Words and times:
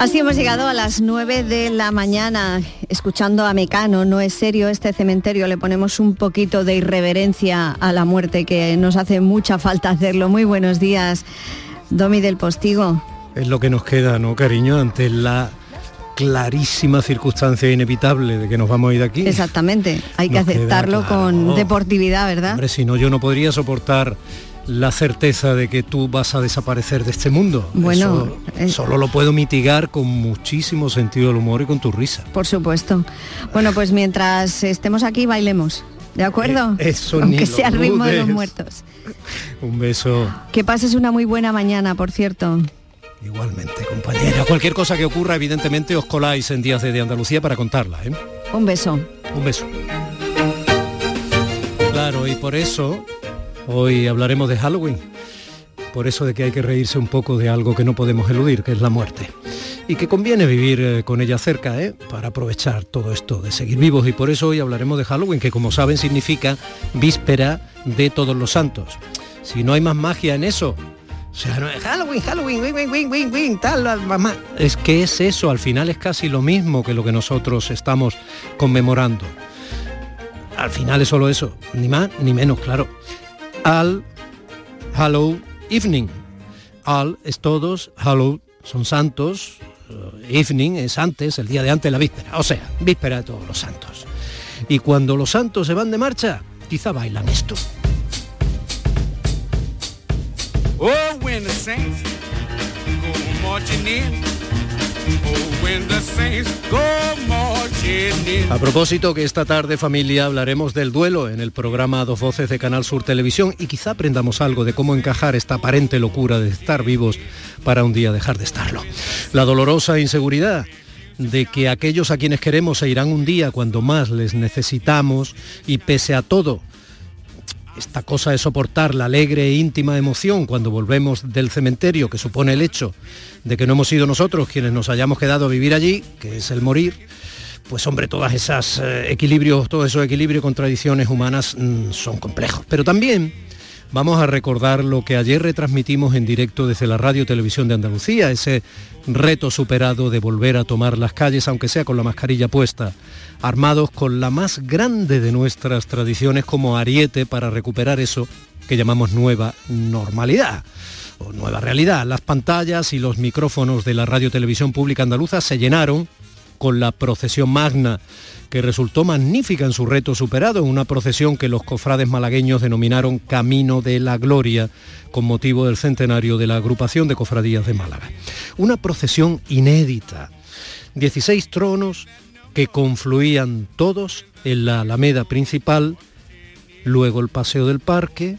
Así 0.00 0.18
hemos 0.18 0.34
llegado 0.34 0.66
a 0.66 0.72
las 0.72 1.02
9 1.02 1.44
de 1.44 1.68
la 1.68 1.90
mañana 1.90 2.62
escuchando 2.88 3.44
a 3.44 3.52
Mecano. 3.52 4.06
No 4.06 4.18
es 4.22 4.32
serio 4.32 4.68
este 4.68 4.94
cementerio, 4.94 5.46
le 5.46 5.58
ponemos 5.58 6.00
un 6.00 6.14
poquito 6.14 6.64
de 6.64 6.76
irreverencia 6.76 7.72
a 7.72 7.92
la 7.92 8.06
muerte 8.06 8.46
que 8.46 8.78
nos 8.78 8.96
hace 8.96 9.20
mucha 9.20 9.58
falta 9.58 9.90
hacerlo. 9.90 10.30
Muy 10.30 10.44
buenos 10.44 10.80
días, 10.80 11.26
Domi 11.90 12.22
del 12.22 12.38
Postigo. 12.38 13.04
Es 13.34 13.46
lo 13.46 13.60
que 13.60 13.68
nos 13.68 13.84
queda, 13.84 14.18
¿no, 14.18 14.34
cariño? 14.34 14.78
Ante 14.78 15.10
la 15.10 15.50
clarísima 16.16 17.02
circunstancia 17.02 17.70
inevitable 17.70 18.38
de 18.38 18.48
que 18.48 18.56
nos 18.56 18.70
vamos 18.70 18.92
a 18.92 18.94
ir 18.94 19.00
de 19.00 19.06
aquí. 19.06 19.26
Exactamente, 19.26 20.00
hay 20.16 20.30
que 20.30 20.38
aceptarlo 20.38 21.06
con 21.06 21.54
deportividad, 21.56 22.26
¿verdad? 22.26 22.52
Hombre, 22.52 22.68
si 22.68 22.86
no 22.86 22.96
yo 22.96 23.10
no 23.10 23.20
podría 23.20 23.52
soportar 23.52 24.16
la 24.70 24.92
certeza 24.92 25.54
de 25.54 25.68
que 25.68 25.82
tú 25.82 26.08
vas 26.08 26.34
a 26.34 26.40
desaparecer 26.40 27.04
de 27.04 27.10
este 27.10 27.28
mundo. 27.28 27.68
Bueno, 27.74 28.28
solo 28.68 28.96
lo 28.96 29.08
puedo 29.08 29.32
mitigar 29.32 29.90
con 29.90 30.06
muchísimo 30.06 30.88
sentido 30.88 31.28
del 31.28 31.36
humor 31.36 31.62
y 31.62 31.66
con 31.66 31.80
tu 31.80 31.90
risa. 31.90 32.24
Por 32.32 32.46
supuesto. 32.46 33.04
Bueno, 33.52 33.72
pues 33.72 33.90
mientras 33.90 34.62
estemos 34.62 35.02
aquí 35.02 35.26
bailemos. 35.26 35.84
¿De 36.14 36.24
acuerdo? 36.24 36.76
Eh, 36.78 36.90
eso 36.90 37.20
Aunque 37.22 37.46
sea 37.46 37.68
el 37.68 37.78
ritmo 37.78 38.04
de 38.04 38.18
los 38.18 38.28
muertos. 38.28 38.84
Un 39.60 39.78
beso. 39.78 40.28
Que 40.52 40.64
pases 40.64 40.94
una 40.94 41.10
muy 41.10 41.24
buena 41.24 41.52
mañana, 41.52 41.94
por 41.94 42.10
cierto. 42.10 42.60
Igualmente, 43.24 43.84
compañera. 43.88 44.44
Cualquier 44.44 44.72
cosa 44.72 44.96
que 44.96 45.04
ocurra, 45.04 45.34
evidentemente, 45.34 45.96
os 45.96 46.04
coláis 46.06 46.50
en 46.50 46.62
Días 46.62 46.82
de 46.82 47.00
Andalucía 47.00 47.40
para 47.40 47.56
contarla. 47.56 47.98
¿eh? 48.04 48.12
Un 48.52 48.64
beso. 48.64 48.98
Un 49.34 49.44
beso. 49.44 49.66
Claro, 51.92 52.26
y 52.26 52.34
por 52.36 52.54
eso 52.54 53.04
Hoy 53.72 54.08
hablaremos 54.08 54.48
de 54.48 54.56
Halloween, 54.56 54.98
por 55.94 56.08
eso 56.08 56.24
de 56.24 56.34
que 56.34 56.42
hay 56.42 56.50
que 56.50 56.60
reírse 56.60 56.98
un 56.98 57.06
poco 57.06 57.38
de 57.38 57.48
algo 57.48 57.76
que 57.76 57.84
no 57.84 57.94
podemos 57.94 58.28
eludir, 58.28 58.64
que 58.64 58.72
es 58.72 58.80
la 58.80 58.90
muerte. 58.90 59.30
Y 59.86 59.94
que 59.94 60.08
conviene 60.08 60.44
vivir 60.44 60.80
eh, 60.80 61.02
con 61.04 61.20
ella 61.20 61.38
cerca, 61.38 61.80
¿eh? 61.80 61.94
para 62.10 62.28
aprovechar 62.28 62.82
todo 62.82 63.12
esto 63.12 63.40
de 63.40 63.52
seguir 63.52 63.78
vivos. 63.78 64.08
Y 64.08 64.12
por 64.12 64.28
eso 64.28 64.48
hoy 64.48 64.58
hablaremos 64.58 64.98
de 64.98 65.04
Halloween, 65.04 65.38
que 65.38 65.52
como 65.52 65.70
saben 65.70 65.98
significa 65.98 66.58
víspera 66.94 67.70
de 67.84 68.10
todos 68.10 68.34
los 68.34 68.50
santos. 68.50 68.98
Si 69.44 69.62
no 69.62 69.72
hay 69.72 69.80
más 69.80 69.94
magia 69.94 70.34
en 70.34 70.42
eso, 70.42 70.74
o 71.30 71.34
sea, 71.34 71.60
no 71.60 71.68
es 71.68 71.80
Halloween, 71.80 72.22
Halloween, 72.22 72.60
wing, 72.62 72.90
wing, 72.90 73.08
wing, 73.08 73.32
wing, 73.32 73.60
tal, 73.60 73.84
mamá. 74.04 74.34
Es 74.58 74.76
que 74.76 75.04
es 75.04 75.20
eso, 75.20 75.48
al 75.48 75.60
final 75.60 75.88
es 75.90 75.96
casi 75.96 76.28
lo 76.28 76.42
mismo 76.42 76.82
que 76.82 76.92
lo 76.92 77.04
que 77.04 77.12
nosotros 77.12 77.70
estamos 77.70 78.16
conmemorando. 78.56 79.24
Al 80.56 80.70
final 80.70 81.00
es 81.02 81.08
solo 81.08 81.28
eso, 81.28 81.54
ni 81.72 81.86
más 81.86 82.10
ni 82.20 82.34
menos, 82.34 82.58
claro 82.58 82.88
al 83.64 84.04
Hallow 84.94 85.40
Evening. 85.70 86.08
Al 86.84 87.18
es 87.24 87.40
todos, 87.40 87.92
Hallow 87.96 88.40
son 88.62 88.84
santos, 88.84 89.58
eh, 89.88 90.40
evening 90.40 90.72
es 90.72 90.98
antes, 90.98 91.38
el 91.38 91.48
día 91.48 91.62
de 91.62 91.70
antes, 91.70 91.90
la 91.90 91.98
víspera, 91.98 92.38
o 92.38 92.42
sea, 92.42 92.60
víspera 92.80 93.18
de 93.18 93.22
todos 93.24 93.46
los 93.46 93.58
santos. 93.58 94.06
Y 94.68 94.78
cuando 94.78 95.16
los 95.16 95.30
santos 95.30 95.66
se 95.66 95.74
van 95.74 95.90
de 95.90 95.98
marcha, 95.98 96.42
quizá 96.68 96.92
bailan 96.92 97.28
esto. 97.28 97.54
Oh, 100.78 101.28
in. 103.86 104.39
A 108.50 108.58
propósito 108.58 109.14
que 109.14 109.22
esta 109.22 109.44
tarde 109.44 109.76
familia 109.76 110.26
hablaremos 110.26 110.74
del 110.74 110.92
duelo 110.92 111.28
en 111.28 111.40
el 111.40 111.52
programa 111.52 112.04
Dos 112.04 112.20
Voces 112.20 112.48
de 112.48 112.58
Canal 112.58 112.84
Sur 112.84 113.02
Televisión 113.02 113.54
y 113.58 113.66
quizá 113.66 113.92
aprendamos 113.92 114.40
algo 114.40 114.64
de 114.64 114.72
cómo 114.72 114.94
encajar 114.94 115.36
esta 115.36 115.54
aparente 115.54 115.98
locura 115.98 116.40
de 116.40 116.48
estar 116.48 116.82
vivos 116.82 117.18
para 117.62 117.84
un 117.84 117.92
día 117.92 118.12
dejar 118.12 118.38
de 118.38 118.44
estarlo. 118.44 118.82
La 119.32 119.44
dolorosa 119.44 120.00
inseguridad 120.00 120.66
de 121.18 121.46
que 121.46 121.68
aquellos 121.68 122.10
a 122.10 122.18
quienes 122.18 122.40
queremos 122.40 122.78
se 122.78 122.88
irán 122.88 123.08
un 123.08 123.24
día 123.24 123.50
cuando 123.50 123.82
más 123.82 124.10
les 124.10 124.34
necesitamos 124.34 125.36
y 125.66 125.78
pese 125.78 126.14
a 126.14 126.22
todo 126.22 126.60
esta 127.76 128.02
cosa 128.02 128.30
de 128.30 128.38
soportar 128.38 128.94
la 128.94 129.06
alegre 129.06 129.48
e 129.48 129.54
íntima 129.54 129.96
emoción 129.96 130.46
cuando 130.46 130.70
volvemos 130.70 131.32
del 131.32 131.50
cementerio, 131.50 132.10
que 132.10 132.18
supone 132.18 132.52
el 132.52 132.62
hecho 132.62 132.94
de 133.44 133.56
que 133.56 133.66
no 133.66 133.72
hemos 133.74 133.88
sido 133.88 134.06
nosotros 134.06 134.48
quienes 134.48 134.72
nos 134.72 134.88
hayamos 134.88 135.18
quedado 135.18 135.46
a 135.46 135.48
vivir 135.48 135.74
allí, 135.74 136.02
que 136.18 136.38
es 136.38 136.50
el 136.50 136.60
morir, 136.60 137.06
pues 137.68 137.86
hombre, 137.86 138.08
todas 138.08 138.34
esas 138.34 138.78
eh, 138.78 139.12
equilibrios, 139.12 139.68
todos 139.68 139.86
esos 139.86 140.04
equilibrios 140.04 140.42
con 140.42 140.54
tradiciones 140.54 141.08
humanas 141.08 141.56
mm, 141.56 141.92
son 141.92 142.18
complejos. 142.18 142.64
Pero 142.68 142.84
también 142.84 143.32
vamos 143.92 144.20
a 144.20 144.26
recordar 144.26 144.84
lo 144.84 145.04
que 145.04 145.16
ayer 145.16 145.42
retransmitimos 145.42 146.14
en 146.14 146.26
directo 146.26 146.66
desde 146.66 146.86
la 146.86 146.98
Radio 146.98 147.26
Televisión 147.26 147.68
de 147.68 147.74
Andalucía, 147.74 148.30
ese 148.30 148.62
reto 149.06 149.50
superado 149.50 150.10
de 150.10 150.18
volver 150.18 150.56
a 150.56 150.64
tomar 150.64 150.98
las 150.98 151.12
calles, 151.12 151.48
aunque 151.48 151.68
sea 151.68 151.84
con 151.84 151.96
la 151.96 152.02
mascarilla 152.02 152.48
puesta, 152.48 152.92
armados 153.42 153.90
con 153.90 154.20
la 154.20 154.30
más 154.30 154.60
grande 154.60 155.20
de 155.20 155.32
nuestras 155.32 155.86
tradiciones 155.86 156.44
como 156.44 156.76
ariete 156.76 157.26
para 157.26 157.50
recuperar 157.50 158.00
eso 158.00 158.28
que 158.68 158.76
llamamos 158.76 159.12
nueva 159.12 159.54
normalidad 159.68 160.64
o 161.18 161.32
nueva 161.32 161.60
realidad. 161.60 162.06
Las 162.06 162.20
pantallas 162.20 162.92
y 162.92 162.98
los 162.98 163.18
micrófonos 163.18 163.84
de 163.84 163.94
la 163.94 164.06
Radio 164.06 164.30
Televisión 164.30 164.72
Pública 164.72 165.02
Andaluza 165.02 165.40
se 165.40 165.58
llenaron 165.58 166.08
con 166.60 166.78
la 166.78 166.92
procesión 166.92 167.48
magna 167.48 168.00
que 168.50 168.60
resultó 168.60 169.02
magnífica 169.02 169.64
en 169.64 169.72
su 169.72 169.86
reto 169.86 170.14
superado, 170.14 170.62
una 170.62 170.84
procesión 170.84 171.38
que 171.38 171.48
los 171.48 171.62
cofrades 171.62 172.06
malagueños 172.06 172.60
denominaron 172.60 173.18
Camino 173.18 173.80
de 173.80 173.98
la 173.98 174.18
Gloria, 174.18 174.68
con 175.10 175.24
motivo 175.24 175.64
del 175.64 175.78
centenario 175.78 176.36
de 176.36 176.46
la 176.46 176.56
agrupación 176.56 177.08
de 177.08 177.14
cofradías 177.14 177.64
de 177.64 177.72
Málaga. 177.72 178.10
Una 178.58 178.76
procesión 178.76 179.40
inédita, 179.48 180.30
16 180.96 181.48
tronos 181.48 182.06
que 182.52 182.66
confluían 182.66 183.66
todos 183.76 184.26
en 184.44 184.66
la 184.66 184.82
alameda 184.82 185.24
principal, 185.24 185.96
luego 186.84 187.20
el 187.20 187.28
paseo 187.28 187.66
del 187.68 187.80
parque, 187.80 188.36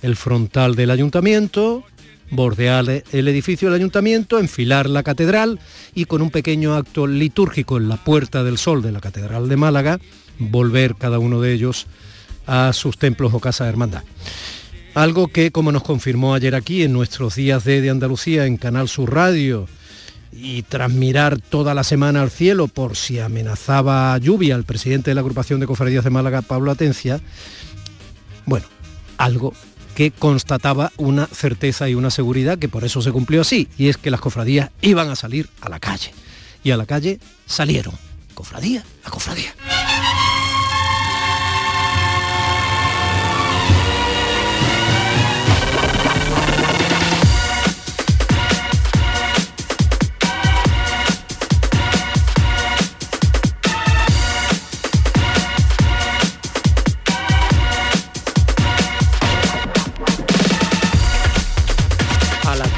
el 0.00 0.16
frontal 0.16 0.74
del 0.74 0.90
ayuntamiento, 0.90 1.84
bordear 2.30 3.02
el 3.12 3.28
edificio 3.28 3.68
del 3.68 3.76
ayuntamiento, 3.76 4.38
enfilar 4.38 4.88
la 4.88 5.02
catedral 5.02 5.58
y 5.94 6.04
con 6.04 6.22
un 6.22 6.30
pequeño 6.30 6.74
acto 6.74 7.06
litúrgico 7.06 7.76
en 7.76 7.88
la 7.88 7.96
Puerta 7.96 8.44
del 8.44 8.58
Sol 8.58 8.82
de 8.82 8.92
la 8.92 9.00
Catedral 9.00 9.48
de 9.48 9.56
Málaga, 9.56 9.98
volver 10.38 10.94
cada 10.96 11.18
uno 11.18 11.40
de 11.40 11.52
ellos 11.52 11.86
a 12.46 12.72
sus 12.72 12.98
templos 12.98 13.32
o 13.34 13.40
casa 13.40 13.64
de 13.64 13.70
hermandad. 13.70 14.02
Algo 14.94 15.28
que, 15.28 15.52
como 15.52 15.70
nos 15.70 15.82
confirmó 15.82 16.34
ayer 16.34 16.54
aquí 16.54 16.82
en 16.82 16.92
nuestros 16.92 17.36
días 17.36 17.64
de, 17.64 17.88
Andalucía 17.88 18.46
en 18.46 18.56
Canal 18.56 18.88
Sur 18.88 19.14
Radio, 19.14 19.68
y 20.32 20.62
tras 20.62 20.92
mirar 20.92 21.40
toda 21.40 21.74
la 21.74 21.84
semana 21.84 22.22
al 22.22 22.30
cielo 22.30 22.68
por 22.68 22.96
si 22.96 23.18
amenazaba 23.18 24.16
lluvia 24.18 24.56
el 24.56 24.64
presidente 24.64 25.10
de 25.10 25.14
la 25.14 25.22
agrupación 25.22 25.58
de 25.58 25.66
cofradías 25.66 26.04
de 26.04 26.10
Málaga, 26.10 26.42
Pablo 26.42 26.70
Atencia, 26.70 27.20
bueno, 28.44 28.66
algo 29.16 29.52
que 29.98 30.12
constataba 30.12 30.92
una 30.96 31.26
certeza 31.26 31.88
y 31.88 31.96
una 31.96 32.12
seguridad 32.12 32.56
que 32.56 32.68
por 32.68 32.84
eso 32.84 33.02
se 33.02 33.10
cumplió 33.10 33.40
así, 33.40 33.66
y 33.76 33.88
es 33.88 33.96
que 33.96 34.12
las 34.12 34.20
cofradías 34.20 34.70
iban 34.80 35.10
a 35.10 35.16
salir 35.16 35.50
a 35.60 35.68
la 35.68 35.80
calle. 35.80 36.12
Y 36.62 36.70
a 36.70 36.76
la 36.76 36.86
calle 36.86 37.18
salieron, 37.46 37.94
cofradía 38.32 38.84
a 39.02 39.10
cofradía. 39.10 39.52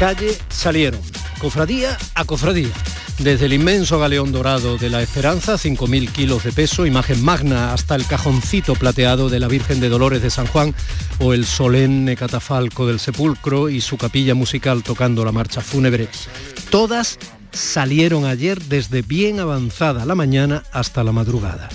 Calle 0.00 0.34
salieron, 0.48 0.98
cofradía 1.38 1.98
a 2.14 2.24
cofradía. 2.24 2.70
Desde 3.18 3.44
el 3.44 3.52
inmenso 3.52 3.98
galeón 3.98 4.32
dorado 4.32 4.78
de 4.78 4.88
la 4.88 5.02
Esperanza, 5.02 5.56
5.000 5.56 6.10
kilos 6.10 6.42
de 6.42 6.52
peso, 6.52 6.86
imagen 6.86 7.22
magna, 7.22 7.74
hasta 7.74 7.96
el 7.96 8.06
cajoncito 8.06 8.74
plateado 8.76 9.28
de 9.28 9.38
la 9.38 9.46
Virgen 9.46 9.78
de 9.78 9.90
Dolores 9.90 10.22
de 10.22 10.30
San 10.30 10.46
Juan 10.46 10.74
o 11.18 11.34
el 11.34 11.44
solemne 11.44 12.16
catafalco 12.16 12.86
del 12.86 12.98
sepulcro 12.98 13.68
y 13.68 13.82
su 13.82 13.98
capilla 13.98 14.34
musical 14.34 14.82
tocando 14.82 15.22
la 15.22 15.32
marcha 15.32 15.60
fúnebre. 15.60 16.08
Todas 16.70 17.18
salieron 17.52 18.24
ayer 18.24 18.58
desde 18.58 19.02
bien 19.02 19.38
avanzada 19.38 20.06
la 20.06 20.14
mañana 20.14 20.62
hasta 20.72 21.04
la 21.04 21.12
madrugada. 21.12 21.68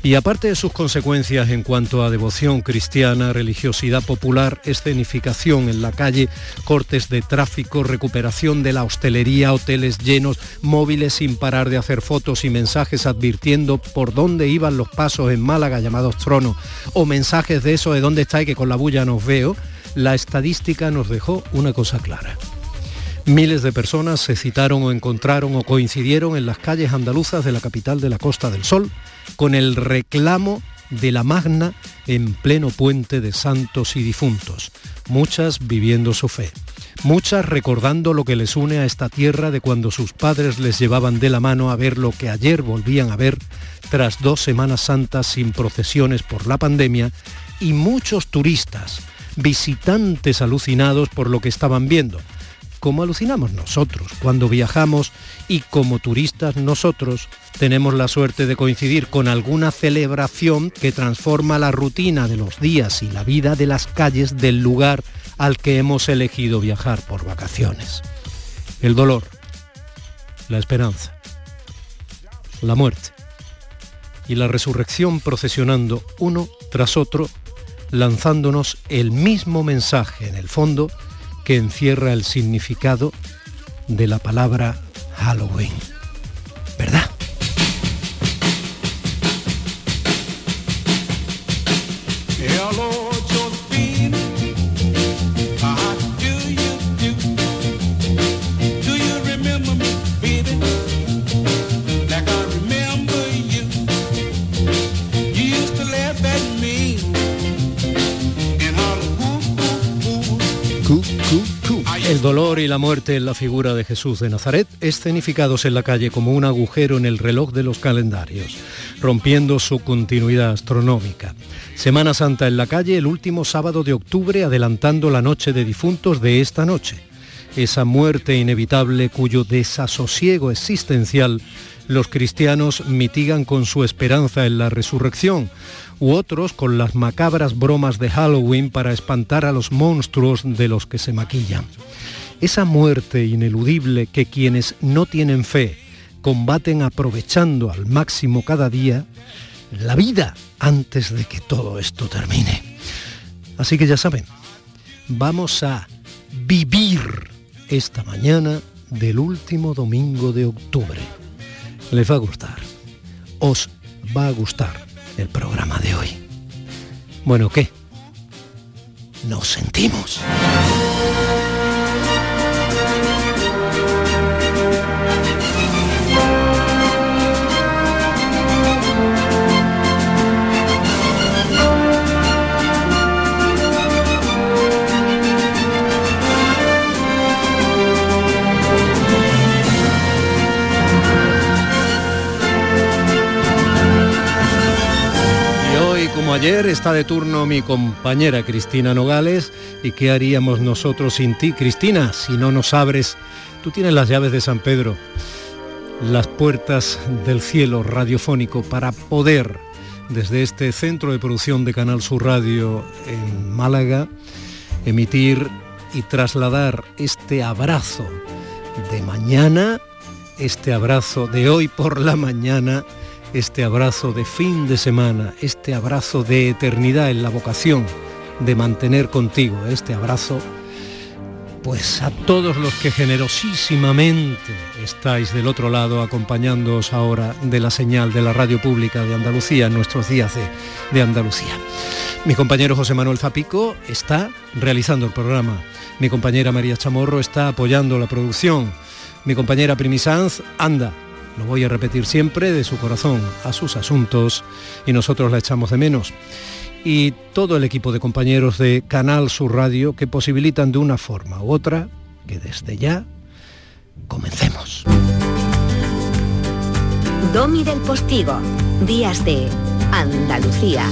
Y 0.00 0.14
aparte 0.14 0.48
de 0.48 0.54
sus 0.54 0.72
consecuencias 0.72 1.50
en 1.50 1.64
cuanto 1.64 2.04
a 2.04 2.10
devoción 2.10 2.60
cristiana, 2.60 3.32
religiosidad 3.32 4.02
popular, 4.02 4.60
escenificación 4.64 5.68
en 5.68 5.82
la 5.82 5.90
calle, 5.90 6.28
cortes 6.64 7.08
de 7.08 7.20
tráfico, 7.20 7.82
recuperación 7.82 8.62
de 8.62 8.72
la 8.72 8.84
hostelería, 8.84 9.52
hoteles 9.52 9.98
llenos, 9.98 10.38
móviles 10.62 11.14
sin 11.14 11.36
parar 11.36 11.68
de 11.68 11.78
hacer 11.78 12.00
fotos 12.00 12.44
y 12.44 12.50
mensajes 12.50 13.06
advirtiendo 13.06 13.78
por 13.78 14.14
dónde 14.14 14.46
iban 14.46 14.76
los 14.76 14.88
pasos 14.88 15.32
en 15.32 15.40
Málaga 15.40 15.80
llamados 15.80 16.16
tronos, 16.16 16.56
o 16.92 17.04
mensajes 17.04 17.64
de 17.64 17.74
eso 17.74 17.92
de 17.92 18.00
dónde 18.00 18.22
está 18.22 18.42
y 18.42 18.46
que 18.46 18.54
con 18.54 18.68
la 18.68 18.76
bulla 18.76 19.04
nos 19.04 19.26
veo, 19.26 19.56
la 19.96 20.14
estadística 20.14 20.92
nos 20.92 21.08
dejó 21.08 21.42
una 21.52 21.72
cosa 21.72 21.98
clara. 21.98 22.38
Miles 23.24 23.62
de 23.62 23.72
personas 23.72 24.20
se 24.20 24.36
citaron 24.36 24.82
o 24.84 24.92
encontraron 24.92 25.56
o 25.56 25.64
coincidieron 25.64 26.36
en 26.36 26.46
las 26.46 26.58
calles 26.58 26.92
andaluzas 26.92 27.44
de 27.44 27.52
la 27.52 27.60
capital 27.60 28.00
de 28.00 28.08
la 28.08 28.16
Costa 28.16 28.48
del 28.48 28.64
Sol 28.64 28.90
con 29.36 29.54
el 29.54 29.76
reclamo 29.76 30.62
de 30.90 31.12
la 31.12 31.22
Magna 31.22 31.74
en 32.06 32.34
pleno 32.34 32.70
puente 32.70 33.20
de 33.20 33.32
santos 33.32 33.96
y 33.96 34.02
difuntos, 34.02 34.72
muchas 35.08 35.66
viviendo 35.66 36.14
su 36.14 36.28
fe, 36.28 36.50
muchas 37.02 37.44
recordando 37.44 38.14
lo 38.14 38.24
que 38.24 38.36
les 38.36 38.56
une 38.56 38.78
a 38.78 38.84
esta 38.84 39.08
tierra 39.08 39.50
de 39.50 39.60
cuando 39.60 39.90
sus 39.90 40.12
padres 40.12 40.58
les 40.58 40.78
llevaban 40.78 41.20
de 41.20 41.30
la 41.30 41.40
mano 41.40 41.70
a 41.70 41.76
ver 41.76 41.98
lo 41.98 42.12
que 42.12 42.30
ayer 42.30 42.62
volvían 42.62 43.10
a 43.10 43.16
ver 43.16 43.38
tras 43.90 44.20
dos 44.20 44.40
Semanas 44.40 44.82
Santas 44.82 45.26
sin 45.26 45.52
procesiones 45.52 46.22
por 46.22 46.46
la 46.46 46.58
pandemia 46.58 47.10
y 47.60 47.72
muchos 47.72 48.28
turistas, 48.28 49.00
visitantes 49.36 50.42
alucinados 50.42 51.08
por 51.08 51.28
lo 51.28 51.40
que 51.40 51.48
estaban 51.48 51.88
viendo, 51.88 52.20
como 52.80 53.02
alucinamos 53.02 53.52
nosotros 53.52 54.08
cuando 54.22 54.48
viajamos 54.48 55.12
y 55.48 55.60
como 55.60 55.98
turistas 55.98 56.56
nosotros 56.56 57.28
tenemos 57.58 57.94
la 57.94 58.08
suerte 58.08 58.46
de 58.46 58.56
coincidir 58.56 59.08
con 59.08 59.28
alguna 59.28 59.70
celebración 59.70 60.70
que 60.70 60.92
transforma 60.92 61.58
la 61.58 61.70
rutina 61.70 62.28
de 62.28 62.36
los 62.36 62.60
días 62.60 63.02
y 63.02 63.10
la 63.10 63.24
vida 63.24 63.56
de 63.56 63.66
las 63.66 63.86
calles 63.86 64.36
del 64.36 64.60
lugar 64.60 65.02
al 65.38 65.56
que 65.56 65.78
hemos 65.78 66.08
elegido 66.08 66.60
viajar 66.60 67.00
por 67.02 67.24
vacaciones. 67.24 68.02
El 68.80 68.94
dolor, 68.94 69.24
la 70.48 70.58
esperanza, 70.58 71.14
la 72.62 72.74
muerte 72.74 73.10
y 74.28 74.34
la 74.34 74.48
resurrección 74.48 75.20
procesionando 75.20 76.02
uno 76.18 76.48
tras 76.70 76.96
otro, 76.96 77.28
lanzándonos 77.90 78.78
el 78.88 79.10
mismo 79.10 79.64
mensaje 79.64 80.28
en 80.28 80.36
el 80.36 80.48
fondo 80.48 80.90
que 81.48 81.56
encierra 81.56 82.12
el 82.12 82.24
significado 82.24 83.10
de 83.86 84.06
la 84.06 84.18
palabra 84.18 84.78
Halloween. 85.16 85.72
¿Verdad? 86.78 87.10
Dolor 112.28 112.58
y 112.58 112.68
la 112.68 112.76
muerte 112.76 113.16
en 113.16 113.24
la 113.24 113.32
figura 113.32 113.72
de 113.72 113.84
Jesús 113.84 114.20
de 114.20 114.28
Nazaret, 114.28 114.68
escenificados 114.82 115.64
en 115.64 115.72
la 115.72 115.82
calle 115.82 116.10
como 116.10 116.34
un 116.34 116.44
agujero 116.44 116.98
en 116.98 117.06
el 117.06 117.16
reloj 117.16 117.52
de 117.52 117.62
los 117.62 117.78
calendarios, 117.78 118.54
rompiendo 119.00 119.58
su 119.58 119.78
continuidad 119.78 120.50
astronómica. 120.50 121.34
Semana 121.74 122.12
Santa 122.12 122.46
en 122.46 122.58
la 122.58 122.66
calle 122.66 122.98
el 122.98 123.06
último 123.06 123.46
sábado 123.46 123.82
de 123.82 123.94
octubre, 123.94 124.44
adelantando 124.44 125.08
la 125.08 125.22
noche 125.22 125.54
de 125.54 125.64
difuntos 125.64 126.20
de 126.20 126.42
esta 126.42 126.66
noche. 126.66 126.96
Esa 127.56 127.86
muerte 127.86 128.36
inevitable 128.36 129.08
cuyo 129.08 129.44
desasosiego 129.44 130.50
existencial 130.50 131.40
los 131.86 132.08
cristianos 132.08 132.84
mitigan 132.86 133.46
con 133.46 133.64
su 133.64 133.84
esperanza 133.84 134.44
en 134.44 134.58
la 134.58 134.68
resurrección, 134.68 135.48
u 135.98 136.12
otros 136.12 136.52
con 136.52 136.76
las 136.76 136.94
macabras 136.94 137.58
bromas 137.58 137.98
de 137.98 138.10
Halloween 138.10 138.70
para 138.70 138.92
espantar 138.92 139.46
a 139.46 139.52
los 139.52 139.72
monstruos 139.72 140.42
de 140.44 140.68
los 140.68 140.84
que 140.84 140.98
se 140.98 141.14
maquillan. 141.14 141.64
Esa 142.40 142.64
muerte 142.64 143.26
ineludible 143.26 144.06
que 144.06 144.26
quienes 144.26 144.76
no 144.80 145.06
tienen 145.06 145.44
fe 145.44 145.76
combaten 146.22 146.82
aprovechando 146.82 147.70
al 147.70 147.86
máximo 147.86 148.44
cada 148.44 148.70
día, 148.70 149.04
la 149.72 149.96
vida 149.96 150.34
antes 150.58 151.10
de 151.10 151.24
que 151.24 151.40
todo 151.40 151.78
esto 151.78 152.08
termine. 152.08 152.62
Así 153.56 153.76
que 153.76 153.86
ya 153.86 153.96
saben, 153.96 154.24
vamos 155.08 155.62
a 155.62 155.88
vivir 156.46 157.00
esta 157.68 158.04
mañana 158.04 158.60
del 158.90 159.18
último 159.18 159.74
domingo 159.74 160.32
de 160.32 160.46
octubre. 160.46 161.00
Les 161.90 162.10
va 162.10 162.14
a 162.14 162.18
gustar, 162.18 162.56
os 163.40 163.68
va 164.16 164.28
a 164.28 164.30
gustar 164.30 164.86
el 165.16 165.28
programa 165.28 165.78
de 165.78 165.94
hoy. 165.94 166.08
Bueno, 167.24 167.48
¿qué? 167.50 167.68
Nos 169.26 169.48
sentimos. 169.48 170.20
Está 196.70 196.92
de 196.92 197.04
turno 197.04 197.46
mi 197.46 197.62
compañera 197.62 198.44
Cristina 198.44 198.92
Nogales. 198.92 199.52
¿Y 199.82 199.92
qué 199.92 200.10
haríamos 200.10 200.60
nosotros 200.60 201.14
sin 201.14 201.36
ti, 201.36 201.52
Cristina, 201.52 202.12
si 202.12 202.34
no 202.36 202.52
nos 202.52 202.74
abres? 202.74 203.16
Tú 203.62 203.70
tienes 203.70 203.94
las 203.94 204.08
llaves 204.08 204.32
de 204.32 204.40
San 204.40 204.58
Pedro, 204.58 204.94
las 206.02 206.26
puertas 206.26 206.98
del 207.24 207.40
cielo 207.40 207.82
radiofónico 207.82 208.62
para 208.62 208.92
poder, 208.92 209.58
desde 210.10 210.42
este 210.42 210.72
centro 210.72 211.12
de 211.12 211.18
producción 211.18 211.64
de 211.64 211.72
Canal 211.72 212.02
Sur 212.02 212.24
Radio 212.24 212.84
en 213.06 213.50
Málaga, 213.50 214.08
emitir 214.84 215.48
y 215.94 216.02
trasladar 216.02 216.84
este 216.98 217.42
abrazo 217.42 218.06
de 218.90 219.00
mañana, 219.02 219.80
este 220.38 220.72
abrazo 220.74 221.26
de 221.26 221.48
hoy 221.48 221.68
por 221.68 221.98
la 221.98 222.14
mañana 222.16 222.84
este 223.32 223.64
abrazo 223.64 224.12
de 224.12 224.24
fin 224.24 224.66
de 224.66 224.76
semana, 224.76 225.34
este 225.42 225.74
abrazo 225.74 226.24
de 226.24 226.50
eternidad 226.50 227.10
en 227.10 227.22
la 227.22 227.28
vocación 227.28 227.84
de 228.40 228.54
mantener 228.54 229.10
contigo 229.10 229.66
este 229.66 229.94
abrazo, 229.94 230.38
pues 231.62 232.00
a 232.00 232.10
todos 232.10 232.56
los 232.56 232.72
que 232.74 232.90
generosísimamente 232.90 234.52
estáis 234.82 235.34
del 235.34 235.46
otro 235.46 235.68
lado 235.68 236.02
acompañándoos 236.02 236.92
ahora 236.92 237.34
de 237.42 237.60
la 237.60 237.70
señal 237.70 238.12
de 238.12 238.22
la 238.22 238.32
radio 238.32 238.60
pública 238.60 239.04
de 239.04 239.14
Andalucía 239.14 239.66
en 239.66 239.74
nuestros 239.74 240.08
días 240.08 240.34
de, 240.34 240.42
de 240.92 241.02
Andalucía. 241.02 241.52
Mi 242.24 242.34
compañero 242.34 242.76
José 242.76 242.94
Manuel 242.94 243.18
Zapico 243.18 243.76
está 243.88 244.30
realizando 244.54 245.06
el 245.06 245.12
programa. 245.12 245.62
Mi 245.98 246.08
compañera 246.08 246.52
María 246.52 246.76
Chamorro 246.76 247.20
está 247.20 247.48
apoyando 247.48 247.98
la 247.98 248.06
producción. 248.06 248.72
Mi 249.24 249.34
compañera 249.34 249.76
Primi 249.76 249.98
Sanz 249.98 250.42
anda 250.58 250.92
lo 251.38 251.44
voy 251.46 251.64
a 251.64 251.68
repetir 251.68 252.04
siempre, 252.04 252.52
de 252.52 252.64
su 252.64 252.76
corazón 252.78 253.22
a 253.44 253.52
sus 253.52 253.76
asuntos 253.76 254.44
y 254.86 254.92
nosotros 254.92 255.30
la 255.30 255.38
echamos 255.38 255.70
de 255.70 255.76
menos. 255.76 256.12
Y 256.84 257.12
todo 257.32 257.56
el 257.56 257.64
equipo 257.64 257.92
de 257.92 258.00
compañeros 258.00 258.58
de 258.58 258.82
Canal 258.86 259.30
Sur 259.30 259.54
Radio 259.54 259.94
que 259.94 260.06
posibilitan 260.06 260.72
de 260.72 260.78
una 260.78 260.98
forma 260.98 261.42
u 261.42 261.52
otra 261.52 261.88
que 262.26 262.38
desde 262.38 262.76
ya 262.76 263.04
comencemos. 264.06 264.84
Domi 267.32 267.62
del 267.62 267.78
Postigo, 267.80 268.40
Días 268.86 269.24
de 269.24 269.48
Andalucía, 269.92 270.84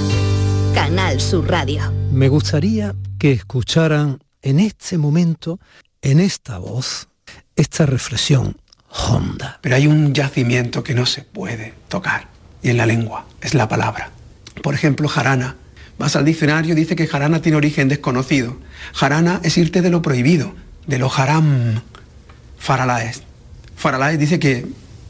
Canal 0.73 1.19
Sur 1.19 1.47
Radio. 1.49 1.81
Me 2.11 2.29
gustaría 2.29 2.95
que 3.17 3.31
escucharan 3.31 4.19
en 4.41 4.59
este 4.59 4.97
momento, 4.97 5.59
en 6.01 6.19
esta 6.19 6.57
voz, 6.57 7.07
esta 7.55 7.85
reflexión 7.85 8.57
Honda. 8.89 9.59
Pero 9.61 9.75
hay 9.75 9.87
un 9.87 10.13
yacimiento 10.13 10.83
que 10.83 10.93
no 10.93 11.05
se 11.05 11.21
puede 11.21 11.73
tocar, 11.87 12.27
y 12.61 12.69
en 12.69 12.77
la 12.77 12.85
lengua, 12.85 13.25
es 13.41 13.53
la 13.53 13.67
palabra. 13.67 14.11
Por 14.61 14.73
ejemplo, 14.73 15.07
jarana. 15.07 15.55
Vas 15.97 16.15
al 16.15 16.25
diccionario, 16.25 16.75
dice 16.75 16.95
que 16.95 17.07
jarana 17.07 17.41
tiene 17.41 17.57
origen 17.57 17.87
desconocido. 17.87 18.57
Jarana 18.93 19.39
es 19.43 19.57
irte 19.57 19.81
de 19.81 19.89
lo 19.89 20.01
prohibido, 20.01 20.53
de 20.85 20.99
lo 20.99 21.11
haram. 21.11 21.81
Faralaes. 22.59 23.23
Faralaes 23.75 24.19
dice 24.19 24.39
que 24.39 24.67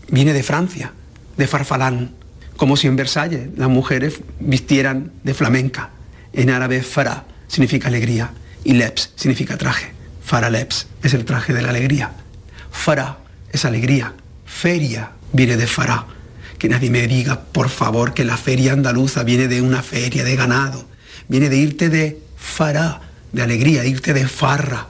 viene 0.09 0.33
de 0.33 0.43
Francia, 0.43 0.93
de 1.35 1.47
farfalán, 1.47 2.11
como 2.55 2.77
si 2.77 2.87
en 2.87 2.95
Versalles 2.95 3.49
las 3.57 3.69
mujeres 3.69 4.21
vistieran 4.39 5.11
de 5.23 5.33
flamenca. 5.33 5.89
En 6.33 6.49
árabe, 6.49 6.81
fara 6.83 7.25
significa 7.47 7.87
alegría 7.87 8.31
y 8.63 8.73
leps 8.73 9.13
significa 9.15 9.57
traje. 9.57 9.91
Faraleps 10.23 10.87
es 11.03 11.13
el 11.13 11.25
traje 11.25 11.53
de 11.53 11.61
la 11.61 11.69
alegría. 11.69 12.11
Fara 12.71 13.19
es 13.51 13.65
alegría. 13.65 14.13
Feria 14.45 15.11
viene 15.33 15.57
de 15.57 15.67
Fará. 15.67 16.05
Que 16.57 16.69
nadie 16.69 16.89
me 16.89 17.07
diga, 17.07 17.41
por 17.41 17.69
favor, 17.69 18.13
que 18.13 18.25
la 18.25 18.37
feria 18.37 18.73
andaluza 18.73 19.23
viene 19.23 19.47
de 19.47 19.61
una 19.61 19.83
feria 19.83 20.23
de 20.23 20.35
ganado. 20.35 20.85
Viene 21.27 21.49
de 21.49 21.57
irte 21.57 21.89
de 21.89 22.19
Fará, 22.35 23.01
de 23.31 23.41
alegría, 23.41 23.85
irte 23.85 24.13
de 24.13 24.27
farra. 24.27 24.87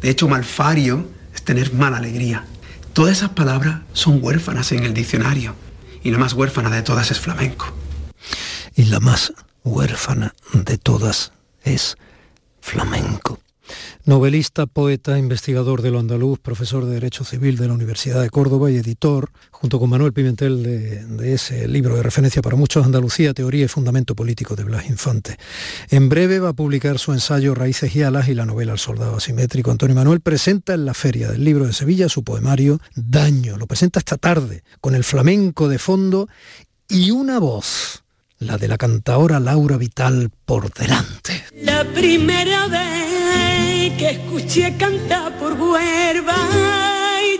De 0.00 0.10
hecho, 0.10 0.28
malfario 0.28 1.08
es 1.34 1.42
tener 1.42 1.72
mala 1.72 1.98
alegría. 1.98 2.44
Todas 2.92 3.18
esas 3.18 3.30
palabras 3.30 3.80
son 3.92 4.22
huérfanas 4.22 4.72
en 4.72 4.84
el 4.84 4.94
diccionario 4.94 5.54
y 6.02 6.10
la 6.10 6.18
más 6.18 6.32
huérfana 6.32 6.70
de 6.70 6.82
todas 6.82 7.10
es 7.10 7.20
flamenco. 7.20 7.72
Y 8.74 8.84
la 8.84 9.00
más 9.00 9.32
huérfana 9.64 10.34
de 10.52 10.78
todas 10.78 11.32
es 11.64 11.96
flamenco. 12.60 13.40
Novelista, 14.04 14.66
poeta, 14.66 15.18
investigador 15.18 15.82
de 15.82 15.90
lo 15.90 15.98
andaluz, 15.98 16.38
profesor 16.38 16.84
de 16.86 16.94
Derecho 16.94 17.24
Civil 17.24 17.56
de 17.56 17.68
la 17.68 17.74
Universidad 17.74 18.22
de 18.22 18.30
Córdoba 18.30 18.70
y 18.70 18.76
editor, 18.76 19.30
junto 19.50 19.78
con 19.78 19.90
Manuel 19.90 20.12
Pimentel, 20.12 20.62
de, 20.62 21.34
ese 21.34 21.68
libro 21.68 21.96
de 21.96 22.02
referencia 22.02 22.42
para 22.42 22.56
muchos, 22.56 22.84
Andalucía, 22.84 23.34
Teoría 23.34 23.64
y 23.64 23.68
Fundamento 23.68 24.14
Político 24.14 24.56
de 24.56 24.64
Blas 24.64 24.88
Infante. 24.88 25.36
En 25.90 26.08
breve 26.08 26.38
va 26.38 26.50
a 26.50 26.52
publicar 26.54 26.98
su 26.98 27.12
ensayo 27.12 27.54
Raíces 27.54 27.94
y 27.94 28.02
Alas 28.02 28.28
y 28.28 28.34
la 28.34 28.46
novela 28.46 28.72
El 28.72 28.78
Soldado 28.78 29.16
Asimétrico. 29.16 29.70
Antonio 29.70 29.94
Manuel 29.94 30.20
presenta 30.20 30.74
en 30.74 30.84
la 30.84 30.94
Feria 30.94 31.30
del 31.30 31.44
Libro 31.44 31.66
de 31.66 31.72
Sevilla 31.72 32.08
su 32.08 32.24
poemario 32.24 32.80
Daño. 32.94 33.56
Lo 33.56 33.66
presenta 33.66 33.98
esta 34.00 34.16
tarde, 34.16 34.62
con 34.80 34.94
el 34.94 35.04
flamenco 35.04 35.68
de 35.68 35.78
fondo 35.78 36.28
y 36.88 37.10
una 37.10 37.38
voz 37.38 38.02
la 38.40 38.56
de 38.56 38.68
la 38.68 38.78
cantaora 38.78 39.38
Laura 39.38 39.76
Vital 39.76 40.30
por 40.46 40.72
delante. 40.72 41.44
La 41.62 41.84
primera 41.84 42.68
vez 42.68 43.92
que 43.98 44.10
escuché 44.10 44.76
cantar 44.78 45.38
por 45.38 45.52
Huerva, 45.52 46.36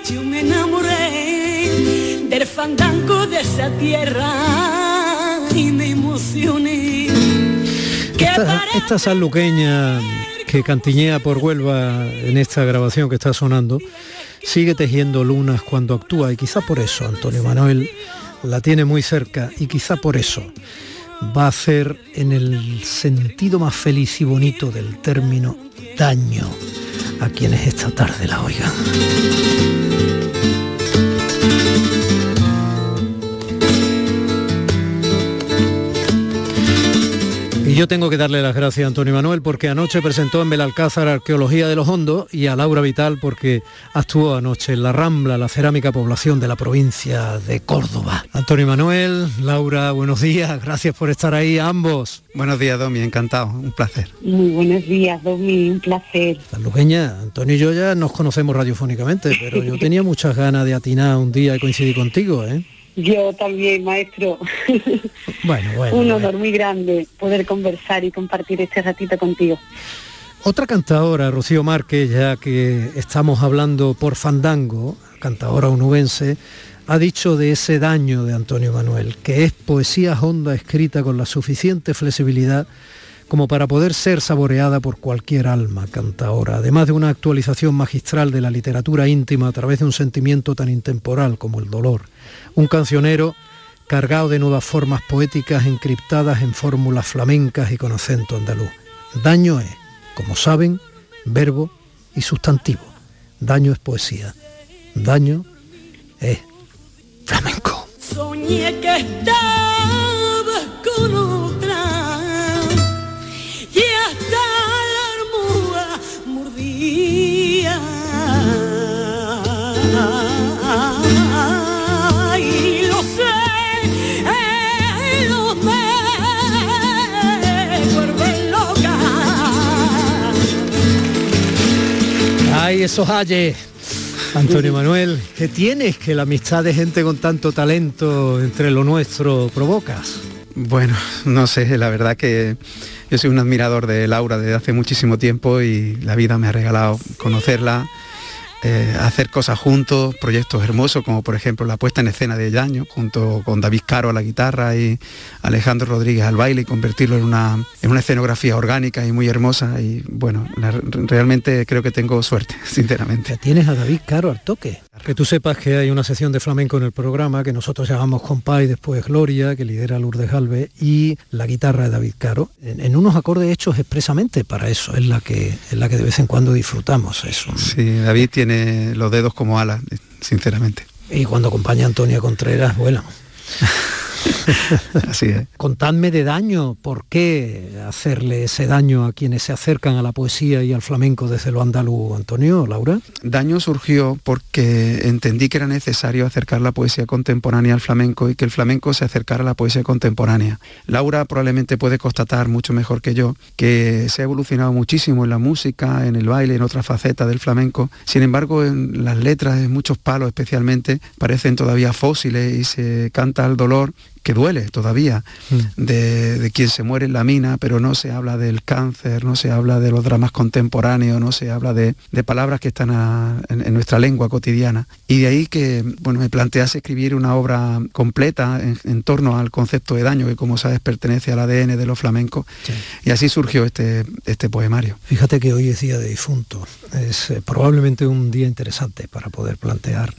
yo 0.09 0.23
me 0.23 0.41
enamoré 0.41 2.27
del 2.29 2.47
fandango 2.47 3.27
de 3.27 3.41
esa 3.41 3.71
tierra 3.79 5.39
y 5.55 5.73
me 5.73 5.91
emocioné. 5.91 7.07
Esta, 8.19 8.65
esta 8.75 8.99
sanluqueña 8.99 10.01
que 10.47 10.63
cantiñea 10.63 11.19
por 11.19 11.39
Huelva 11.39 12.07
en 12.07 12.37
esta 12.37 12.65
grabación 12.65 13.09
que 13.09 13.15
está 13.15 13.33
sonando, 13.33 13.79
sigue 14.43 14.75
tejiendo 14.75 15.25
lunas 15.25 15.63
cuando 15.63 15.95
actúa 15.95 16.33
y 16.33 16.37
quizá 16.37 16.61
por 16.61 16.79
eso 16.79 17.07
Antonio 17.07 17.43
Manuel 17.43 17.91
la 18.43 18.61
tiene 18.61 18.85
muy 18.85 19.03
cerca 19.03 19.51
y 19.59 19.67
quizá 19.67 19.97
por 19.97 20.17
eso 20.17 20.43
va 21.37 21.45
a 21.45 21.49
hacer 21.49 22.01
en 22.15 22.33
el 22.33 22.83
sentido 22.85 23.59
más 23.59 23.75
feliz 23.75 24.21
y 24.21 24.25
bonito 24.25 24.71
del 24.71 24.99
término 24.99 25.57
daño 25.97 26.49
a 27.21 27.29
quienes 27.29 27.67
esta 27.67 27.91
tarde 27.91 28.27
la 28.27 28.43
oigan. 28.43 28.73
Yo 37.81 37.89
tengo 37.89 38.11
que 38.11 38.19
darle 38.19 38.43
las 38.43 38.55
gracias 38.55 38.85
a 38.85 38.89
Antonio 38.89 39.15
Manuel 39.15 39.41
porque 39.41 39.71
anoche 39.71 40.03
presentó 40.03 40.43
en 40.43 40.51
Belalcázar 40.51 41.09
Arqueología 41.09 41.67
de 41.67 41.75
los 41.75 41.89
Hondos 41.89 42.27
y 42.31 42.47
a 42.47 42.55
Laura 42.55 42.83
Vital 42.83 43.17
porque 43.19 43.63
actuó 43.95 44.35
anoche 44.35 44.75
en 44.75 44.83
La 44.83 44.93
Rambla, 44.93 45.39
la 45.39 45.49
cerámica 45.49 45.91
población 45.91 46.41
de 46.41 46.49
la 46.49 46.57
provincia 46.57 47.39
de 47.39 47.61
Córdoba. 47.61 48.27
Antonio 48.35 48.67
Manuel, 48.67 49.29
Laura, 49.41 49.93
buenos 49.93 50.21
días, 50.21 50.63
gracias 50.63 50.95
por 50.95 51.09
estar 51.09 51.33
ahí 51.33 51.59
ambos. 51.59 52.23
Buenos 52.35 52.59
días, 52.59 52.79
Domi, 52.79 53.01
encantado, 53.01 53.47
un 53.47 53.73
placer. 53.73 54.11
Muy 54.21 54.51
buenos 54.51 54.85
días, 54.85 55.23
Domi, 55.23 55.71
un 55.71 55.81
placer. 55.81 56.39
Lujeña, 56.63 57.19
Antonio 57.19 57.55
y 57.55 57.59
yo 57.59 57.73
ya 57.73 57.95
nos 57.95 58.13
conocemos 58.13 58.55
radiofónicamente, 58.55 59.35
pero 59.41 59.63
yo 59.63 59.79
tenía 59.79 60.03
muchas 60.03 60.37
ganas 60.37 60.67
de 60.67 60.75
atinar 60.75 61.17
un 61.17 61.33
día 61.33 61.57
y 61.57 61.59
coincidir 61.59 61.95
contigo, 61.95 62.45
¿eh? 62.45 62.63
Yo 62.97 63.33
también, 63.33 63.85
maestro. 63.85 64.39
Bueno, 65.43 65.71
bueno. 65.75 65.97
Un 65.97 66.11
honor 66.11 66.37
muy 66.37 66.53
grande 66.53 67.07
poder 67.19 67.47
conversar 67.47 68.05
y 68.05 68.11
compartir 68.11 68.61
este 68.61 68.83
ratito 68.83 69.17
contigo. 69.17 69.59
Otra 70.43 70.67
cantadora, 70.67 71.31
Rocío 71.31 71.63
Márquez, 71.63 72.11
ya 72.11 72.37
que 72.37 72.91
estamos 72.95 73.43
hablando 73.43 73.95
por 73.95 74.17
fandango, 74.17 74.97
cantadora 75.19 75.69
unubense, 75.69 76.37
ha 76.87 76.99
dicho 76.99 77.37
de 77.37 77.53
ese 77.53 77.79
daño 77.79 78.25
de 78.25 78.35
Antonio 78.35 78.73
Manuel, 78.73 79.17
que 79.23 79.45
es 79.45 79.53
poesía 79.53 80.19
honda 80.21 80.55
escrita 80.55 81.03
con 81.03 81.17
la 81.17 81.25
suficiente 81.25 81.95
flexibilidad 81.95 82.67
como 83.29 83.47
para 83.47 83.69
poder 83.69 83.95
ser 83.95 84.21
saboreada 84.21 84.81
por 84.81 84.99
cualquier 84.99 85.47
alma 85.47 85.87
cantadora, 85.89 86.57
además 86.57 86.89
de 86.89 86.93
una 86.93 87.11
actualización 87.11 87.77
magistral 87.77 88.33
de 88.33 88.41
la 88.41 88.51
literatura 88.51 89.07
íntima 89.07 89.47
a 89.47 89.53
través 89.53 89.79
de 89.79 89.85
un 89.85 89.93
sentimiento 89.93 90.57
tan 90.57 90.69
intemporal 90.69 91.39
como 91.39 91.61
el 91.61 91.71
dolor. 91.71 92.03
Un 92.55 92.67
cancionero 92.67 93.35
cargado 93.87 94.29
de 94.29 94.39
nuevas 94.39 94.65
formas 94.65 95.03
poéticas 95.03 95.67
encriptadas 95.67 96.43
en 96.43 96.55
fórmulas 96.55 97.07
flamencas 97.07 97.73
y 97.73 97.77
con 97.77 97.93
acento 97.93 98.37
andaluz. 98.37 98.71
Daño 99.25 99.59
es, 99.59 99.71
como 100.15 100.37
saben, 100.37 100.81
verbo 101.25 101.71
y 102.15 102.23
sustantivo. 102.23 102.83
Daño 103.41 103.73
es 103.73 103.79
poesía. 103.79 104.35
Daño 104.95 105.45
es 106.21 106.39
flamenco. 107.27 107.89
Soñé 107.99 108.79
que 108.81 109.25
con 110.85 111.15
otra 111.15 112.61
y 113.75 113.81
hasta. 114.07 114.61
Ay, 132.71 132.85
esos 132.85 133.11
ayes. 133.11 133.57
Antonio 134.37 134.73
Manuel, 134.73 135.21
¿qué 135.37 135.49
tienes 135.49 135.99
que 135.99 136.15
la 136.15 136.23
amistad 136.23 136.63
de 136.63 136.73
gente 136.73 137.03
con 137.03 137.17
tanto 137.17 137.51
talento 137.51 138.41
entre 138.41 138.71
lo 138.71 138.85
nuestro 138.85 139.51
provocas? 139.53 140.21
Bueno, 140.55 140.95
no 141.25 141.49
sé, 141.49 141.77
la 141.77 141.89
verdad 141.89 142.17
que 142.17 142.57
yo 143.11 143.19
soy 143.19 143.29
un 143.29 143.41
admirador 143.41 143.89
de 143.89 144.07
Laura 144.07 144.39
desde 144.39 144.55
hace 144.55 144.73
muchísimo 144.73 145.19
tiempo 145.19 145.61
y 145.61 145.97
la 145.97 146.15
vida 146.15 146.39
me 146.39 146.47
ha 146.47 146.53
regalado 146.53 147.01
conocerla, 147.17 147.89
eh, 148.63 148.97
hacer 149.01 149.31
cosas 149.31 149.59
juntos, 149.59 150.15
proyectos 150.21 150.63
hermosos 150.63 151.03
como 151.05 151.23
por 151.23 151.35
ejemplo 151.35 151.67
la 151.67 151.77
puesta 151.77 152.01
en 152.01 152.09
escena 152.09 152.37
de 152.37 152.51
Yaño 152.51 152.87
junto 152.89 153.43
con 153.45 153.61
David 153.61 153.81
Caro 153.87 154.11
a 154.11 154.13
la 154.13 154.23
guitarra 154.23 154.77
y 154.77 154.99
Alejandro 155.43 155.87
Rodríguez 155.87 156.25
al 156.25 156.37
baile 156.37 156.63
y 156.63 156.65
convertirlo 156.65 157.17
en 157.17 157.25
una, 157.25 157.65
en 157.83 157.91
una 157.91 158.01
escenografía 158.01 158.57
orgánica 158.57 159.07
y 159.07 159.13
muy 159.13 159.29
hermosa 159.29 159.81
y 159.81 160.03
bueno, 160.09 160.47
realmente 160.57 161.65
creo 161.67 161.83
que 161.83 161.91
tengo 161.91 162.23
suerte, 162.23 162.55
sinceramente. 162.65 163.39
Tienes 163.39 163.69
a 163.69 163.75
David 163.75 164.01
Caro 164.07 164.31
al 164.31 164.43
toque. 164.43 164.81
Que 165.05 165.15
tú 165.15 165.25
sepas 165.25 165.57
que 165.57 165.77
hay 165.77 165.91
una 165.91 166.05
sección 166.05 166.31
de 166.31 166.41
flamenco 166.41 166.77
en 166.77 166.85
el 166.85 166.93
programa 166.93 167.43
que 167.43 167.53
nosotros 167.53 167.89
llamamos 167.89 168.23
Compay, 168.23 168.67
después 168.67 169.05
Gloria, 169.05 169.57
que 169.57 169.65
lidera 169.65 169.99
Lourdes 169.99 170.31
Galvez, 170.31 170.71
y 170.81 171.17
la 171.31 171.47
guitarra 171.47 171.85
de 171.85 171.91
David 171.91 172.15
Caro, 172.19 172.51
en, 172.63 172.81
en 172.81 172.97
unos 172.97 173.17
acordes 173.17 173.51
hechos 173.51 173.79
expresamente 173.79 174.45
para 174.45 174.69
eso, 174.69 174.95
es 174.95 175.07
la 175.07 175.21
que, 175.21 175.49
es 175.49 175.73
la 175.73 175.89
que 175.89 175.97
de 175.97 176.05
vez 176.05 176.19
en 176.19 176.27
cuando 176.27 176.53
disfrutamos 176.53 177.25
eso. 177.25 177.51
Sí, 177.57 177.99
David 177.99 178.31
tiene 178.31 178.95
los 178.95 179.11
dedos 179.11 179.35
como 179.35 179.59
alas, 179.59 179.81
sinceramente. 180.21 180.85
Y 181.11 181.25
cuando 181.25 181.49
acompaña 181.49 181.85
a 181.85 181.87
Antonia 181.87 182.21
Contreras, 182.21 182.77
bueno. 182.77 183.03
Así 185.09 185.27
es. 185.27 185.47
Contadme 185.57 186.11
de 186.11 186.25
daño, 186.25 186.77
¿por 186.81 187.05
qué 187.09 187.81
hacerle 187.87 188.45
ese 188.45 188.67
daño 188.67 189.05
a 189.05 189.13
quienes 189.13 189.43
se 189.43 189.53
acercan 189.53 189.97
a 189.97 190.03
la 190.03 190.13
poesía 190.13 190.63
y 190.63 190.73
al 190.73 190.83
flamenco 190.83 191.29
desde 191.29 191.53
lo 191.53 191.63
andaluz, 191.63 192.17
Antonio, 192.17 192.67
Laura? 192.67 193.01
Daño 193.23 193.61
surgió 193.61 194.19
porque 194.23 195.09
entendí 195.09 195.49
que 195.49 195.59
era 195.59 195.67
necesario 195.67 196.27
acercar 196.27 196.61
la 196.61 196.73
poesía 196.73 197.07
contemporánea 197.07 197.75
al 197.75 197.81
flamenco 197.81 198.31
y 198.31 198.35
que 198.35 198.45
el 198.45 198.51
flamenco 198.51 198.95
se 198.95 199.05
acercara 199.05 199.43
a 199.43 199.47
la 199.47 199.55
poesía 199.55 199.83
contemporánea. 199.83 200.59
Laura 200.87 201.25
probablemente 201.25 201.79
puede 201.79 201.99
constatar 201.99 202.49
mucho 202.49 202.73
mejor 202.73 203.03
que 203.03 203.15
yo 203.15 203.37
que 203.57 204.09
se 204.09 204.23
ha 204.23 204.25
evolucionado 204.25 204.73
muchísimo 204.73 205.25
en 205.25 205.31
la 205.31 205.39
música, 205.39 206.07
en 206.07 206.17
el 206.17 206.29
baile, 206.29 206.55
en 206.55 206.63
otras 206.63 206.87
facetas 206.87 207.29
del 207.29 207.39
flamenco. 207.39 207.91
Sin 208.05 208.23
embargo, 208.23 208.65
en 208.65 209.05
las 209.05 209.17
letras, 209.17 209.59
en 209.59 209.73
muchos 209.73 209.99
palos 209.99 210.29
especialmente, 210.29 211.01
parecen 211.19 211.57
todavía 211.57 211.93
fósiles 211.93 212.55
y 212.55 212.65
se 212.65 213.11
canta 213.13 213.47
el 213.47 213.57
dolor 213.57 213.93
que 214.23 214.35
duele 214.35 214.63
todavía 214.69 215.25
de, 215.77 216.39
de 216.39 216.51
quien 216.51 216.69
se 216.69 216.83
muere 216.83 217.07
en 217.07 217.13
la 217.13 217.25
mina, 217.25 217.57
pero 217.59 217.81
no 217.81 217.95
se 217.95 218.11
habla 218.11 218.37
del 218.37 218.63
cáncer, 218.63 219.25
no 219.25 219.35
se 219.37 219.51
habla 219.51 219.81
de 219.81 219.91
los 219.91 220.05
dramas 220.05 220.31
contemporáneos, 220.31 221.21
no 221.21 221.33
se 221.33 221.51
habla 221.51 221.73
de, 221.73 221.95
de 222.13 222.25
palabras 222.25 222.61
que 222.61 222.69
están 222.69 222.91
a- 222.91 223.41
en, 223.49 223.67
en 223.67 223.75
nuestra 223.75 223.99
lengua 223.99 224.29
cotidiana. 224.29 224.87
Y 225.09 225.21
de 225.21 225.27
ahí 225.29 225.47
que 225.47 225.83
bueno, 226.01 226.21
me 226.21 226.29
plantease 226.29 226.79
escribir 226.79 227.15
una 227.15 227.35
obra 227.35 227.81
completa 227.93 228.61
en, 228.63 228.79
en 228.85 229.03
torno 229.03 229.39
al 229.39 229.51
concepto 229.51 229.95
de 229.95 230.03
daño, 230.03 230.27
que 230.27 230.37
como 230.37 230.57
sabes 230.59 230.81
pertenece 230.81 231.33
al 231.33 231.39
ADN 231.41 231.77
de 231.77 231.87
los 231.87 231.99
flamencos. 231.99 232.47
Y 233.05 233.11
así 233.11 233.29
surgió 233.29 233.65
este, 233.65 234.05
este 234.27 234.49
poemario. 234.51 234.99
Fíjate 235.05 235.41
que 235.41 235.53
hoy 235.53 235.69
es 235.69 235.81
día 235.81 235.99
de 235.99 236.09
difunto. 236.09 236.67
Es 236.93 237.31
eh, 237.31 237.41
probablemente 237.45 238.07
un 238.07 238.31
día 238.31 238.47
interesante 238.47 239.09
para 239.09 239.31
poder 239.31 239.57
plantear 239.57 240.15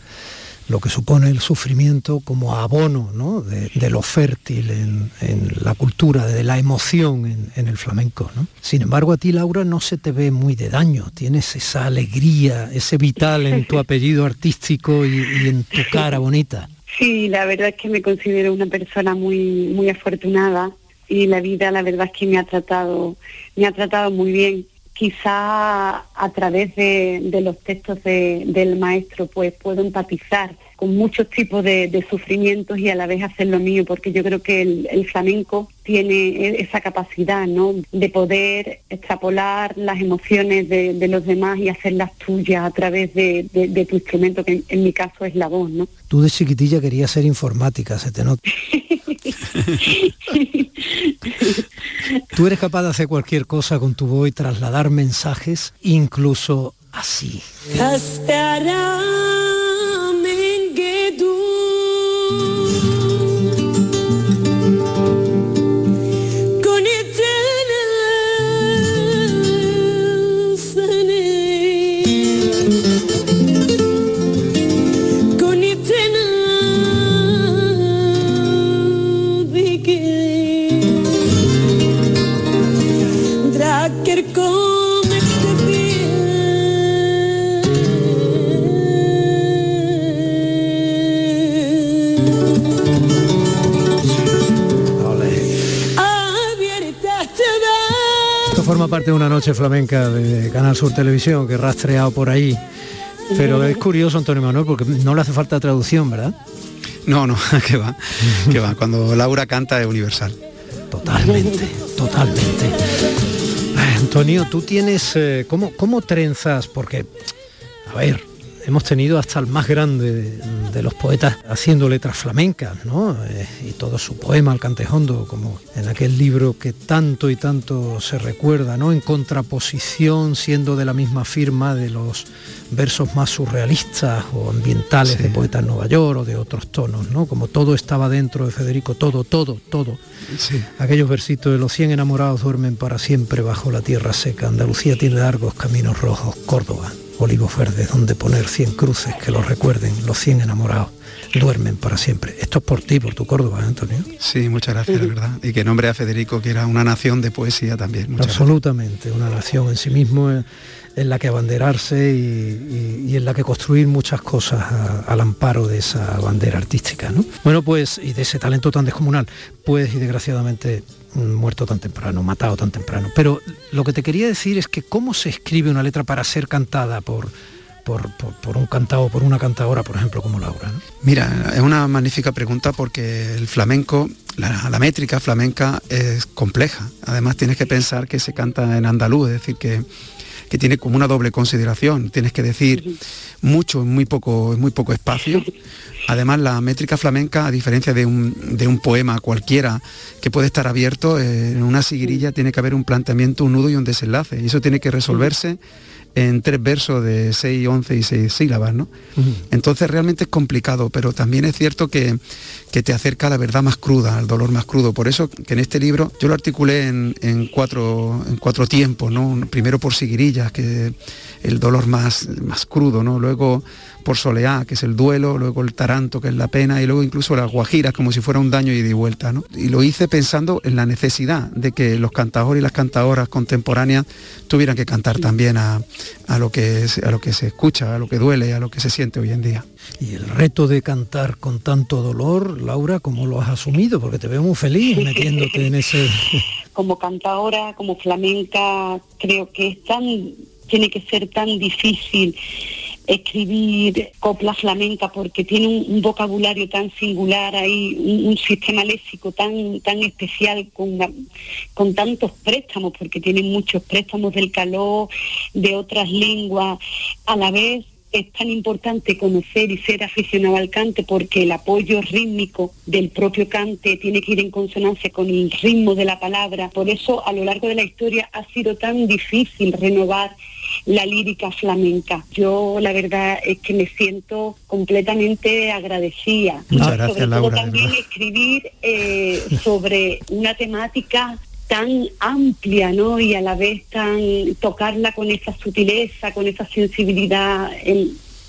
lo 0.71 0.79
que 0.79 0.89
supone 0.89 1.29
el 1.29 1.39
sufrimiento 1.39 2.21
como 2.21 2.55
abono 2.55 3.11
¿no? 3.13 3.41
de, 3.41 3.89
lo 3.89 4.01
fértil 4.01 4.71
en, 4.71 5.51
la 5.61 5.75
cultura, 5.75 6.25
de 6.25 6.43
la 6.43 6.57
emoción 6.57 7.51
en, 7.55 7.67
el 7.67 7.77
flamenco. 7.77 8.31
¿no? 8.35 8.47
Sin 8.61 8.81
embargo, 8.81 9.11
a 9.11 9.17
ti, 9.17 9.31
Laura, 9.31 9.63
no 9.65 9.79
se 9.79 9.97
te 9.97 10.11
ve 10.11 10.31
muy 10.31 10.55
de 10.55 10.69
daño, 10.69 11.11
tienes 11.13 11.55
esa 11.55 11.85
alegría, 11.85 12.71
ese 12.73 12.97
vital 12.97 13.45
en 13.45 13.65
tu 13.65 13.77
apellido 13.83 14.25
artístico 14.25 15.05
y, 15.05 15.17
y 15.43 15.47
en 15.49 15.63
tu 15.63 15.81
cara 15.91 16.17
bonita. 16.17 16.69
Sí, 16.97 17.27
la 17.29 17.45
verdad 17.45 17.69
es 17.69 17.75
que 17.75 17.89
me 17.89 18.01
considero 18.01 18.53
una 18.53 18.65
persona 18.65 19.13
muy, 19.13 19.71
muy 19.73 19.89
afortunada 19.89 20.71
y 21.07 21.27
la 21.27 21.41
vida 21.41 21.71
la 21.71 21.81
verdad 21.81 22.07
es 22.07 22.17
que 22.17 22.25
me 22.25 22.37
ha 22.37 22.43
tratado, 22.43 23.17
me 23.55 23.65
ha 23.65 23.71
tratado 23.71 24.11
muy 24.11 24.31
bien. 24.31 24.65
Quizá 25.01 26.05
a 26.13 26.29
través 26.31 26.75
de, 26.75 27.41
los 27.41 27.57
textos 27.57 28.03
del 28.03 28.77
maestro 28.77 29.25
pues 29.25 29.51
puedo 29.51 29.81
empatizar 29.81 30.55
con 30.75 30.95
muchos 30.95 31.27
tipos 31.27 31.63
de, 31.63 32.05
sufrimientos 32.07 32.77
y 32.77 32.91
a 32.91 32.93
la 32.93 33.07
vez 33.07 33.23
hacer 33.23 33.47
lo 33.47 33.57
mío, 33.57 33.83
porque 33.83 34.11
yo 34.11 34.23
creo 34.23 34.43
que 34.43 34.61
el, 34.61 35.09
flamenco 35.09 35.69
tiene 35.81 36.13
e, 36.13 36.61
esa 36.61 36.81
capacidad 36.81 37.47
¿no? 37.47 37.73
de 37.91 38.09
poder 38.09 38.81
extrapolar 38.91 39.75
las 39.75 39.99
emociones 39.99 40.69
de, 40.69 41.07
los 41.07 41.25
demás 41.25 41.57
y 41.57 41.69
hacerlas 41.69 42.15
tuyas 42.19 42.63
a 42.63 42.69
través 42.69 43.11
de, 43.15 43.47
tu 43.89 43.95
instrumento, 43.95 44.45
que 44.45 44.61
en, 44.69 44.83
mi 44.83 44.93
caso 44.93 45.25
es 45.25 45.33
la 45.33 45.47
voz. 45.47 45.71
¿no? 45.71 45.87
Tú 46.07 46.21
de 46.21 46.29
chiquitilla 46.29 46.79
querías 46.79 47.09
ser 47.09 47.25
informática, 47.25 47.97
se 47.97 48.11
te 48.11 48.23
nota. 48.23 48.43
Tú 52.35 52.47
eres 52.47 52.59
capaz 52.59 52.83
de 52.83 52.89
hacer 52.89 53.07
cualquier 53.07 53.47
cosa 53.47 53.79
con 53.79 53.95
tu 53.95 54.07
voz 54.07 54.27
y 54.27 54.31
trasladar 54.31 54.89
mensajes, 54.89 55.73
incluso 55.81 56.73
así. 56.91 57.41
Forma 98.61 98.87
parte 98.87 99.07
de 99.07 99.13
una 99.13 99.29
noche 99.29 99.53
flamenca 99.53 100.09
de 100.09 100.49
Canal 100.49 100.75
Sur 100.75 100.93
Televisión 100.93 101.47
que 101.47 101.53
he 101.53 101.57
rastreado 101.57 102.11
por 102.11 102.29
ahí. 102.29 102.57
Pero 103.37 103.63
es 103.63 103.77
curioso, 103.77 104.17
Antonio 104.17 104.41
Manuel, 104.41 104.65
porque 104.65 104.83
no 104.85 105.15
le 105.15 105.21
hace 105.21 105.31
falta 105.31 105.59
traducción, 105.59 106.09
¿verdad? 106.09 106.33
No, 107.07 107.25
no, 107.25 107.37
que 107.67 107.77
va, 107.77 107.95
que 108.51 108.59
va. 108.59 108.75
Cuando 108.75 109.15
Laura 109.15 109.45
canta 109.45 109.79
es 109.79 109.87
universal. 109.87 110.33
Totalmente, 110.89 111.65
totalmente. 111.95 112.69
Antonio, 113.97 114.45
tú 114.49 114.61
tienes, 114.61 115.13
eh, 115.15 115.45
¿cómo, 115.47 115.71
¿cómo 115.77 116.01
trenzas? 116.01 116.67
Porque, 116.67 117.05
a 117.93 117.97
ver, 117.97 118.21
hemos 118.65 118.83
tenido 118.83 119.17
hasta 119.17 119.39
el 119.39 119.47
más 119.47 119.67
grande 119.67 120.39
de, 120.71 120.81
los 120.81 120.93
poetas 120.93 121.37
haciendo 121.47 121.87
letras 121.87 122.17
flamencas, 122.17 122.85
¿no? 122.85 123.15
Eh, 123.25 123.47
y 123.67 123.71
todo 123.73 123.99
su 123.99 124.17
poema, 124.17 124.53
El 124.53 124.59
Cantejondo, 124.59 125.27
como 125.27 125.59
en 125.75 125.87
aquel 125.87 126.17
libro 126.17 126.57
que 126.57 126.73
tanto 126.73 127.29
y 127.29 127.35
tanto 127.35 127.99
se 128.01 128.17
recuerda, 128.17 128.77
¿no? 128.77 128.91
En 128.91 128.99
contraposición, 128.99 130.35
siendo 130.35 130.75
de 130.75 130.85
la 130.85 130.93
misma 130.93 131.23
firma 131.23 131.75
de 131.75 131.89
los 131.89 132.25
versos 132.71 133.15
más 133.15 133.29
surrealistas 133.29 134.25
o 134.33 134.49
ambientales 134.49 135.21
de 135.21 135.29
poetas 135.29 135.63
Nueva 135.63 135.87
York 135.87 136.21
o 136.21 136.25
de 136.25 136.35
otros 136.35 136.71
tonos, 136.71 137.11
¿no? 137.11 137.25
Como 137.27 137.47
todo 137.47 137.75
estaba 137.75 138.09
dentro 138.09 138.45
de 138.45 138.51
Federico, 138.51 138.95
todo, 138.95 139.23
todo, 139.23 139.59
todo. 139.69 139.97
Aquellos 140.79 141.09
versitos 141.09 141.51
de 141.51 141.59
los 141.59 141.73
cien 141.73 141.91
enamorados 141.91 142.41
duermen 142.41 142.75
para 142.75 142.97
siempre 142.97 143.41
bajo 143.41 143.71
la 143.71 143.81
tierra 143.81 144.13
seca, 144.13 144.47
Andalucía 144.47 144.95
tiene 144.97 145.15
largos 145.15 145.53
caminos 145.53 146.01
rojos, 146.01 146.35
Córdoba 146.45 146.91
olivos 147.21 147.55
verdes 147.55 147.89
donde 147.89 148.15
poner 148.15 148.47
cien 148.47 148.71
cruces 148.71 149.15
que 149.15 149.31
lo 149.31 149.41
recuerden, 149.41 149.93
los 150.05 150.17
cien 150.17 150.41
enamorados 150.41 150.89
duermen 151.39 151.77
para 151.77 151.97
siempre. 151.97 152.35
Esto 152.39 152.59
es 152.59 152.65
por 152.65 152.81
ti, 152.81 152.99
por 152.99 153.13
tu 153.13 153.25
Córdoba, 153.25 153.59
¿eh, 153.61 153.65
Antonio. 153.67 153.97
Sí, 154.19 154.49
muchas 154.49 154.75
gracias, 154.75 154.99
de 154.99 155.07
verdad. 155.07 155.39
Y 155.43 155.53
que 155.53 155.63
nombre 155.63 155.87
a 155.87 155.93
Federico, 155.93 156.41
que 156.41 156.49
era 156.49 156.65
una 156.65 156.83
nación 156.83 157.21
de 157.21 157.31
poesía 157.31 157.77
también. 157.77 158.15
Absolutamente, 158.19 159.11
una 159.11 159.29
nación 159.29 159.69
en 159.69 159.77
sí 159.77 159.89
mismo 159.89 160.31
eh, 160.31 160.43
en 160.95 161.09
la 161.09 161.19
que 161.19 161.27
abanderarse 161.27 162.13
y, 162.13 163.15
en 163.15 163.25
la 163.25 163.33
que 163.33 163.43
construir 163.43 163.87
muchas 163.87 164.21
cosas 164.21 164.63
al 165.07 165.21
amparo 165.21 165.67
de 165.67 165.77
esa 165.77 166.19
bandera 166.19 166.57
artística. 166.57 167.11
¿no? 167.11 167.23
Bueno, 167.43 167.61
pues, 167.61 167.99
y 168.01 168.13
de 168.13 168.23
ese 168.23 168.39
talento 168.39 168.71
tan 168.71 168.85
descomunal, 168.85 169.27
pues, 169.63 169.93
y 169.93 169.99
desgraciadamente 169.99 170.83
muerto 171.15 171.65
tan 171.65 171.79
temprano, 171.79 172.23
matado 172.23 172.57
tan 172.57 172.71
temprano. 172.71 173.09
Pero 173.15 173.41
lo 173.71 173.83
que 173.83 173.93
te 173.93 174.03
quería 174.03 174.27
decir 174.27 174.57
es 174.57 174.67
que 174.67 174.81
cómo 174.81 175.13
se 175.13 175.29
escribe 175.29 175.69
una 175.69 175.83
letra 175.83 176.03
para 176.03 176.23
ser 176.23 176.47
cantada 176.47 177.01
por, 177.01 177.29
por, 177.83 178.57
un 178.57 178.65
cantado, 178.65 179.09
por 179.09 179.23
una 179.23 179.39
cantadora, 179.39 179.83
por 179.83 179.95
ejemplo, 179.95 180.21
como 180.21 180.39
Laura? 180.39 180.71
Mira, 181.01 181.51
es 181.53 181.59
una 181.59 181.87
magnífica 181.87 182.31
pregunta 182.31 182.71
porque 182.71 183.35
el 183.35 183.47
flamenco, 183.47 184.09
la, 184.37 184.79
métrica 184.79 185.19
flamenca 185.19 185.81
es 185.89 186.25
compleja. 186.25 186.89
Además 187.05 187.37
tienes 187.37 187.57
que 187.57 187.65
pensar 187.65 188.07
que 188.07 188.19
se 188.19 188.33
canta 188.33 188.77
en 188.77 188.85
andaluz, 188.85 189.29
es 189.29 189.33
decir, 189.33 189.55
que, 189.57 189.83
que 190.49 190.57
tiene 190.57 190.77
como 190.77 190.95
una 190.95 191.07
doble 191.07 191.31
consideración. 191.31 192.09
Tienes 192.09 192.33
que 192.33 192.43
decir 192.43 192.97
mucho 193.41 193.81
en 193.81 193.93
muy 193.93 194.05
poco, 194.05 194.53
en 194.53 194.59
muy 194.59 194.71
poco 194.71 194.93
espacio. 194.93 195.43
Además, 196.07 196.39
la 196.39 196.59
métrica 196.61 196.97
flamenca, 196.97 197.45
a 197.45 197.51
diferencia 197.51 197.93
de 197.93 198.05
un, 198.05 198.79
poema 198.83 199.19
cualquiera 199.19 199.81
que 200.21 200.31
puede 200.31 200.47
estar 200.47 200.67
abierto, 200.67 201.19
eh, 201.19 201.51
en 201.51 201.63
una 201.63 201.83
siguirilla 201.83 202.31
tiene 202.31 202.51
que 202.51 202.59
haber 202.59 202.73
un 202.73 202.83
planteamiento, 202.83 203.45
un 203.45 203.53
nudo 203.53 203.69
y 203.69 203.75
un 203.75 203.83
desenlace. 203.83 204.41
Y 204.41 204.47
eso 204.47 204.61
tiene 204.61 204.79
que 204.79 204.91
resolverse 204.91 205.57
en 206.15 206.41
tres 206.41 206.61
versos 206.61 207.03
de 207.03 207.33
6, 207.33 207.67
11 207.67 207.95
y 207.95 208.03
6 208.03 208.33
sílabas, 208.33 208.73
¿no? 208.73 208.87
Entonces 209.51 209.89
realmente 209.89 210.25
es 210.25 210.29
complicado, 210.29 210.89
pero 210.89 211.13
también 211.13 211.45
es 211.45 211.55
cierto 211.55 211.87
que, 211.87 212.17
te 212.71 212.93
acerca 212.93 213.27
a 213.27 213.29
la 213.29 213.37
verdad 213.37 213.63
más 213.63 213.77
cruda, 213.77 214.17
al 214.17 214.27
dolor 214.27 214.51
más 214.51 214.65
crudo. 214.65 214.93
Por 214.93 215.07
eso 215.07 215.29
que 215.29 215.53
en 215.53 215.59
este 215.59 215.79
libro 215.79 216.11
yo 216.21 216.27
lo 216.27 216.33
articulé 216.33 216.87
en, 216.87 217.49
cuatro, 217.51 218.23
en 218.27 218.37
cuatro 218.37 218.67
tiempos, 218.67 219.11
¿no? 219.11 219.45
Primero 219.49 219.79
por 219.79 219.93
siguirillas, 219.93 220.51
que 220.51 220.93
el 221.43 221.59
dolor 221.59 221.87
más, 221.87 222.27
más 222.41 222.65
crudo, 222.65 223.03
¿no? 223.03 223.19
Luego 223.19 223.63
por 224.01 224.17
soleá, 224.17 224.65
que 224.67 224.73
es 224.73 224.83
el 224.83 224.95
duelo, 224.95 225.37
luego 225.37 225.61
el 225.61 225.73
taranto, 225.73 226.19
que 226.19 226.29
es 226.29 226.33
la 226.33 226.47
pena, 226.47 226.81
y 226.81 226.85
luego 226.85 227.03
incluso 227.03 227.35
las 227.35 227.51
guajiras, 227.51 227.93
como 227.93 228.11
si 228.11 228.21
fuera 228.21 228.39
un 228.39 228.51
daño 228.51 228.73
y 228.73 228.81
de 228.81 228.93
vuelta. 228.93 229.31
¿no? 229.31 229.43
Y 229.55 229.69
lo 229.69 229.83
hice 229.83 230.07
pensando 230.07 230.61
en 230.63 230.75
la 230.75 230.85
necesidad 230.85 231.49
de 231.51 231.71
que 231.71 231.97
los 231.97 232.11
cantadores 232.11 232.61
y 232.61 232.63
las 232.63 232.71
cantadoras 232.71 233.29
contemporáneas 233.29 234.05
tuvieran 234.47 234.75
que 234.75 234.85
cantar 234.85 235.19
también 235.19 235.57
a, 235.57 235.81
lo 236.39 236.49
que 236.49 236.85
a 237.03 237.11
lo 237.11 237.19
que 237.19 237.33
se 237.33 237.47
escucha, 237.47 237.95
a 237.95 237.99
lo 237.99 238.07
que 238.07 238.17
duele, 238.17 238.53
a 238.53 238.59
lo 238.59 238.69
que 238.69 238.79
se 238.79 238.89
siente 238.89 239.19
hoy 239.19 239.31
en 239.31 239.41
día. 239.41 239.65
Y 239.99 240.15
el 240.15 240.27
reto 240.27 240.67
de 240.67 240.81
cantar 240.81 241.37
con 241.37 241.59
tanto 241.59 242.01
dolor, 242.01 242.61
Laura, 242.61 242.99
¿cómo 242.99 243.25
lo 243.25 243.41
has 243.41 243.49
asumido? 243.49 243.99
Porque 243.99 244.19
te 244.19 244.27
veo 244.27 244.41
muy 244.41 244.55
feliz 244.55 244.97
metiéndote 244.97 245.67
en 245.67 245.75
ese... 245.75 246.07
Como 246.73 246.97
cantadora, 246.97 247.75
como 247.75 247.97
flamenca, 247.97 248.97
creo 249.19 249.51
que 249.51 249.67
es 249.67 249.83
tan, 249.83 250.05
tiene 250.71 250.89
que 250.89 251.01
ser 251.01 251.27
tan 251.27 251.59
difícil 251.59 252.33
escribir 253.05 254.11
copla 254.19 254.53
flamenca 254.53 255.11
porque 255.11 255.43
tiene 255.43 255.67
un, 255.67 256.01
vocabulario 256.01 256.69
tan 256.69 256.89
singular 256.95 257.53
ahí, 257.55 257.95
un, 257.99 258.37
sistema 258.37 258.85
léxico 258.85 259.33
tan, 259.33 259.81
tan 259.81 260.01
especial 260.01 260.65
con, 260.71 260.97
con 261.73 261.93
tantos 261.93 262.31
préstamos, 262.43 262.93
porque 262.97 263.19
tiene 263.19 263.43
muchos 263.43 263.83
préstamos 263.83 264.33
del 264.33 264.49
calor, 264.51 265.09
de 265.53 265.75
otras 265.75 266.09
lenguas, 266.09 266.79
a 267.25 267.35
la 267.35 267.51
vez 267.51 267.85
es 268.11 268.31
tan 268.33 268.49
importante 268.49 269.17
conocer 269.17 269.71
y 269.71 269.77
ser 269.77 270.03
aficionado 270.03 270.57
al 270.57 270.69
cante 270.69 271.03
porque 271.03 271.43
el 271.43 271.51
apoyo 271.51 272.01
rítmico 272.01 272.73
del 272.85 273.09
propio 273.09 273.47
cante 273.47 273.97
tiene 273.97 274.21
que 274.21 274.33
ir 274.33 274.39
en 274.41 274.51
consonancia 274.51 275.09
con 275.11 275.29
el 275.29 275.49
ritmo 275.49 275.95
de 275.95 276.05
la 276.05 276.19
palabra. 276.19 276.69
Por 276.69 276.89
eso 276.89 277.25
a 277.25 277.31
lo 277.31 277.45
largo 277.45 277.67
de 277.69 277.75
la 277.75 277.83
historia 277.83 278.29
ha 278.33 278.43
sido 278.53 278.75
tan 278.75 279.07
difícil 279.07 279.71
renovar 279.73 280.35
la 280.85 281.05
lírica 281.05 281.51
flamenca. 281.51 282.25
Yo 282.31 282.77
la 282.79 282.93
verdad 282.93 283.37
es 283.45 283.59
que 283.59 283.73
me 283.73 283.87
siento 283.87 284.55
completamente 284.67 285.71
agradecida. 285.71 286.63
Muchas 286.69 286.93
gracias, 286.97 287.17
sobre 287.17 287.27
Laura, 287.27 287.49
todo 287.55 287.61
también 287.65 287.91
escribir 287.99 288.71
eh, 288.81 289.41
sobre 289.63 290.19
una 290.29 290.53
temática 290.55 291.37
tan 291.67 292.05
amplia, 292.19 292.91
¿no? 292.91 293.19
Y 293.19 293.33
a 293.33 293.41
la 293.41 293.55
vez 293.55 293.83
tan 293.89 294.19
tocarla 294.59 295.13
con 295.13 295.31
esa 295.31 295.55
sutileza, 295.57 296.33
con 296.33 296.45
esa 296.47 296.67
sensibilidad. 296.67 297.65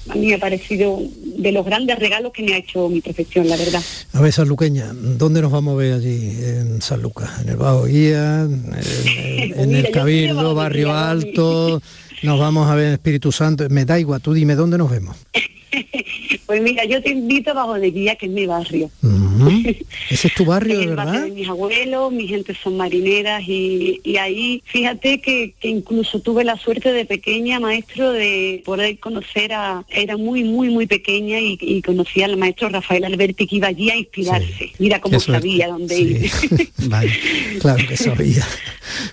a 0.08 0.14
mí 0.16 0.26
me 0.26 0.35
ha 0.35 0.38
parecido 0.40 1.00
de 1.24 1.52
los 1.52 1.64
grandes 1.64 1.96
regalos 2.00 2.32
que 2.32 2.42
me 2.42 2.54
ha 2.54 2.56
hecho 2.56 2.88
mi 2.88 3.00
profesión, 3.00 3.48
la 3.48 3.56
verdad. 3.56 3.80
A 4.12 4.20
ver, 4.20 4.32
Sanluqueña, 4.32 4.90
¿dónde 4.92 5.40
nos 5.40 5.52
vamos 5.52 5.74
a 5.74 5.76
ver 5.76 5.92
allí 5.92 6.32
en 6.42 6.82
San 6.82 7.00
Lucas? 7.00 7.30
¿En 7.42 7.50
el 7.50 7.56
Bajo 7.56 7.85
Guía? 7.85 8.40
¿En, 8.42 8.64
en- 8.74 9.52
en 9.61 9.68
Mira, 9.68 9.78
el 9.80 9.90
Cabildo, 9.92 10.54
Barrio 10.56 10.92
Alto? 10.92 11.80
¿Nos 12.22 12.38
vamos 12.38 12.70
a 12.70 12.74
ver 12.76 12.92
Espíritu 12.92 13.32
Santo? 13.32 13.66
Me 13.68 13.85
da 13.85 13.98
igual, 13.98 14.20
tú 14.20 14.32
dime, 14.32 14.54
¿dónde 14.54 14.78
nos 14.78 14.90
vemos? 14.90 15.16
Pues 16.46 16.61
mira, 16.62 16.85
yo 16.85 17.02
te 17.02 17.11
invito 17.11 17.50
a 17.50 17.54
Bajo 17.54 17.74
de 17.74 17.90
Guía, 17.90 18.16
que 18.16 18.26
es 18.26 18.32
mi 18.32 18.46
barrio. 18.46 18.90
¿Ese 20.11 20.28
es 20.28 20.35
tu 20.35 20.44
barrio, 20.44 20.80
Es 20.80 20.87
el 20.87 20.94
barrio 20.94 21.12
verdad? 21.12 21.26
de 21.26 21.32
mis 21.32 21.48
abuelos, 21.48 22.12
mi 22.12 22.28
gente 22.28 22.54
son 22.62 22.76
marineras 22.76 23.42
y, 23.46 24.00
y 24.04 24.16
ahí, 24.16 24.62
fíjate 24.66 25.20
que, 25.20 25.54
que 25.61 25.68
incluso 25.68 26.20
tuve 26.20 26.44
la 26.44 26.56
suerte 26.58 26.92
de 26.92 27.04
pequeña, 27.06 27.58
maestro, 27.61 28.12
de 28.12 28.62
poder 28.64 28.98
conocer 28.98 29.52
a, 29.52 29.85
era 29.88 30.16
muy, 30.16 30.44
muy, 30.44 30.68
muy 30.68 30.87
pequeña 30.87 31.40
y, 31.40 31.58
y 31.61 31.80
conocí 31.82 32.22
al 32.22 32.37
maestro 32.37 32.68
Rafael 32.68 33.04
Alberti 33.04 33.46
que 33.46 33.56
iba 33.56 33.68
allí 33.68 33.90
a 33.90 33.96
inspirarse. 33.96 34.72
Mira 34.78 35.00
cómo 35.00 35.18
sabía 35.20 35.68
dónde 35.68 35.96
Sí. 35.96 36.02
ir. 36.02 36.68
Vale. 36.88 37.12
Claro 37.61 37.87
que 37.88 37.96
sabía, 37.96 38.46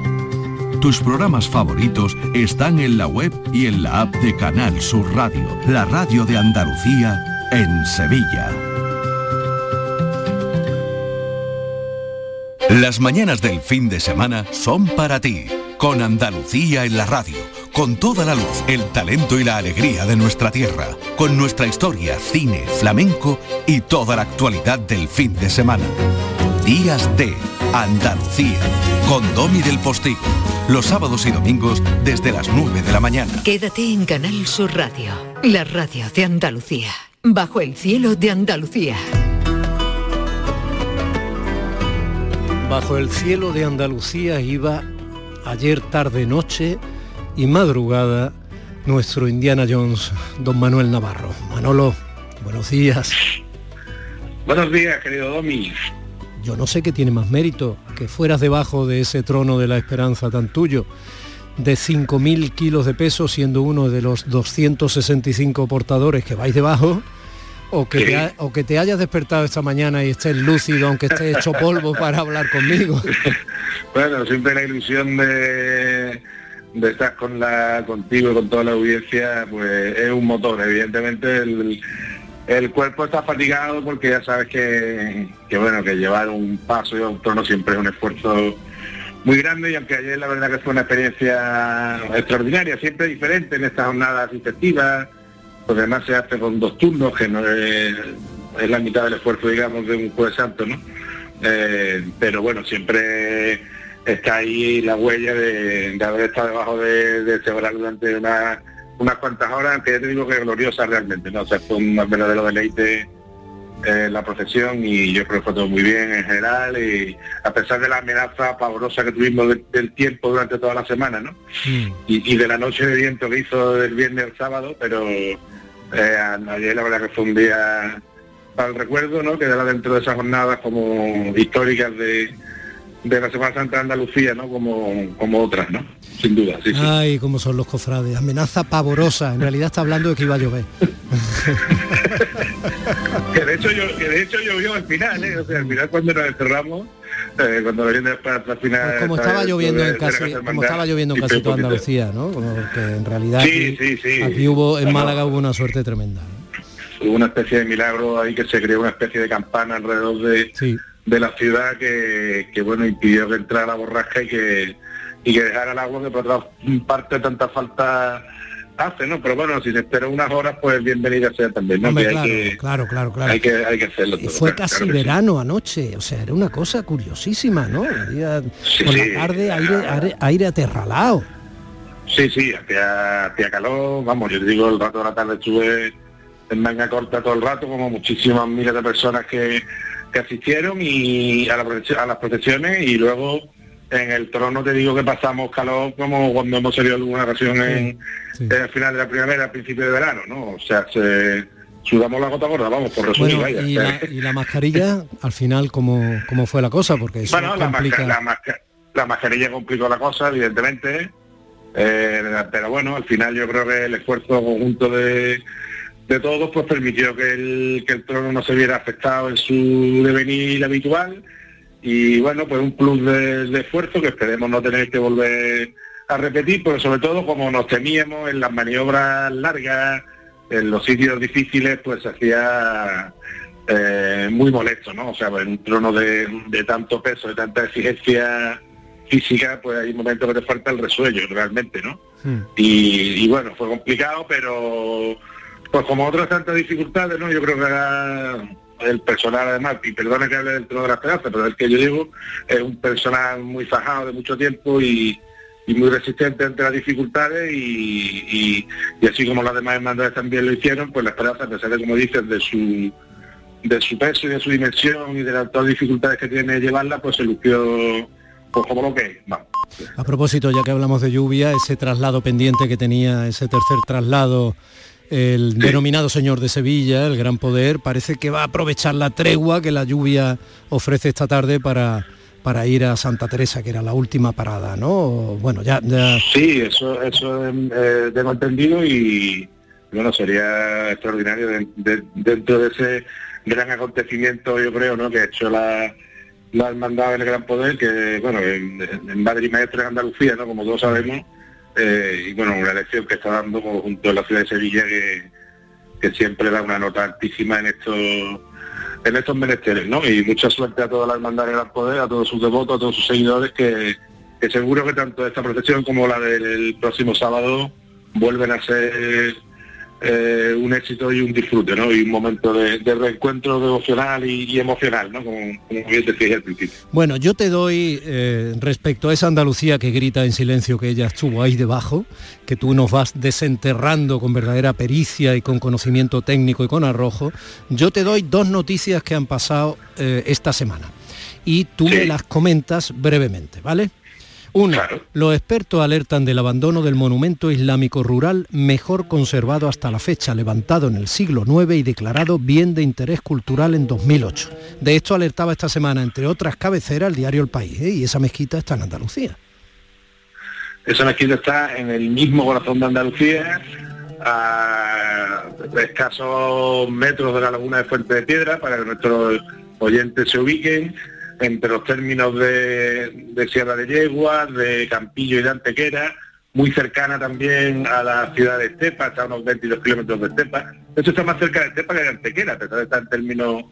Tus 0.81 0.99
programas 0.99 1.47
favoritos 1.47 2.17
están 2.33 2.79
en 2.79 2.97
la 2.97 3.05
web 3.05 3.31
y 3.53 3.67
en 3.67 3.83
la 3.83 4.01
app 4.01 4.15
de 4.15 4.35
Canal 4.35 4.81
Sur 4.81 5.13
Radio, 5.13 5.47
la 5.67 5.85
radio 5.85 6.25
de 6.25 6.39
Andalucía 6.39 7.23
en 7.51 7.85
Sevilla. 7.85 8.49
Las 12.67 12.99
mañanas 12.99 13.41
del 13.41 13.61
fin 13.61 13.89
de 13.89 13.99
semana 13.99 14.43
son 14.51 14.87
para 14.87 15.21
ti, 15.21 15.45
con 15.77 16.01
Andalucía 16.01 16.83
en 16.83 16.97
la 16.97 17.05
radio, 17.05 17.37
con 17.73 17.95
toda 17.97 18.25
la 18.25 18.33
luz, 18.33 18.63
el 18.67 18.83
talento 18.85 19.39
y 19.39 19.43
la 19.43 19.57
alegría 19.57 20.07
de 20.07 20.15
nuestra 20.15 20.49
tierra, 20.49 20.87
con 21.15 21.37
nuestra 21.37 21.67
historia, 21.67 22.17
cine, 22.17 22.65
flamenco 22.79 23.39
y 23.67 23.81
toda 23.81 24.15
la 24.15 24.23
actualidad 24.23 24.79
del 24.79 25.07
fin 25.07 25.35
de 25.35 25.51
semana. 25.51 25.85
Días 26.65 27.09
de 27.17 27.33
Andalucía, 27.73 28.59
con 29.09 29.23
Domi 29.33 29.61
del 29.63 29.79
Postigo, 29.79 30.19
los 30.69 30.85
sábados 30.85 31.25
y 31.25 31.31
domingos 31.31 31.81
desde 32.03 32.31
las 32.31 32.47
9 32.49 32.83
de 32.83 32.91
la 32.91 32.99
mañana. 32.99 33.33
Quédate 33.43 33.91
en 33.91 34.05
Canal 34.05 34.45
Sur 34.45 34.71
Radio, 34.75 35.11
la 35.43 35.63
radio 35.63 36.05
de 36.15 36.23
Andalucía, 36.23 36.91
bajo 37.23 37.61
el 37.61 37.75
cielo 37.75 38.15
de 38.15 38.29
Andalucía. 38.29 38.95
Bajo 42.69 42.97
el 42.97 43.09
cielo 43.09 43.51
de 43.53 43.65
Andalucía 43.65 44.39
iba 44.39 44.83
ayer 45.45 45.81
tarde 45.81 46.27
noche 46.27 46.77
y 47.35 47.47
madrugada 47.47 48.33
nuestro 48.85 49.27
Indiana 49.27 49.65
Jones, 49.67 50.11
don 50.39 50.59
Manuel 50.59 50.91
Navarro. 50.91 51.33
Manolo, 51.49 51.95
buenos 52.43 52.69
días. 52.69 53.11
Buenos 54.45 54.71
días, 54.71 55.01
querido 55.01 55.31
Domi. 55.31 55.73
Yo 56.43 56.57
no 56.57 56.65
sé 56.67 56.81
qué 56.81 56.91
tiene 56.91 57.11
más 57.11 57.29
mérito, 57.29 57.77
que 57.95 58.07
fueras 58.07 58.41
debajo 58.41 58.87
de 58.87 59.01
ese 59.01 59.21
trono 59.23 59.59
de 59.59 59.67
la 59.67 59.77
esperanza 59.77 60.29
tan 60.29 60.51
tuyo, 60.51 60.85
de 61.57 61.73
5.000 61.73 62.51
kilos 62.55 62.85
de 62.85 62.93
peso 62.95 63.27
siendo 63.27 63.61
uno 63.61 63.89
de 63.89 64.01
los 64.01 64.27
265 64.29 65.67
portadores 65.67 66.23
que 66.25 66.33
vais 66.35 66.53
debajo, 66.55 67.03
o 67.73 67.87
que, 67.87 68.05
te, 68.05 68.15
ha- 68.17 68.33
o 68.37 68.51
que 68.51 68.63
te 68.63 68.79
hayas 68.79 68.97
despertado 68.99 69.45
esta 69.45 69.61
mañana 69.61 70.03
y 70.03 70.09
estés 70.09 70.35
lúcido, 70.35 70.87
aunque 70.87 71.05
estés 71.05 71.37
hecho 71.37 71.51
polvo 71.59 71.93
para 71.93 72.19
hablar 72.19 72.49
conmigo. 72.49 73.01
Bueno, 73.93 74.25
siempre 74.25 74.55
la 74.55 74.63
ilusión 74.63 75.17
de, 75.17 76.21
de 76.73 76.91
estar 76.91 77.17
con 77.17 77.41
la 77.41 77.83
contigo 77.85 78.31
y 78.31 78.33
con 78.35 78.49
toda 78.49 78.63
la 78.63 78.71
audiencia, 78.71 79.45
pues 79.49 79.97
es 79.97 80.09
un 80.11 80.25
motor. 80.25 80.61
Evidentemente 80.61 81.39
el, 81.39 81.81
el 82.57 82.71
cuerpo 82.71 83.05
está 83.05 83.23
fatigado 83.23 83.83
porque 83.83 84.09
ya 84.09 84.23
sabes 84.23 84.47
que, 84.47 85.27
que 85.49 85.57
bueno, 85.57 85.83
que 85.83 85.95
llevar 85.95 86.29
un 86.29 86.57
paso 86.57 86.97
y 86.97 87.01
un 87.01 87.21
trono 87.21 87.43
siempre 87.45 87.73
es 87.73 87.79
un 87.79 87.87
esfuerzo 87.87 88.55
muy 89.23 89.37
grande 89.41 89.71
y 89.71 89.75
aunque 89.75 89.95
ayer 89.95 90.17
la 90.17 90.27
verdad 90.27 90.49
que 90.49 90.59
fue 90.59 90.71
una 90.71 90.81
experiencia 90.81 91.99
extraordinaria, 92.15 92.77
siempre 92.79 93.07
diferente 93.07 93.55
en 93.55 93.65
estas 93.65 93.85
jornadas 93.87 94.31
festivas, 94.43 95.07
porque 95.67 95.81
además 95.81 96.03
se 96.05 96.15
hace 96.15 96.39
con 96.39 96.59
dos 96.59 96.77
turnos, 96.77 97.15
que 97.15 97.27
no 97.27 97.47
es, 97.47 97.95
es 98.59 98.69
la 98.69 98.79
mitad 98.79 99.03
del 99.03 99.13
esfuerzo, 99.13 99.47
digamos, 99.49 99.85
de 99.87 99.95
un 99.95 100.09
jueves 100.11 100.35
santo, 100.35 100.65
¿no? 100.65 100.81
Eh, 101.43 102.03
pero 102.19 102.41
bueno, 102.41 102.63
siempre 102.65 103.61
está 104.05 104.37
ahí 104.37 104.81
la 104.81 104.95
huella 104.95 105.33
de, 105.35 105.97
de 105.97 106.05
haber 106.05 106.21
estado 106.29 106.47
debajo 106.49 106.77
de, 106.79 107.23
de 107.23 107.35
ese 107.35 107.51
durante 107.51 108.15
una- 108.15 108.61
unas 109.01 109.15
cuantas 109.17 109.51
horas, 109.51 109.81
que 109.83 109.91
ya 109.91 109.99
te 109.99 110.07
digo 110.07 110.27
que 110.27 110.39
gloriosa 110.39 110.85
realmente, 110.85 111.31
¿no? 111.31 111.41
O 111.41 111.45
sea, 111.45 111.59
fue 111.59 111.77
un 111.77 111.95
verdadero 111.95 112.43
deleite 112.45 113.09
eh, 113.85 114.09
la 114.11 114.23
procesión 114.23 114.85
y 114.85 115.11
yo 115.11 115.25
creo 115.25 115.39
que 115.39 115.45
fue 115.45 115.53
todo 115.53 115.67
muy 115.67 115.81
bien 115.81 116.13
en 116.13 116.23
general 116.23 116.77
y 116.77 117.17
a 117.43 117.51
pesar 117.51 117.79
de 117.81 117.89
la 117.89 117.97
amenaza 117.97 118.55
pavorosa 118.57 119.03
que 119.03 119.11
tuvimos 119.11 119.47
de- 119.49 119.65
del 119.71 119.93
tiempo 119.95 120.29
durante 120.29 120.59
toda 120.59 120.75
la 120.75 120.85
semana, 120.85 121.19
¿no? 121.19 121.33
y, 122.07 122.31
y 122.33 122.37
de 122.37 122.47
la 122.47 122.57
noche 122.59 122.85
de 122.85 122.95
viento 122.95 123.27
que 123.29 123.39
hizo 123.39 123.73
del 123.75 123.95
viernes 123.95 124.25
al 124.25 124.37
sábado, 124.37 124.75
pero 124.79 125.07
eh, 125.09 125.37
ayer 125.93 126.75
la 126.75 126.83
verdad 126.83 127.01
que 127.01 127.09
fue 127.09 127.23
un 127.23 127.33
día 127.35 128.01
para 128.55 128.69
el 128.69 128.75
recuerdo, 128.75 129.23
¿no? 129.23 129.39
Quedará 129.39 129.63
dentro 129.65 129.93
de 129.95 130.01
esas 130.01 130.15
jornadas 130.15 130.59
como 130.59 131.33
históricas 131.35 131.97
de, 131.97 132.33
de 133.03 133.19
la 133.19 133.31
Semana 133.31 133.53
Santa 133.53 133.77
de 133.77 133.81
Andalucía, 133.81 134.33
¿no? 134.35 134.47
Como, 134.47 135.15
como 135.17 135.43
otras, 135.43 135.69
¿no? 135.71 135.85
Sin 136.19 136.35
duda, 136.35 136.59
sí, 136.63 136.71
sí. 136.71 136.79
Ay, 136.81 137.17
cómo 137.19 137.39
son 137.39 137.57
los 137.57 137.65
cofrades. 137.65 138.15
Amenaza 138.15 138.63
pavorosa. 138.63 139.33
En 139.33 139.41
realidad 139.41 139.67
está 139.67 139.81
hablando 139.81 140.09
de 140.09 140.15
que 140.15 140.23
iba 140.23 140.35
a 140.35 140.37
llover. 140.37 140.65
Que 143.33 143.45
de 143.45 143.55
hecho 143.55 143.71
yo, 143.71 143.83
que 143.97 144.07
de 144.07 144.23
hecho 144.23 144.37
llovió 144.39 144.73
al 144.73 144.83
final, 144.83 145.23
¿eh? 145.23 145.37
O 145.37 145.45
sea, 145.45 145.59
al 145.59 145.67
final 145.67 145.89
cuando 145.89 146.13
nos 146.13 146.25
encerramos, 146.27 146.87
eh, 147.39 147.59
cuando 147.63 147.87
viene 147.87 148.11
para 148.15 148.43
la 148.45 148.55
final. 148.55 148.89
Pues 148.89 149.01
como 149.01 149.15
esta 149.15 149.27
estaba 149.27 149.45
lloviendo 149.45 149.85
en 149.85 149.97
casi, 149.97 150.33
como 150.33 150.63
estaba 150.63 150.85
lloviendo 150.85 151.15
en 151.15 151.21
casi 151.21 151.41
toda 151.41 151.55
Andalucía, 151.55 152.11
¿no? 152.13 152.31
Como 152.31 152.55
que 152.73 152.79
en 152.79 153.05
realidad 153.05 153.41
Sí, 153.43 153.49
aquí, 153.49 153.77
sí, 153.77 153.97
sí. 153.97 154.21
aquí 154.21 154.47
hubo, 154.47 154.79
en 154.79 154.91
Málaga 154.91 155.25
hubo 155.25 155.37
una 155.37 155.53
suerte 155.53 155.83
tremenda. 155.83 156.21
hubo 157.01 157.11
una 157.13 157.27
especie 157.27 157.59
de 157.59 157.65
milagro 157.65 158.21
ahí 158.21 158.35
que 158.35 158.43
se 158.45 158.61
creó 158.61 158.81
una 158.81 158.89
especie 158.89 159.21
de 159.21 159.29
campana 159.29 159.77
alrededor 159.77 160.21
de, 160.21 160.51
de 161.05 161.19
la 161.19 161.35
ciudad 161.35 161.77
que, 161.77 162.49
que, 162.53 162.61
bueno 162.61 162.85
impidió 162.85 163.27
que 163.27 163.35
entrara 163.35 163.67
la 163.67 163.75
borrasca 163.75 164.21
y 164.21 164.27
que 164.27 164.75
y 165.23 165.33
que 165.33 165.43
dejara 165.43 165.71
el 165.73 165.79
agua 165.79 166.01
que 166.03 166.09
por 166.11 166.25
otra 166.27 166.47
parte 166.87 167.19
tanta 167.19 167.47
falta 167.49 168.23
hace, 168.77 169.05
¿no? 169.05 169.21
Pero 169.21 169.35
bueno, 169.35 169.61
si 169.61 169.71
se 169.71 169.79
espera 169.79 170.07
unas 170.07 170.31
horas, 170.31 170.55
pues 170.59 170.83
bienvenida 170.83 171.31
sea 171.33 171.51
también, 171.51 171.81
¿no? 171.83 171.89
Hombre, 171.89 172.05
Que 172.05 172.09
hay 172.09 172.15
claro, 172.15 172.27
que- 172.27 172.57
claro, 172.57 172.87
claro, 172.87 173.13
claro. 173.13 173.31
Hay 173.31 173.39
que, 173.39 173.63
hay 173.65 173.77
que 173.77 173.85
hacerlo 173.85 174.15
Y 174.19 174.25
todo, 174.25 174.29
fue 174.31 174.55
claro, 174.55 174.63
casi 174.63 174.75
claro 174.77 174.91
sí. 174.91 174.97
verano 174.97 175.39
anoche, 175.39 175.95
o 175.95 176.01
sea, 176.01 176.23
era 176.23 176.33
una 176.33 176.49
cosa 176.49 176.81
curiosísima, 176.81 177.67
¿no? 177.67 177.83
Había- 177.83 178.41
Sí, 178.63 178.83
por 178.83 178.93
sí. 178.95 179.09
la 179.11 179.19
tarde 179.27 179.51
aire, 179.51 179.75
aire, 179.87 180.15
aire 180.19 180.45
aterralado. 180.47 181.23
Sí, 182.07 182.27
sí, 182.31 182.53
hacía, 182.55 183.25
hacía 183.25 183.51
calor, 183.51 184.03
vamos, 184.03 184.31
yo 184.31 184.39
te 184.39 184.45
digo, 184.45 184.67
el 184.69 184.79
rato 184.79 184.97
de 184.97 185.03
la 185.03 185.13
tarde 185.13 185.35
estuve 185.35 185.93
en 186.49 186.59
manga 186.61 186.89
corta 186.89 187.21
todo 187.21 187.35
el 187.35 187.41
rato, 187.43 187.67
como 187.67 187.89
muchísimas 187.91 188.47
miles 188.47 188.73
de 188.73 188.81
personas 188.81 189.25
que, 189.27 189.61
que 190.11 190.19
asistieron 190.19 190.77
y 190.81 191.49
a, 191.49 191.57
la 191.57 191.63
a 191.63 192.05
las 192.05 192.17
procesiones 192.17 192.81
y 192.87 192.95
luego 192.97 193.41
en 193.89 194.11
el 194.11 194.29
trono 194.31 194.63
te 194.63 194.71
digo 194.73 194.95
que 194.95 195.03
pasamos 195.03 195.51
calor 195.51 195.93
como 195.95 196.33
cuando 196.33 196.57
hemos 196.57 196.75
salido 196.75 196.95
alguna 196.95 197.23
ocasión 197.23 197.57
en, 197.61 197.99
en 198.39 198.51
el 198.51 198.69
final 198.69 198.93
de 198.93 198.99
la 198.99 199.09
primavera, 199.09 199.43
al 199.45 199.51
principio 199.51 199.85
de 199.85 199.91
verano, 199.91 200.21
¿no? 200.27 200.51
O 200.51 200.59
sea, 200.59 200.85
se, 200.93 201.45
sudamos 201.83 202.21
la 202.21 202.27
gota 202.29 202.47
gorda, 202.47 202.69
vamos, 202.69 202.91
por 202.91 203.07
resumir, 203.09 203.35
Bueno, 203.37 203.55
vaya. 203.57 203.67
y 203.67 203.73
la, 203.75 203.99
y 204.09 204.21
la 204.21 204.31
mascarilla, 204.33 205.03
al 205.21 205.31
final, 205.33 205.71
¿cómo, 205.71 206.21
cómo 206.29 206.45
fue 206.45 206.61
la 206.61 206.69
cosa? 206.69 206.95
Porque 206.97 207.23
eso 207.23 207.35
Bueno, 207.37 207.55
la, 207.57 207.65
complica... 207.71 207.97
masca- 207.97 208.07
la 208.07 208.21
masca- 208.21 208.61
la 208.93 209.05
mascarilla 209.05 209.51
complicó 209.51 209.89
la 209.89 209.97
cosa, 209.99 210.29
evidentemente, 210.29 211.11
eh, 211.75 212.23
pero 212.51 212.69
bueno, 212.69 212.95
al 212.95 213.03
final 213.05 213.33
yo 213.35 213.47
creo 213.47 213.65
que 213.67 213.85
el 213.85 213.93
esfuerzo 213.95 214.27
conjunto 214.43 214.89
de, 214.89 215.41
de 216.11 216.19
todos 216.19 216.49
pues 216.51 216.65
permitió 216.65 217.15
que 217.15 217.31
el, 217.31 217.83
que 217.87 217.93
el 217.93 218.05
trono 218.05 218.31
no 218.33 218.43
se 218.43 218.53
viera 218.53 218.75
afectado 218.75 219.29
en 219.29 219.37
su 219.37 220.03
devenir 220.03 220.63
habitual 220.63 221.23
y 221.81 222.19
bueno, 222.19 222.47
pues 222.47 222.61
un 222.61 222.75
plus 222.75 223.03
de, 223.03 223.45
de 223.45 223.59
esfuerzo 223.61 224.01
que 224.01 224.09
esperemos 224.09 224.49
no 224.49 224.61
tener 224.61 224.91
que 224.91 224.99
volver 224.99 225.73
a 226.09 226.17
repetir, 226.17 226.63
pero 226.63 226.79
sobre 226.79 226.99
todo 226.99 227.25
como 227.25 227.49
nos 227.49 227.67
temíamos 227.67 228.29
en 228.29 228.41
las 228.41 228.51
maniobras 228.51 229.31
largas, 229.31 230.03
en 230.49 230.69
los 230.69 230.85
sitios 230.85 231.19
difíciles, 231.19 231.79
pues 231.81 232.03
se 232.03 232.09
hacía 232.09 233.13
eh, 233.67 234.27
muy 234.29 234.51
molesto, 234.51 234.93
¿no? 234.93 235.11
O 235.11 235.15
sea, 235.15 235.29
en 235.29 235.47
un 235.47 235.63
trono 235.63 235.93
de, 235.93 236.27
de 236.47 236.63
tanto 236.65 237.01
peso, 237.01 237.29
de 237.29 237.35
tanta 237.35 237.63
exigencia 237.63 238.61
física, 239.07 239.59
pues 239.63 239.79
hay 239.79 239.93
momentos 239.93 240.27
que 240.27 240.41
te 240.41 240.45
falta 240.45 240.71
el 240.71 240.79
resuello 240.79 241.21
realmente, 241.29 241.81
¿no? 241.81 241.99
Y, 242.55 243.23
y 243.23 243.27
bueno, 243.27 243.55
fue 243.55 243.69
complicado, 243.69 244.25
pero 244.27 245.17
pues 245.71 245.85
como 245.85 246.07
otras 246.07 246.29
tantas 246.29 246.55
dificultades, 246.55 247.17
¿no? 247.19 247.31
Yo 247.31 247.41
creo 247.41 247.57
que 247.57 248.89
el 248.89 248.99
personal 249.01 249.47
además, 249.47 249.77
y 249.83 249.91
perdone 249.93 250.27
que 250.27 250.35
hable 250.35 250.51
dentro 250.53 250.81
de 250.81 250.87
la 250.87 250.93
esperanza, 250.95 251.29
pero 251.29 251.45
el 251.45 251.55
que 251.55 251.69
yo 251.69 251.77
llevo 251.77 252.09
es 252.47 252.61
un 252.61 252.75
personal 252.77 253.41
muy 253.41 253.65
fajado 253.65 254.07
de 254.07 254.13
mucho 254.13 254.37
tiempo 254.37 254.81
y, 254.81 255.19
muy 255.67 255.89
resistente 255.89 256.43
ante 256.43 256.63
las 256.63 256.73
dificultades 256.73 257.49
y, 257.53 258.67
así 259.09 259.25
como 259.25 259.41
las 259.41 259.53
demás 259.53 259.75
hermandades 259.75 260.13
también 260.13 260.45
lo 260.45 260.51
hicieron, 260.51 260.91
pues 260.91 261.05
la 261.05 261.11
esperanza, 261.11 261.45
a 261.45 261.47
pesar 261.47 261.69
de 261.69 261.79
como 261.79 261.95
dices, 261.95 262.27
de 262.27 262.41
su 263.79 263.97
peso 263.97 264.27
y 264.27 264.31
de 264.31 264.39
su 264.41 264.49
dimensión 264.49 265.15
y 265.15 265.23
de 265.23 265.31
las 265.31 265.49
todas 265.49 265.69
dificultades 265.69 266.17
que 266.17 266.27
tiene 266.27 266.59
llevarla, 266.59 267.01
pues 267.01 267.15
se 267.15 267.23
lució 267.23 268.05
pues 268.51 268.67
como 268.67 268.81
lo 268.81 268.93
que 268.93 269.05
es. 269.05 269.17
A 269.95 270.03
propósito, 270.03 270.51
ya 270.51 270.63
que 270.63 270.71
hablamos 270.71 271.01
de 271.01 271.11
lluvia, 271.11 271.51
ese 271.53 271.77
traslado 271.77 272.21
pendiente 272.21 272.67
que 272.67 272.75
tenía, 272.75 273.27
ese 273.27 273.47
tercer 273.47 273.77
traslado, 273.87 274.55
el 275.11 275.59
denominado 275.59 276.09
Señor 276.09 276.39
de 276.39 276.49
Sevilla, 276.49 277.05
el 277.05 277.17
Gran 277.17 277.37
Poder, 277.37 277.79
parece 277.79 278.15
que 278.15 278.29
va 278.29 278.41
a 278.41 278.45
aprovechar 278.45 278.95
la 278.95 279.09
tregua 279.09 279.61
que 279.61 279.71
la 279.71 279.83
lluvia 279.83 280.39
ofrece 280.69 281.09
esta 281.09 281.27
tarde 281.27 281.59
para 281.59 282.07
para 282.43 282.65
ir 282.65 282.83
a 282.85 282.97
Santa 282.97 283.27
Teresa, 283.27 283.61
que 283.61 283.69
era 283.69 283.81
la 283.81 283.93
última 283.93 284.31
parada, 284.31 284.75
¿no? 284.75 285.37
Bueno, 285.39 285.61
ya... 285.61 285.79
Sí, 286.33 286.61
eso, 286.61 287.01
eso 287.03 287.47
eh, 287.47 288.11
tengo 288.13 288.31
entendido 288.31 288.83
y 288.83 289.47
bueno, 289.91 290.11
sería 290.11 290.91
extraordinario 290.91 291.67
dentro 292.15 292.59
de 292.59 292.67
ese 292.69 293.05
gran 293.45 293.69
acontecimiento, 293.69 294.59
yo 294.59 294.73
creo, 294.73 294.97
¿no? 294.97 295.09
Que 295.09 295.19
ha 295.19 295.25
hecho 295.25 295.49
la, 295.49 295.93
la 296.53 296.69
hermandad 296.69 297.11
del 297.11 297.25
Gran 297.25 297.45
Poder, 297.45 297.77
que 297.77 298.19
bueno, 298.21 298.39
en, 298.39 298.81
en 298.81 299.23
Madrid 299.23 299.51
Maestra 299.51 299.83
en 299.83 299.87
Andalucía, 299.89 300.35
¿no? 300.35 300.47
Como 300.47 300.63
todos 300.63 300.81
sabemos, 300.81 301.23
eh, 301.75 302.25
y 302.27 302.33
bueno, 302.33 302.55
una 302.57 302.71
elección 302.71 303.05
que 303.07 303.15
está 303.15 303.31
dando 303.31 303.61
junto 303.61 304.09
a 304.09 304.13
la 304.13 304.23
ciudad 304.23 304.41
de 304.41 304.47
Sevilla 304.47 304.83
que, 304.85 305.31
que 306.01 306.11
siempre 306.11 306.49
da 306.49 306.61
una 306.61 306.79
nota 306.79 307.03
altísima 307.03 307.59
en 307.59 307.67
estos 307.67 307.97
en 309.03 309.15
estos 309.15 309.35
menesteres, 309.35 309.87
¿no? 309.87 310.07
Y 310.07 310.23
mucha 310.23 310.49
suerte 310.49 310.83
a 310.83 310.89
toda 310.89 311.07
la 311.07 311.13
hermandad 311.13 311.47
Gran 311.47 311.73
Poder, 311.73 311.99
a 312.01 312.07
todos 312.07 312.27
sus 312.27 312.41
devotos, 312.41 312.75
a 312.75 312.79
todos 312.79 312.95
sus 312.95 313.07
seguidores, 313.07 313.51
que, 313.51 313.95
que 314.39 314.49
seguro 314.49 314.85
que 314.85 314.93
tanto 314.93 315.25
esta 315.25 315.41
procesión 315.41 315.83
como 315.83 316.07
la 316.07 316.19
del 316.19 316.77
próximo 316.79 317.15
sábado 317.15 317.71
vuelven 318.13 318.51
a 318.51 318.61
ser 318.61 319.35
eh, 320.03 320.55
un 320.57 320.73
éxito 320.73 321.11
y 321.11 321.21
un 321.21 321.31
disfrute, 321.31 321.75
¿no? 321.75 321.91
Y 321.91 322.01
un 322.01 322.09
momento 322.09 322.51
de, 322.53 322.79
reencuentro 322.79 323.59
devocional 323.59 324.27
y, 324.27 324.59
emocional, 324.59 325.11
¿no? 325.11 325.23
Como, 325.23 325.37
bien 325.69 326.05
decía 326.05 326.37
al 326.37 326.43
principio. 326.43 326.75
Bueno, 326.91 327.17
yo 327.17 327.35
te 327.35 327.49
doy 327.49 328.01
eh, 328.03 328.55
respecto 328.59 329.09
a 329.09 329.13
esa 329.13 329.27
Andalucía 329.27 329.77
que 329.77 329.91
grita 329.91 330.25
en 330.25 330.31
silencio 330.31 330.79
que 330.79 330.89
ella 330.89 331.05
estuvo 331.05 331.43
ahí 331.43 331.55
debajo, 331.55 332.05
que 332.47 332.55
tú 332.55 332.73
nos 332.73 332.89
vas 332.89 333.13
desenterrando 333.13 334.19
con 334.19 334.33
verdadera 334.33 334.73
pericia 334.73 335.35
y 335.35 335.41
con 335.41 335.59
conocimiento 335.59 336.23
técnico 336.23 336.63
y 336.63 336.67
con 336.67 336.83
arrojo, 336.83 337.31
yo 337.69 337.91
te 337.91 338.03
doy 338.03 338.23
dos 338.23 338.47
noticias 338.47 339.03
que 339.03 339.13
han 339.13 339.27
pasado 339.27 339.77
eh, 339.97 340.23
esta 340.25 340.51
semana. 340.51 340.89
Y 341.45 341.65
tú 341.65 341.87
me 341.87 342.05
las 342.05 342.23
comentas 342.23 342.91
brevemente, 342.95 343.61
¿vale? 343.61 343.89
Uno, 344.53 344.81
los 345.13 345.33
expertos 345.33 345.81
alertan 345.81 346.25
del 346.25 346.37
abandono 346.37 346.81
del 346.81 346.95
monumento 346.95 347.51
islámico 347.51 348.03
rural 348.03 348.47
mejor 348.51 349.07
conservado 349.07 349.69
hasta 349.69 349.91
la 349.91 349.99
fecha, 349.99 350.35
levantado 350.35 350.89
en 350.89 350.97
el 350.97 351.07
siglo 351.07 351.45
IX 351.47 351.73
y 351.75 351.83
declarado 351.83 352.37
bien 352.37 352.73
de 352.73 352.81
interés 352.81 353.21
cultural 353.21 353.75
en 353.75 353.87
2008. 353.87 354.49
De 354.81 354.97
esto 354.97 355.15
alertaba 355.15 355.53
esta 355.53 355.69
semana, 355.69 356.03
entre 356.03 356.27
otras 356.27 356.57
cabeceras, 356.57 357.09
el 357.09 357.15
diario 357.15 357.41
El 357.41 357.47
País, 357.47 357.79
¿eh? 357.79 357.91
y 357.91 358.03
esa 358.03 358.19
mezquita 358.19 358.57
está 358.57 358.75
en 358.75 358.81
Andalucía. 358.83 359.37
Esa 360.85 361.05
mezquita 361.05 361.35
está 361.35 361.77
en 361.77 361.89
el 361.89 362.09
mismo 362.09 362.43
corazón 362.43 362.79
de 362.81 362.85
Andalucía, 362.87 363.61
a 364.19 365.45
escasos 365.81 366.89
metros 366.91 367.33
de 367.33 367.41
la 367.41 367.51
laguna 367.51 367.77
de 367.77 367.83
Fuente 367.85 368.15
de 368.15 368.23
Piedra, 368.23 368.59
para 368.59 368.77
que 368.77 368.85
nuestros 368.85 369.41
oyentes 369.79 370.29
se 370.29 370.39
ubiquen 370.39 370.93
entre 371.41 371.69
los 371.69 371.83
términos 371.83 372.37
de, 372.37 373.47
Sierra 373.51 373.75
de 373.75 373.87
Yegua, 373.87 374.45
de 374.45 374.87
Campillo 374.89 375.39
y 375.39 375.43
de 375.43 375.49
Antequera, 375.49 376.15
muy 376.53 376.71
cercana 376.71 377.17
también 377.17 377.87
a 377.87 378.03
la 378.03 378.33
ciudad 378.35 378.59
de 378.59 378.67
Estepa, 378.67 379.07
está 379.07 379.23
a 379.23 379.25
unos 379.25 379.43
22 379.43 379.79
kilómetros 379.83 380.19
de 380.21 380.27
Estepa. 380.27 380.73
Esto 380.95 381.09
está 381.09 381.23
más 381.23 381.39
cerca 381.39 381.61
de 381.61 381.67
Estepa 381.67 381.95
que 381.95 382.03
de 382.03 382.09
Antequera, 382.09 382.57
pero 382.59 382.81
está 382.81 382.97
en 382.99 383.07
términos, 383.07 383.63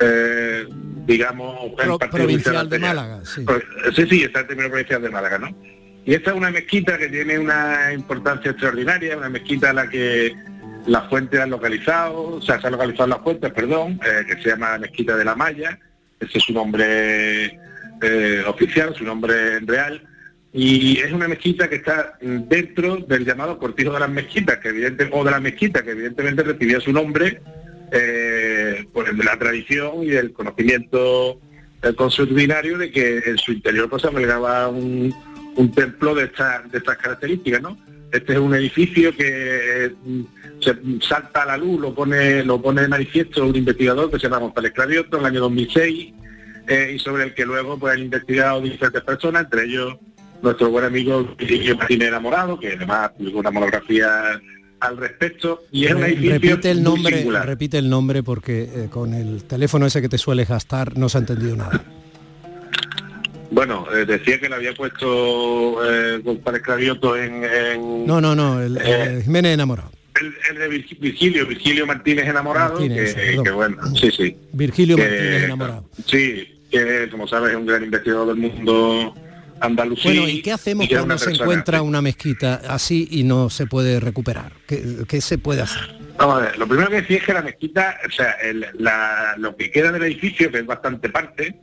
eh, 0.00 0.66
digamos, 1.06 1.72
provincial 2.10 2.68
de 2.68 2.78
Málaga. 2.78 3.20
Sí. 3.24 3.42
Pues, 3.42 3.62
sí, 3.94 4.06
sí, 4.08 4.22
está 4.24 4.40
en 4.40 4.46
términos 4.48 4.70
provincial 4.70 5.02
de 5.02 5.10
Málaga, 5.10 5.38
¿no? 5.38 5.56
Y 6.04 6.14
esta 6.14 6.30
es 6.30 6.36
una 6.36 6.50
mezquita 6.50 6.98
que 6.98 7.08
tiene 7.08 7.38
una 7.38 7.92
importancia 7.92 8.50
extraordinaria, 8.50 9.16
una 9.16 9.28
mezquita 9.28 9.70
a 9.70 9.72
la 9.72 9.88
que 9.88 10.34
las 10.86 11.08
fuentes 11.08 11.38
han 11.38 11.50
localizado, 11.50 12.22
o 12.22 12.42
sea, 12.42 12.60
se 12.60 12.66
han 12.66 12.72
localizado 12.72 13.08
las 13.08 13.20
fuentes, 13.20 13.52
perdón, 13.52 14.00
eh, 14.04 14.24
que 14.26 14.42
se 14.42 14.48
llama 14.48 14.78
Mezquita 14.78 15.16
de 15.16 15.24
la 15.24 15.36
Maya, 15.36 15.78
ese 16.22 16.38
es 16.38 16.44
su 16.44 16.52
nombre 16.52 17.58
eh, 18.02 18.42
oficial, 18.46 18.94
su 18.94 19.04
nombre 19.04 19.60
real, 19.60 20.02
y 20.52 20.98
es 20.98 21.12
una 21.12 21.28
mezquita 21.28 21.68
que 21.68 21.76
está 21.76 22.18
dentro 22.20 22.96
del 22.96 23.24
llamado 23.24 23.58
cortijo 23.58 23.92
de 23.92 24.00
las 24.00 24.10
mezquitas, 24.10 24.58
que 24.58 24.68
o 25.10 25.24
de 25.24 25.30
la 25.30 25.40
mezquita, 25.40 25.82
que 25.82 25.92
evidentemente 25.92 26.42
recibía 26.42 26.80
su 26.80 26.92
nombre 26.92 27.40
eh, 27.90 28.86
por 28.92 29.12
la 29.24 29.38
tradición 29.38 30.02
y 30.02 30.10
el 30.10 30.32
conocimiento 30.32 31.40
el 31.82 31.96
consuetudinario 31.96 32.78
de 32.78 32.90
que 32.90 33.18
en 33.26 33.38
su 33.38 33.52
interior 33.52 33.90
pues 33.90 34.04
albergaba 34.04 34.68
un, 34.68 35.12
templo 35.74 36.14
de, 36.14 36.26
de 36.26 36.78
estas 36.78 36.96
características, 36.96 37.60
¿no? 37.60 37.76
Este 38.12 38.34
es 38.34 38.38
un 38.38 38.54
edificio 38.54 39.16
que 39.16 39.90
mm, 40.04 40.20
se 40.60 40.76
salta 41.00 41.42
a 41.42 41.46
la 41.46 41.56
luz, 41.56 41.80
lo 41.80 41.94
pone, 41.94 42.44
lo 42.44 42.60
pone 42.60 42.82
de 42.82 42.88
manifiesto 42.88 43.46
un 43.46 43.56
investigador 43.56 44.10
que 44.10 44.18
se 44.18 44.24
llama 44.24 44.38
González 44.38 44.72
Cravioto 44.74 45.16
en 45.16 45.22
el 45.22 45.26
año 45.30 45.40
2006 45.40 46.12
eh, 46.68 46.92
y 46.94 46.98
sobre 46.98 47.24
el 47.24 47.34
que 47.34 47.46
luego 47.46 47.78
pues, 47.78 47.94
han 47.94 48.02
investigado 48.02 48.60
diferentes 48.60 49.02
personas, 49.02 49.44
entre 49.44 49.64
ellos 49.64 49.96
nuestro 50.42 50.70
buen 50.70 50.84
amigo 50.84 51.34
Virgilio 51.38 51.76
Martínez 51.76 52.08
Enamorado, 52.08 52.60
que 52.60 52.74
además 52.74 53.12
publicó 53.16 53.38
una 53.38 53.50
monografía 53.50 54.40
al 54.80 54.96
respecto 54.96 55.62
y 55.70 55.86
es 55.86 55.94
un 55.94 56.02
edificio 56.02 56.32
repite 56.32 56.70
el 56.72 56.82
nombre 56.82 57.24
repite 57.44 57.78
el 57.78 57.88
nombre 57.88 58.24
porque 58.24 58.62
eh, 58.62 58.88
con 58.90 59.14
el 59.14 59.44
teléfono 59.44 59.86
ese 59.86 60.02
que 60.02 60.08
te 60.08 60.18
suele 60.18 60.44
gastar 60.44 60.98
no 60.98 61.08
se 61.08 61.18
ha 61.18 61.20
entendido 61.20 61.54
nada 61.54 61.84
bueno, 63.52 63.86
eh, 63.94 64.06
decía 64.06 64.40
que 64.40 64.48
le 64.48 64.54
había 64.54 64.72
puesto 64.72 65.84
eh, 65.84 66.18
González 66.24 66.62
Cravioto 66.62 67.16
en, 67.16 68.06
No, 68.06 68.18
no, 68.18 68.34
no, 68.34 68.62
el, 68.62 68.78
eh, 68.82 69.20
Jiménez 69.24 69.52
enamorado. 69.52 69.92
El, 70.48 70.58
de 70.58 70.68
Virgilio, 70.68 71.46
Virgilio 71.46 71.86
Martínez 71.86 72.26
enamorado, 72.26 72.78
que, 72.78 73.50
bueno, 73.50 73.76
sí, 73.94 74.10
sí. 74.10 74.36
Virgilio 74.52 74.96
Martínez 74.96 75.44
enamorado. 75.44 75.84
Sí, 76.06 76.62
que 76.70 77.08
como 77.10 77.28
sabes 77.28 77.50
es 77.50 77.56
un 77.56 77.66
gran 77.66 77.84
investigador 77.84 78.28
del 78.28 78.36
mundo 78.36 79.14
andalusí. 79.60 80.08
Bueno, 80.08 80.28
¿y 80.28 80.40
qué 80.40 80.52
hacemos 80.52 80.88
cuando 80.88 81.18
se 81.18 81.32
encuentra 81.32 81.82
una 81.82 82.00
mezquita 82.00 82.62
así 82.68 83.06
y 83.10 83.24
no 83.24 83.50
se 83.50 83.66
puede 83.66 84.00
recuperar? 84.00 84.52
¿Qué, 84.66 85.20
se 85.20 85.36
puede 85.36 85.60
hacer? 85.60 85.94
Vamos 86.16 86.36
a 86.36 86.46
ver, 86.46 86.58
lo 86.58 86.66
primero 86.66 86.88
que 86.88 87.02
decía 87.02 87.18
es 87.18 87.24
que 87.24 87.34
la 87.34 87.42
mezquita, 87.42 87.98
o 88.06 88.10
sea, 88.10 88.34
lo 89.36 89.56
que 89.56 89.70
queda 89.70 89.92
del 89.92 90.04
edificio, 90.04 90.50
que 90.50 90.58
es 90.58 90.66
bastante 90.66 91.10
parte, 91.10 91.54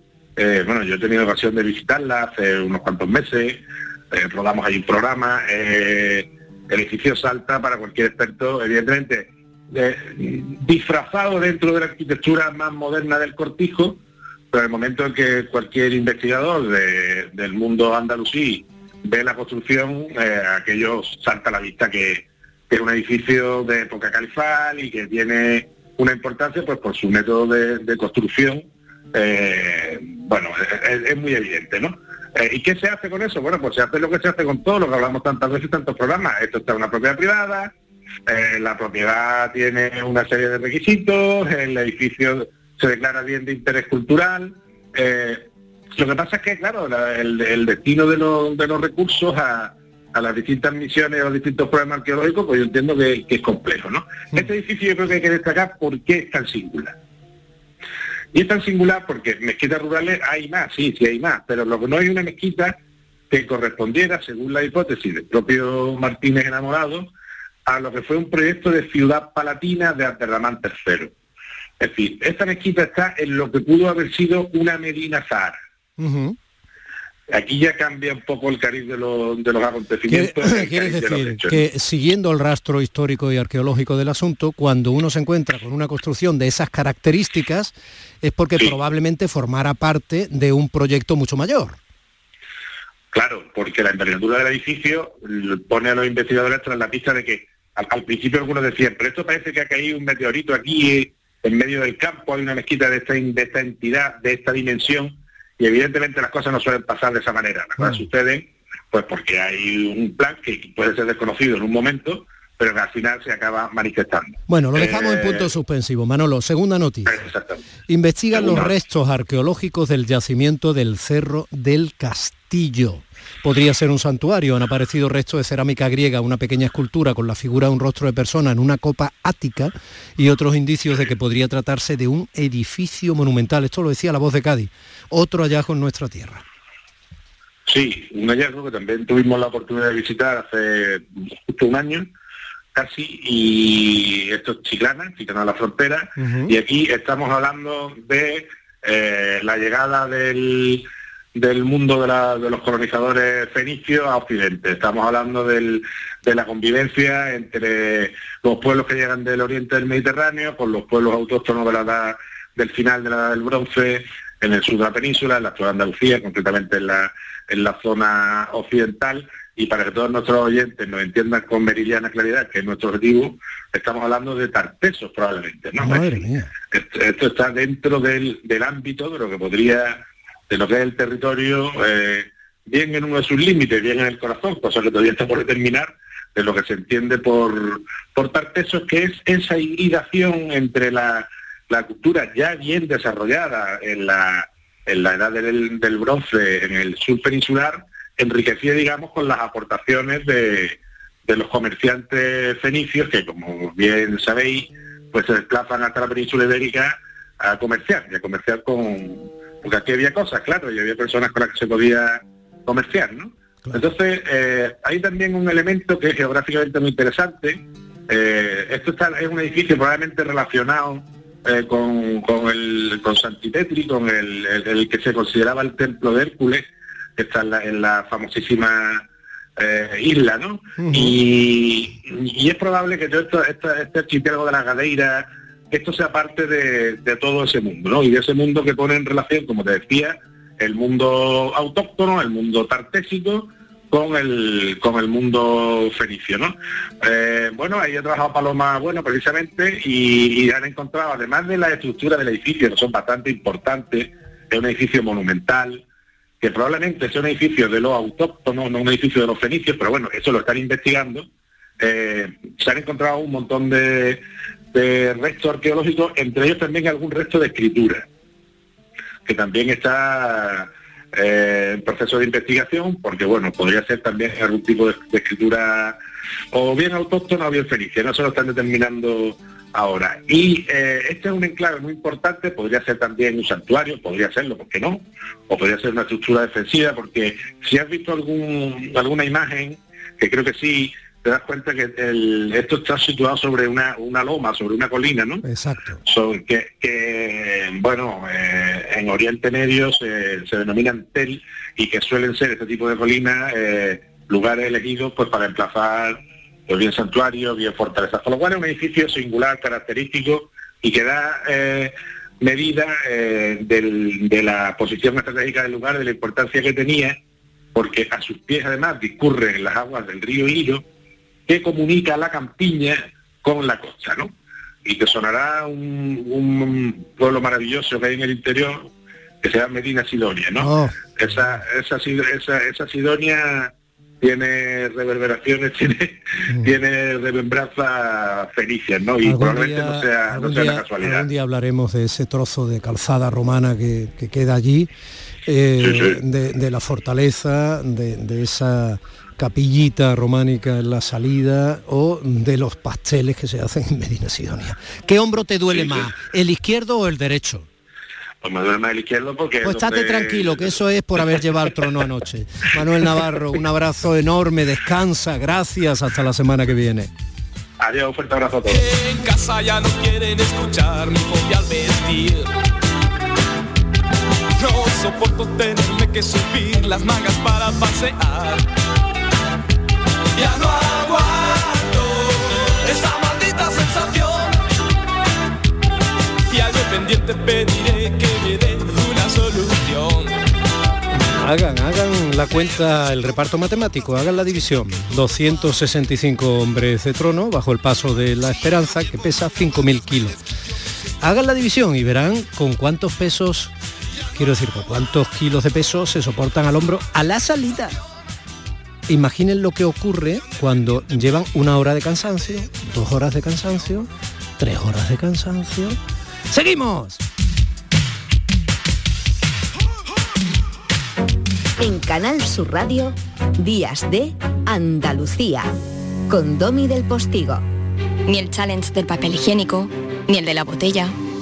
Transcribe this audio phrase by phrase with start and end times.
[0.42, 3.58] eh, bueno, yo he tenido ocasión de visitarla hace unos cuantos meses,
[4.12, 6.32] eh, rodamos ahí un programa, eh,
[6.70, 9.34] el edificio salta para cualquier experto, evidentemente,
[10.62, 13.98] disfrazado dentro de la arquitectura más moderna del cortijo,
[14.50, 18.66] pero en el momento en que cualquier investigador del mundo andalusí
[19.04, 20.08] ve la construcción,
[20.56, 22.30] aquello salta a la vista que,
[22.70, 27.48] es un edificio de época califal y que tiene una importancia pues por su método
[27.48, 28.64] de construcción
[29.14, 30.50] eh, bueno,
[31.08, 31.98] es, muy evidente, ¿no?
[32.36, 33.42] Eh, ¿Y qué se hace con eso?
[33.42, 35.70] Bueno, pues se hace lo que se hace con todo lo que hablamos tantas veces,
[35.70, 36.42] tantos programas.
[36.42, 37.74] Esto está en una propiedad privada,
[38.28, 42.48] eh, la propiedad tiene una serie de requisitos, el edificio
[42.80, 44.54] se declara bien de interés cultural.
[45.98, 49.76] lo que pasa es que, claro, el, destino de, los recursos a,
[50.22, 53.90] las distintas misiones, a los distintos problemas arqueológicos, pues yo entiendo que, que es complejo,
[53.90, 54.06] ¿no?
[54.32, 57.09] Este edificio yo creo que hay que destacar por qué es tan singular.
[58.34, 61.80] Y es tan singular porque mezquitas rurales hay más, sí, sí hay más, pero lo
[61.80, 62.78] que no hay una mezquita
[63.30, 67.08] que correspondiera, según la hipótesis del propio Martínez enamorado,
[67.66, 71.12] a lo que fue un proyecto de ciudad palatina de Abderramán III.
[71.80, 75.60] Es decir, esta mezquita está en lo que pudo haber sido una Medina Zahara.
[77.32, 80.52] Aquí ya cambia un poco el cariz de, los- de los Quiere- acontecimientos.
[80.52, 85.20] de los decir que siguiendo el rastro histórico y arqueológico del asunto, cuando uno se
[85.20, 87.74] encuentra con una construcción de esas características,
[88.22, 91.76] es porque probablemente formara parte de un proyecto mucho mayor.
[93.12, 95.14] Claro, porque la envergadura del edificio
[95.68, 99.10] pone a los investigadores tras la pista de que al, al principio algunos decían, pero
[99.10, 101.14] esto parece que ha caído un meteorito aquí eh,
[101.44, 105.18] en medio del campo, hay una mezquita de esta, de esta entidad, de esta dimensión,
[105.60, 107.66] y evidentemente las cosas no suelen pasar de esa manera.
[107.68, 108.50] Las cosas suceden
[108.90, 112.26] pues porque hay un plan que puede ser desconocido en un momento,
[112.58, 114.36] pero que al final se acaba manifestando.
[114.48, 116.06] Bueno, lo dejamos en Eh, punto suspensivo.
[116.08, 117.12] Manolo, segunda noticia.
[117.88, 123.04] Investigan los restos arqueológicos del yacimiento del Cerro del Castillo.
[123.44, 124.56] Podría ser un santuario.
[124.56, 128.08] Han aparecido restos de cerámica griega, una pequeña escultura con la figura de un rostro
[128.08, 129.72] de persona en una copa ática
[130.18, 133.66] y otros indicios de que podría tratarse de un edificio monumental.
[133.66, 134.70] Esto lo decía la voz de Cádiz.
[135.10, 136.44] Otro hallazgo en nuestra tierra.
[137.66, 141.02] Sí, un hallazgo que también tuvimos la oportunidad de visitar hace
[141.46, 142.08] justo un año,
[142.74, 146.10] casi, y esto es Chiclana, Chiclana a la frontera,
[146.50, 148.48] y aquí estamos hablando de
[148.82, 150.84] eh, la llegada del,
[151.36, 154.72] del mundo de, la- de los colonizadores fenicios a Occidente.
[154.72, 155.84] Estamos hablando del-
[156.24, 161.14] de la convivencia entre los pueblos que llegan del oriente del Mediterráneo con los pueblos
[161.14, 162.18] autóctonos de la edad
[162.56, 164.06] del final de la edad del bronce
[164.42, 167.14] en el sur de la península, en la actual Andalucía, concretamente en la,
[167.48, 172.50] en la zona occidental, y para que todos nuestros oyentes nos entiendan con meridiana claridad,
[172.50, 173.38] que es nuestro objetivo,
[173.74, 175.86] estamos hablando de tartesos probablemente, ¿no?
[175.86, 176.50] Madre mía.
[176.72, 180.06] Esto, esto está dentro del, del ámbito de lo que podría,
[180.50, 182.32] de lo que es el territorio, eh,
[182.64, 185.40] bien en uno de sus límites, bien en el corazón, cosa que todavía está por
[185.40, 185.94] determinar,
[186.36, 187.82] de lo que se entiende por,
[188.14, 191.28] por tartesos, que es esa hibridación entre la,
[191.70, 194.50] la cultura ya bien desarrollada en la,
[194.86, 197.86] en la edad del, del bronce en el sur peninsular,
[198.18, 200.80] enriquecida, digamos, con las aportaciones de,
[201.26, 204.70] de los comerciantes fenicios, que como bien sabéis,
[205.12, 207.00] pues se desplazan hasta la península ibérica
[207.38, 209.32] a comerciar, y a comerciar con...
[209.62, 212.22] Porque aquí había cosas, claro, y había personas con las que se podía
[212.66, 213.32] comerciar, ¿no?
[213.74, 217.60] Entonces, eh, hay también un elemento que es geográficamente muy interesante.
[218.10, 221.04] Eh, esto está, es un edificio probablemente relacionado
[221.46, 226.14] eh, con, con el con Santipetri, con el, el- el que se consideraba el templo
[226.14, 226.64] de Hércules,
[227.16, 229.08] que está en la, en la famosísima
[229.58, 230.62] eh, isla, ¿no?
[230.94, 235.26] y, y es probable que todo esto, esta- este archipiélago de las Gadeiras,
[235.72, 238.02] esto sea parte de, de todo ese mundo, ¿no?
[238.04, 240.18] Y de ese mundo que pone en relación, como te decía,
[240.60, 243.50] el mundo autóctono, el mundo tartésico,
[243.90, 246.56] con el, con el mundo fenicio, ¿no?
[247.10, 252.16] Eh, bueno, ahí ha trabajado Paloma Bueno precisamente y, han encontrado, además de la estructura
[252.16, 254.10] del edificio, que son bastante importantes,
[254.50, 255.84] es un edificio monumental,
[256.40, 259.90] que probablemente sea un edificio de los autóctonos, no un edificio de los fenicios, pero
[259.90, 261.28] bueno, eso lo están investigando.
[261.80, 264.22] Eh, se han encontrado un montón de
[265.20, 268.08] restos arqueológicos, entre ellos también algún resto de escritura,
[269.26, 270.72] que también está
[271.18, 275.98] eh, proceso de investigación, porque bueno, podría ser también algún tipo de, escritura
[276.52, 279.36] o bien autóctona o bien fenicia, no se lo están determinando
[279.74, 280.22] ahora.
[280.28, 284.58] Y eh, este es un enclave muy importante, podría ser también un santuario, podría serlo,
[284.58, 285.02] ¿por qué no?
[285.48, 287.38] O podría ser una estructura defensiva, porque
[287.68, 289.78] si has visto algún, alguna imagen,
[290.18, 290.94] que creo que sí,
[291.24, 295.26] te das cuenta que el- esto está situado sobre una, una loma, sobre una colina,
[295.26, 295.36] ¿no?
[295.48, 296.00] Exacto.
[296.06, 301.42] Son- que, que, bueno, eh, en Oriente Medio se, se denominan tel
[301.76, 306.20] y que suelen ser este tipo de colinas eh, lugares elegidos pues para emplazar
[306.68, 308.22] pues, bien santuarios, bien fortalezas.
[308.22, 310.52] Con lo cual es un edificio singular, característico
[310.82, 311.92] y que da eh,
[312.40, 312.86] medida
[313.62, 317.18] del- de la posición estratégica del lugar, de la importancia que tenía,
[317.74, 320.82] porque a sus pies además discurren las aguas del río Hilo,
[321.50, 322.96] que comunica la campiña
[323.42, 324.30] con la costa, ¿no?
[324.86, 328.88] Y te sonará un, un pueblo maravilloso que hay en el interior,
[329.42, 330.84] que se llama Medina Sidonia, ¿no?
[330.84, 330.90] Oh.
[331.18, 333.74] Esa, esa, esa, esa Sidonia
[334.22, 336.22] tiene reverberaciones, tiene,
[336.64, 339.20] tiene remembranzas fenicias, ¿no?
[339.20, 341.14] Y probablemente día- no sea, no algún sea día- una casualidad.
[341.16, 344.88] algún día hablaremos de ese trozo de calzada romana que, que queda allí,
[345.48, 346.30] eh, Sí, sí.
[346.30, 349.00] De, de la fortaleza, de, de esa
[349.40, 354.78] capillita románica en la salida o de los pasteles que se hacen en Medina Sidonia.
[355.08, 355.96] ¿Qué hombro te duele Sí, sí.
[355.96, 357.64] más, el izquierdo o el derecho?
[358.42, 359.60] Pues me duele más el izquierdo porque...
[359.62, 362.46] Pues es estate donde- tranquilo, que eso es por haber llevado el trono anoche.
[362.76, 367.10] Manuel Navarro, un abrazo enorme, descansa, gracias, hasta la semana que viene.
[367.80, 368.76] Adiós, fuerte abrazo a todos.
[369.10, 372.38] En casa ya no quieren escuchar mi jovial vestir.
[374.62, 374.70] No
[375.02, 378.58] soporto tenerme que subir las mangas para pasear.
[387.50, 388.78] Pediré que me dé
[389.12, 390.26] una solución.
[391.48, 394.88] Hagan, hagan la cuenta, el reparto matemático, hagan la división.
[395.16, 400.32] 265 hombres de trono bajo el paso de la esperanza que pesa 5.000 kilos.
[401.22, 403.72] Hagan la división y verán con cuántos pesos,
[404.38, 407.90] quiero decir, con cuántos kilos de peso se soportan al hombro a la salida.
[409.10, 412.60] Imaginen lo que ocurre cuando llevan una hora de cansancio,
[412.94, 414.06] dos horas de cansancio,
[414.60, 415.90] tres horas de cansancio.
[416.52, 417.18] ¡Seguimos!
[421.82, 423.12] En Canal Sur Radio,
[423.58, 424.36] Días de
[424.68, 425.64] Andalucía,
[426.30, 427.60] con Domi del Postigo.
[428.28, 429.90] Ni el challenge del papel higiénico,
[430.28, 431.08] ni el de la botella.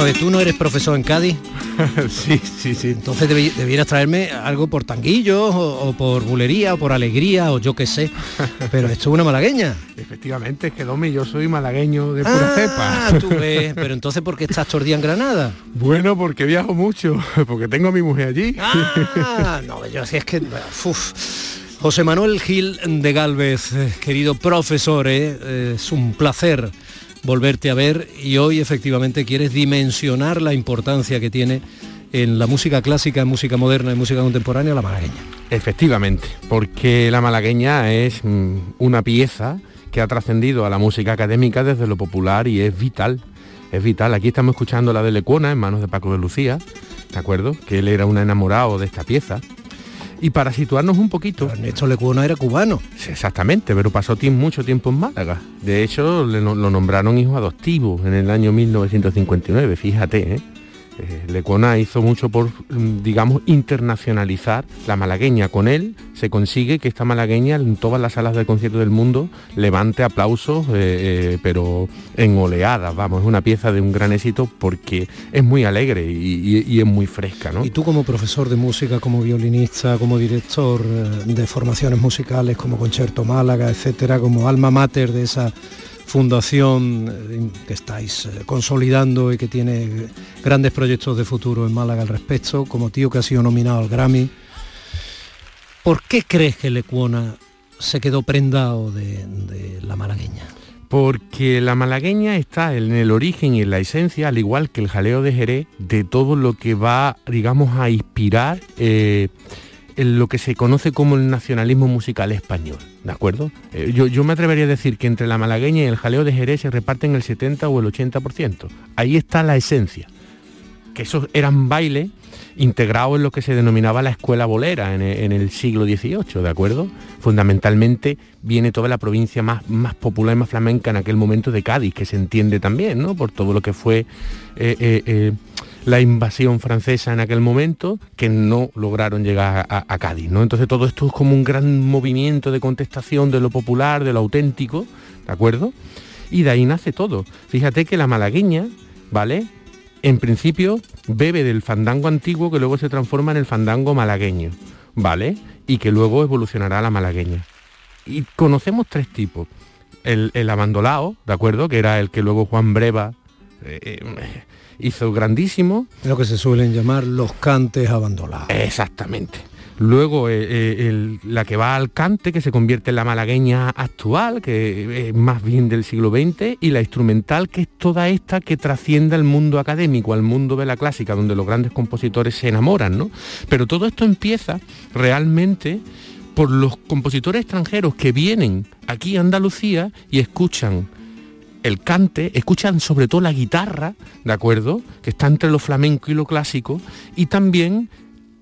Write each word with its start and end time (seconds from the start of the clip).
Vamos 0.00 0.10
a 0.10 0.12
ver, 0.12 0.18
¿tú 0.18 0.30
no 0.30 0.40
eres 0.40 0.54
profesor 0.54 0.96
en 0.96 1.02
Cádiz? 1.02 1.36
sí, 2.08 2.40
sí, 2.58 2.74
sí. 2.74 2.88
Entonces 2.88 3.28
debi- 3.28 3.52
debieras 3.54 3.86
traerme 3.86 4.30
algo 4.30 4.66
por 4.66 4.84
tanguillos 4.84 5.54
o, 5.54 5.88
o 5.88 5.92
por 5.92 6.22
bulería 6.22 6.74
o 6.74 6.76
por 6.78 6.92
alegría 6.92 7.52
o 7.52 7.58
yo 7.58 7.74
qué 7.74 7.86
sé. 7.86 8.10
Pero 8.70 8.88
esto 8.88 9.10
es 9.10 9.14
una 9.14 9.24
malagueña. 9.24 9.76
Efectivamente, 9.96 10.68
es 10.68 10.72
que 10.72 10.84
Domi, 10.84 11.12
yo 11.12 11.24
soy 11.24 11.48
malagueño 11.48 12.12
de 12.14 12.22
pura 12.22 12.52
Ah, 12.56 13.08
cepa. 13.10 13.18
tú 13.18 13.28
ves. 13.30 13.74
Pero 13.74 13.92
entonces, 13.94 14.22
¿por 14.22 14.36
qué 14.36 14.44
estás 14.44 14.66
todo 14.66 14.78
el 14.78 14.84
día 14.86 14.94
en 14.96 15.02
Granada? 15.02 15.52
Bueno, 15.74 16.16
porque 16.16 16.44
viajo 16.44 16.74
mucho, 16.74 17.22
porque 17.46 17.68
tengo 17.68 17.88
a 17.88 17.92
mi 17.92 18.02
mujer 18.02 18.28
allí. 18.28 18.56
Ah, 18.58 19.60
no, 19.66 19.86
yo 19.86 20.06
sí 20.06 20.16
es 20.16 20.24
que... 20.24 20.42
uf. 20.84 21.12
José 21.80 22.04
Manuel 22.04 22.38
Gil 22.42 22.78
de 22.84 23.12
Galvez, 23.14 23.72
eh, 23.72 23.90
querido 24.02 24.34
profesor, 24.34 25.08
eh, 25.08 25.38
eh, 25.40 25.72
es 25.76 25.92
un 25.92 26.12
placer 26.12 26.70
volverte 27.22 27.70
a 27.70 27.74
ver 27.74 28.08
y 28.22 28.38
hoy 28.38 28.60
efectivamente 28.60 29.24
quieres 29.24 29.52
dimensionar 29.52 30.40
la 30.40 30.54
importancia 30.54 31.20
que 31.20 31.30
tiene 31.30 31.62
en 32.12 32.38
la 32.38 32.46
música 32.46 32.82
clásica, 32.82 33.20
en 33.20 33.28
música 33.28 33.56
moderna, 33.56 33.92
en 33.92 33.98
música 33.98 34.20
contemporánea, 34.20 34.74
la 34.74 34.82
malagueña. 34.82 35.22
Efectivamente, 35.50 36.28
porque 36.48 37.10
la 37.10 37.20
malagueña 37.20 37.92
es 37.92 38.24
mm, 38.24 38.56
una 38.78 39.02
pieza 39.02 39.58
que 39.90 40.00
ha 40.00 40.06
trascendido 40.06 40.64
a 40.64 40.70
la 40.70 40.78
música 40.78 41.12
académica 41.12 41.64
desde 41.64 41.86
lo 41.86 41.96
popular 41.96 42.48
y 42.48 42.60
es 42.60 42.78
vital. 42.78 43.20
Es 43.72 43.82
vital. 43.82 44.14
Aquí 44.14 44.28
estamos 44.28 44.54
escuchando 44.54 44.92
la 44.92 45.02
de 45.02 45.12
Lecuona 45.12 45.52
en 45.52 45.58
manos 45.58 45.80
de 45.80 45.88
Paco 45.88 46.12
de 46.12 46.18
Lucía, 46.18 46.58
¿de 47.12 47.18
acuerdo? 47.18 47.56
Que 47.66 47.78
él 47.78 47.88
era 47.88 48.06
un 48.06 48.18
enamorado 48.18 48.78
de 48.78 48.86
esta 48.86 49.04
pieza. 49.04 49.40
Y 50.20 50.30
para 50.30 50.52
situarnos 50.52 50.98
un 50.98 51.08
poquito... 51.08 51.48
Ernesto 51.48 51.86
Lecuona 51.86 52.24
era 52.24 52.36
cubano. 52.36 52.80
Exactamente, 53.08 53.74
pero 53.74 53.90
pasó 53.90 54.16
mucho 54.30 54.64
tiempo 54.64 54.90
en 54.90 54.98
Málaga. 54.98 55.40
De 55.62 55.82
hecho, 55.82 56.26
le 56.26 56.40
lo 56.40 56.54
nombraron 56.54 57.16
hijo 57.18 57.36
adoptivo 57.36 58.00
en 58.04 58.14
el 58.14 58.30
año 58.30 58.52
1959, 58.52 59.76
fíjate, 59.76 60.34
¿eh? 60.34 60.40
Eh, 61.02 61.22
Lecuona 61.28 61.78
hizo 61.78 62.02
mucho 62.02 62.28
por, 62.28 62.48
mm, 62.68 63.02
digamos, 63.02 63.42
internacionalizar 63.46 64.64
la 64.86 64.96
malagueña. 64.96 65.48
Con 65.48 65.68
él 65.68 65.94
se 66.14 66.30
consigue 66.30 66.78
que 66.78 66.88
esta 66.88 67.04
malagueña 67.04 67.56
en 67.56 67.76
todas 67.76 68.00
las 68.00 68.12
salas 68.14 68.36
de 68.36 68.44
concierto 68.44 68.78
del 68.78 68.90
mundo 68.90 69.28
levante 69.56 70.02
aplausos, 70.02 70.66
eh, 70.68 70.72
eh, 70.74 71.38
pero 71.42 71.88
en 72.16 72.36
oleadas, 72.38 72.94
vamos, 72.94 73.22
es 73.22 73.26
una 73.26 73.40
pieza 73.40 73.72
de 73.72 73.80
un 73.80 73.92
gran 73.92 74.12
éxito 74.12 74.48
porque 74.58 75.08
es 75.32 75.42
muy 75.44 75.64
alegre 75.64 76.10
y, 76.10 76.64
y- 76.66 76.80
es 76.80 76.86
muy 76.86 77.06
fresca, 77.06 77.52
¿no? 77.52 77.64
Y 77.64 77.70
tú 77.70 77.82
como 77.84 78.04
profesor 78.04 78.48
de 78.48 78.56
música, 78.56 79.00
como 79.00 79.20
violinista, 79.22 79.96
como 79.98 80.18
director 80.18 80.82
eh, 80.84 81.22
de 81.26 81.46
formaciones 81.46 82.00
musicales, 82.00 82.56
como 82.56 82.76
Concierto 82.78 83.24
Málaga, 83.24 83.70
etcétera, 83.70 84.18
como 84.18 84.48
alma 84.48 84.70
mater 84.70 85.12
de 85.12 85.22
esa 85.22 85.52
fundación 86.10 87.06
eh, 87.08 87.50
que 87.68 87.72
estáis 87.72 88.26
eh, 88.26 88.42
consolidando 88.44 89.32
y 89.32 89.38
que 89.38 89.46
tiene 89.46 90.08
grandes 90.42 90.72
proyectos 90.72 91.16
de 91.16 91.24
futuro 91.24 91.68
en 91.68 91.72
Málaga 91.72 92.02
al 92.02 92.08
respecto, 92.08 92.64
como 92.64 92.90
tío 92.90 93.08
que 93.10 93.18
ha 93.18 93.22
sido 93.22 93.44
nominado 93.44 93.78
al 93.78 93.88
Grammy. 93.88 94.28
¿Por 95.84 96.02
qué 96.02 96.24
crees 96.26 96.56
que 96.56 96.68
Lecuona 96.68 97.36
se 97.78 98.00
quedó 98.00 98.22
prendado 98.22 98.90
de, 98.90 99.78
la 99.82 99.94
malagueña? 99.94 100.42
Porque 100.88 101.60
la 101.60 101.76
malagueña 101.76 102.36
está 102.36 102.74
en 102.74 102.92
el 102.92 103.12
origen 103.12 103.54
y 103.54 103.62
en 103.62 103.70
la 103.70 103.78
esencia, 103.78 104.28
al 104.28 104.38
igual 104.38 104.70
que 104.70 104.80
el 104.80 104.88
jaleo 104.88 105.22
de 105.22 105.32
Jerez, 105.32 105.66
de 105.78 106.02
todo 106.02 106.34
lo 106.34 106.54
que 106.54 106.74
va, 106.74 107.18
digamos, 107.28 107.78
a 107.78 107.88
inspirar 107.88 108.60
eh, 108.78 109.28
en 109.94 110.18
lo 110.18 110.26
que 110.26 110.38
se 110.38 110.56
conoce 110.56 110.90
como 110.90 111.14
el 111.14 111.30
nacionalismo 111.30 111.86
musical 111.86 112.32
español, 112.32 112.78
¿de 113.04 113.12
acuerdo? 113.12 113.50
Eh, 113.72 113.92
yo, 113.94 114.06
yo 114.06 114.24
me 114.24 114.32
atrevería 114.32 114.64
a 114.64 114.68
decir 114.68 114.98
que 114.98 115.06
entre 115.06 115.26
la 115.26 115.38
malagueña 115.38 115.82
y 115.82 115.86
el 115.86 115.96
jaleo 115.96 116.24
de 116.24 116.32
Jerez 116.32 116.62
se 116.62 116.70
reparten 116.70 117.14
el 117.14 117.22
70 117.22 117.68
o 117.68 117.80
el 117.80 117.86
80%. 117.86 118.68
Ahí 118.96 119.16
está 119.16 119.42
la 119.42 119.56
esencia, 119.56 120.08
que 120.94 121.02
esos 121.02 121.28
eran 121.32 121.68
bailes 121.68 122.10
integrados 122.56 123.16
en 123.16 123.22
lo 123.22 123.30
que 123.30 123.42
se 123.42 123.54
denominaba 123.54 124.02
la 124.02 124.10
escuela 124.10 124.44
bolera 124.44 124.94
en, 124.94 125.02
en 125.02 125.32
el 125.32 125.50
siglo 125.50 125.84
XVIII, 125.84 126.42
¿de 126.42 126.48
acuerdo? 126.48 126.88
Fundamentalmente 127.20 128.18
viene 128.42 128.72
toda 128.72 128.88
la 128.88 128.98
provincia 128.98 129.42
más, 129.42 129.68
más 129.70 129.94
popular 129.94 130.36
y 130.36 130.40
más 130.40 130.50
flamenca 130.50 130.90
en 130.90 130.96
aquel 130.96 131.16
momento 131.16 131.50
de 131.50 131.62
Cádiz, 131.62 131.94
que 131.94 132.04
se 132.04 132.16
entiende 132.16 132.60
también, 132.60 132.98
¿no? 132.98 133.14
Por 133.14 133.32
todo 133.32 133.52
lo 133.52 133.60
que 133.60 133.72
fue 133.72 134.06
eh, 134.56 134.76
eh, 134.78 135.32
la 135.84 136.00
invasión 136.00 136.60
francesa 136.60 137.12
en 137.12 137.20
aquel 137.20 137.40
momento, 137.40 137.98
que 138.16 138.28
no 138.28 138.70
lograron 138.74 139.24
llegar 139.24 139.66
a, 139.68 139.98
Cádiz, 139.98 140.30
¿no? 140.30 140.42
Entonces 140.42 140.68
todo 140.68 140.86
esto 140.86 141.06
es 141.06 141.12
como 141.12 141.34
un 141.34 141.44
gran 141.44 141.80
movimiento 141.80 142.50
de 142.50 142.60
contestación 142.60 143.30
de 143.30 143.40
lo 143.40 143.50
popular, 143.50 144.04
de 144.04 144.12
lo 144.12 144.20
auténtico, 144.20 144.86
¿de 145.26 145.32
acuerdo? 145.32 145.72
Y 146.30 146.42
de 146.42 146.50
ahí 146.50 146.64
nace 146.64 146.92
todo. 146.92 147.24
Fíjate 147.48 147.84
que 147.84 147.96
la 147.96 148.06
malagueña, 148.06 148.68
¿vale? 149.10 149.46
en 150.02 150.18
principio 150.18 150.80
bebe 151.08 151.44
del 151.44 151.62
fandango 151.62 152.08
antiguo 152.08 152.50
que 152.50 152.58
luego 152.58 152.78
se 152.78 152.88
transforma 152.88 153.32
en 153.32 153.38
el 153.38 153.46
fandango 153.46 153.94
malagueño, 153.94 154.50
¿vale? 154.94 155.36
Y 155.66 155.78
que 155.78 155.92
luego 155.92 156.22
evolucionará 156.22 156.80
la 156.80 156.90
malagueña. 156.90 157.44
Y 158.06 158.22
conocemos 158.36 158.86
tres 158.88 159.08
tipos. 159.08 159.46
el, 160.04 160.30
el 160.32 160.48
abandolao, 160.48 161.16
¿de 161.26 161.32
acuerdo? 161.32 161.68
Que 161.68 161.78
era 161.78 162.00
el 162.00 162.10
que 162.10 162.22
luego 162.22 162.46
Juan 162.46 162.72
Breva 162.72 163.12
eh, 163.64 163.78
eh, 163.82 164.42
hizo 164.82 165.12
grandísimo. 165.12 165.86
Lo 166.04 166.16
que 166.16 166.24
se 166.24 166.36
suelen 166.38 166.72
llamar 166.72 167.04
los 167.04 167.32
cantes 167.34 167.88
abandonados. 167.90 168.48
Exactamente. 168.50 169.38
Luego 169.78 170.28
eh, 170.28 170.42
eh, 170.42 170.88
el- 170.90 171.20
la 171.24 171.46
que 171.46 171.56
va 171.56 171.74
al 171.74 171.90
cante, 171.90 172.32
que 172.32 172.42
se 172.42 172.52
convierte 172.52 172.90
en 172.90 172.96
la 172.96 173.04
malagueña 173.04 173.70
actual, 173.70 174.42
que 174.42 175.08
es 175.08 175.14
más 175.14 175.42
bien 175.42 175.70
del 175.70 175.84
siglo 175.84 176.10
XX, 176.10 176.58
y 176.60 176.68
la 176.70 176.80
instrumental, 176.80 177.48
que 177.48 177.62
es 177.62 177.68
toda 177.78 178.10
esta 178.10 178.40
que 178.40 178.58
trasciende 178.58 179.16
al 179.16 179.24
mundo 179.24 179.58
académico, 179.58 180.12
al 180.12 180.20
mundo 180.20 180.54
de 180.56 180.66
la 180.66 180.76
clásica, 180.76 181.14
donde 181.14 181.34
los 181.34 181.46
grandes 181.46 181.72
compositores 181.72 182.34
se 182.34 182.48
enamoran, 182.48 182.98
¿no? 182.98 183.10
Pero 183.48 183.66
todo 183.66 183.86
esto 183.86 184.04
empieza 184.04 184.60
realmente 184.92 185.80
por 186.34 186.50
los 186.50 186.76
compositores 186.76 187.40
extranjeros 187.42 187.94
que 187.94 188.12
vienen 188.12 188.66
aquí 188.86 189.16
a 189.16 189.20
Andalucía 189.20 189.92
y 190.10 190.18
escuchan 190.20 190.88
el 191.62 191.80
cante, 191.80 192.32
escuchan 192.34 192.80
sobre 192.80 193.08
todo 193.08 193.20
la 193.20 193.32
guitarra, 193.32 193.94
¿de 194.24 194.32
acuerdo? 194.32 194.80
Que 195.02 195.10
está 195.10 195.26
entre 195.26 195.50
lo 195.50 195.58
flamenco 195.58 196.10
y 196.10 196.14
lo 196.14 196.24
clásico, 196.24 196.80
y 197.16 197.26
también 197.26 197.88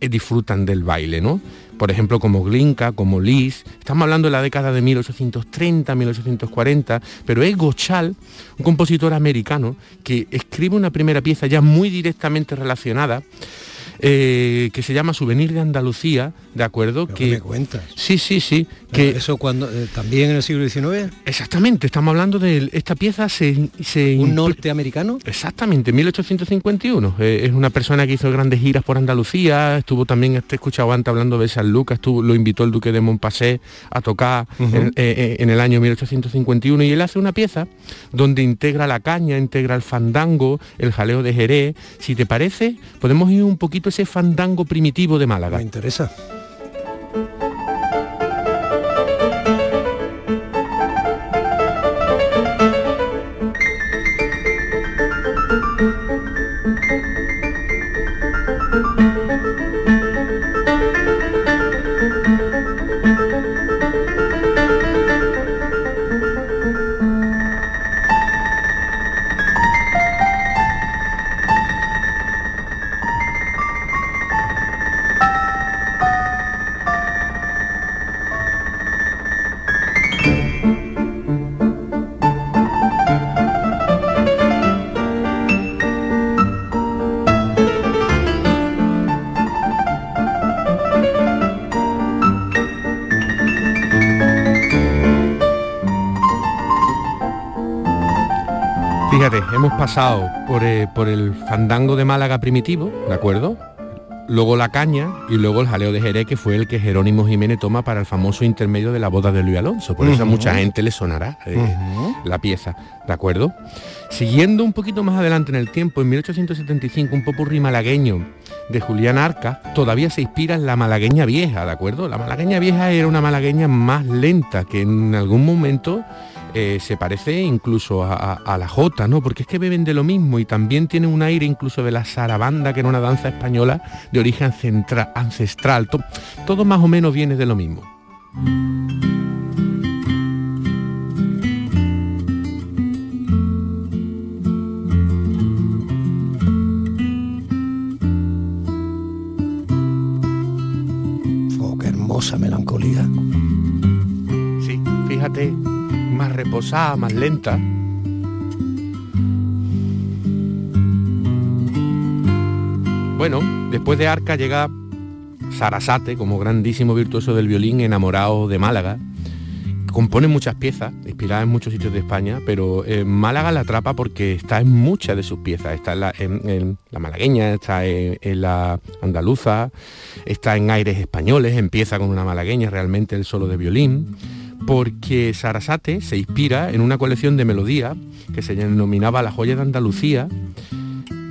eh, 0.01 0.09
disfrutan 0.09 0.64
del 0.64 0.85
baile, 0.85 1.21
¿no? 1.21 1.41
Por 1.77 1.91
ejemplo, 1.91 2.19
como 2.19 2.43
Glinka, 2.43 2.93
como 2.93 3.21
Lis, 3.21 3.64
estamos 3.79 4.03
hablando 4.03 4.27
de 4.27 4.33
la 4.33 4.43
década 4.43 4.73
de 4.73 4.83
1830, 4.83 5.95
1840, 5.95 7.03
pero 7.25 7.43
es 7.43 7.57
Gochal, 7.57 8.16
un 8.59 8.64
compositor 8.64 9.14
americano, 9.14 9.77
que 10.03 10.27
escribe 10.31 10.77
una 10.77 10.91
primera 10.91 11.21
pieza 11.21 11.47
ya 11.47 11.61
muy 11.61 11.89
directamente 11.89 12.57
relacionada, 12.57 13.23
eh, 14.01 14.70
que 14.72 14.82
se 14.82 14.94
llama 14.94 15.14
Souvenir 15.14 15.53
de 15.53 15.61
Andalucía, 15.61 16.32
¿de 16.55 16.64
acuerdo? 16.64 17.07
¿Qué 17.07 17.26
me 17.26 17.40
cuentas? 17.40 17.82
Sí, 17.96 18.18
sí, 18.18 18.40
sí. 18.40 18.66
Que 18.92 19.11
eso 19.11 19.36
cuando 19.36 19.70
eh, 19.70 19.86
también 19.94 20.30
en 20.30 20.36
el 20.36 20.42
siglo 20.42 20.66
XIX. 20.68 21.12
Exactamente, 21.26 21.86
estamos 21.86 22.12
hablando 22.12 22.38
de 22.38 22.70
esta 22.72 22.94
pieza 22.94 23.28
se, 23.28 23.68
se 23.82 24.16
un 24.16 24.34
norteamericano. 24.34 25.18
Exactamente, 25.24 25.92
1851. 25.92 27.16
Eh, 27.18 27.40
es 27.44 27.53
una 27.53 27.70
persona 27.70 28.07
que 28.07 28.14
hizo 28.14 28.30
grandes 28.30 28.61
giras 28.61 28.82
por 28.84 28.96
Andalucía, 28.96 29.78
estuvo 29.78 30.07
también, 30.07 30.42
te 30.46 30.55
he 30.55 30.57
escuchado 30.57 30.92
antes 30.92 31.11
hablando 31.11 31.38
de 31.38 31.49
San 31.49 31.70
Lucas, 31.70 31.96
estuvo, 31.96 32.22
lo 32.22 32.34
invitó 32.34 32.64
el 32.64 32.70
duque 32.70 32.92
de 32.92 33.01
Montpasé 33.01 33.61
a 33.90 34.01
tocar 34.01 34.46
Ujú. 34.59 34.74
en, 34.74 34.92
eh, 34.96 35.36
en 35.38 35.51
el 35.51 35.61
año 35.61 35.80
1851 35.80 36.82
y 36.84 36.90
él 36.90 37.01
hace 37.03 37.18
una 37.18 37.32
pieza 37.32 37.66
donde 38.12 38.42
integra 38.42 38.86
la 38.86 39.01
caña, 39.01 39.36
integra 39.36 39.74
el 39.74 39.82
fandango, 39.82 40.61
el 40.78 40.92
jaleo 40.92 41.22
de 41.22 41.34
Jerez. 41.34 41.76
Si 41.99 42.14
te 42.14 42.24
parece, 42.24 42.76
podemos 43.01 43.30
ir 43.30 43.42
un 43.42 43.59
poquito 43.59 43.88
ese 43.89 44.07
fandango 44.07 44.64
primitivo 44.64 45.18
de 45.18 45.26
Málaga. 45.26 45.59
Me 45.59 45.62
interesa. 45.64 46.11
Pasado 99.89 100.30
por, 100.47 100.64
eh, 100.64 100.86
por 100.95 101.09
el 101.09 101.32
fandango 101.49 101.97
de 101.97 102.05
Málaga 102.05 102.36
primitivo, 102.36 102.93
¿de 103.09 103.14
acuerdo? 103.14 103.57
Luego 104.28 104.55
la 104.55 104.68
caña 104.68 105.11
y 105.30 105.36
luego 105.36 105.62
el 105.62 105.66
jaleo 105.66 105.93
de 105.93 106.03
Jerez, 106.03 106.26
que 106.26 106.36
fue 106.36 106.57
el 106.57 106.68
que 106.68 106.78
Jerónimo 106.78 107.26
Jiménez 107.26 107.59
toma 107.59 107.82
para 107.82 108.01
el 108.01 108.05
famoso 108.05 108.45
intermedio 108.45 108.93
de 108.93 108.99
la 108.99 109.09
boda 109.09 109.32
de 109.32 109.43
Luis 109.43 109.57
Alonso. 109.57 109.97
Por 109.97 110.07
eso 110.07 110.24
a 110.24 110.26
mucha 110.26 110.55
gente 110.57 110.82
le 110.82 110.91
sonará 110.91 111.39
eh, 111.47 111.57
la 112.26 112.36
pieza, 112.36 112.76
¿de 113.07 113.12
acuerdo? 113.14 113.55
Siguiendo 114.11 114.62
un 114.62 114.74
poquito 114.74 115.03
más 115.03 115.18
adelante 115.18 115.53
en 115.53 115.57
el 115.57 115.70
tiempo, 115.70 116.03
en 116.03 116.11
1875, 116.11 117.14
un 117.14 117.24
popurrí 117.24 117.59
malagueño 117.59 118.26
de 118.68 118.80
Julián 118.80 119.16
Arca 119.16 119.62
todavía 119.74 120.11
se 120.11 120.20
inspira 120.20 120.57
en 120.57 120.66
la 120.66 120.76
malagueña 120.76 121.24
vieja, 121.24 121.64
¿de 121.64 121.72
acuerdo? 121.72 122.09
La 122.09 122.18
malagueña 122.18 122.59
vieja 122.59 122.91
era 122.91 123.07
una 123.07 123.22
malagueña 123.22 123.68
más 123.68 124.05
lenta, 124.05 124.64
que 124.64 124.82
en 124.82 125.14
algún 125.14 125.47
momento 125.47 126.05
eh, 126.55 126.78
se 126.80 126.96
parece 126.96 127.40
incluso 127.40 128.03
a, 128.05 128.57
la 128.59 128.68
jota, 128.68 129.07
¿no? 129.09 129.22
Porque 129.22 129.42
es 129.42 129.46
que 129.46 129.59
beben 129.59 129.84
de 129.84 129.94
lo 129.94 130.05
mismo 130.05 130.38
y 130.38 130.44
también 130.44 130.88
tiene 130.88 131.07
un 131.07 131.22
aire 131.22 131.46
incluso 131.46 131.82
de 131.82 131.90
la 131.92 132.05
sarabanda, 132.05 132.72
que 132.72 132.80
era 132.80 132.88
una 132.88 133.01
danza 133.01 133.28
española 133.28 133.82
de 134.12 134.20
origen 134.20 134.53
centra- 134.53 135.12
ancestral. 135.14 135.88
To- 135.88 136.03
todo 136.46 136.64
más 136.64 136.80
o 136.80 136.88
menos 136.88 137.12
viene 137.14 137.36
de 137.36 137.46
lo 137.46 137.55
mismo. 137.57 137.82
Más 156.49 156.55
reposada, 156.55 156.96
más 156.96 157.12
lenta. 157.12 157.59
Bueno, 163.16 163.40
después 163.70 163.99
de 163.99 164.09
Arca 164.09 164.36
llega 164.36 164.70
Sarasate 165.57 166.16
como 166.16 166.38
grandísimo 166.38 166.94
virtuoso 166.94 167.34
del 167.34 167.49
violín, 167.49 167.80
enamorado 167.80 168.49
de 168.49 168.59
Málaga. 168.59 168.99
Compone 169.92 170.28
muchas 170.28 170.55
piezas, 170.55 170.92
inspiradas 171.07 171.42
en 171.42 171.49
muchos 171.49 171.72
sitios 171.72 171.92
de 171.92 171.99
España, 172.01 172.40
pero 172.46 172.84
eh, 172.84 173.05
Málaga 173.05 173.51
la 173.51 173.61
atrapa 173.61 173.94
porque 173.94 174.34
está 174.34 174.61
en 174.61 174.70
muchas 174.70 175.16
de 175.16 175.22
sus 175.24 175.40
piezas. 175.40 175.74
Está 175.74 175.92
en 176.18 176.78
la, 176.90 176.99
malagueña, 176.99 177.55
está 177.55 177.84
en 177.84 178.40
la 178.40 178.78
andaluza, 179.03 179.70
está 180.24 180.57
en 180.57 180.70
aires 180.70 180.99
españoles, 180.99 181.57
empieza 181.57 181.99
con 181.99 182.11
una 182.11 182.24
malagueña 182.24 182.70
realmente 182.70 183.16
el 183.16 183.24
solo 183.24 183.49
de 183.49 183.57
violín, 183.57 184.16
porque 184.69 185.33
Sarasate 185.33 186.03
se 186.03 186.19
inspira 186.19 186.71
en 186.71 186.83
una 186.83 186.99
colección 186.99 187.39
de 187.39 187.47
melodías 187.47 187.97
que 188.35 188.43
se 188.43 188.55
denominaba 188.55 189.23
La 189.23 189.33
joya 189.33 189.57
de 189.57 189.62
Andalucía, 189.62 190.29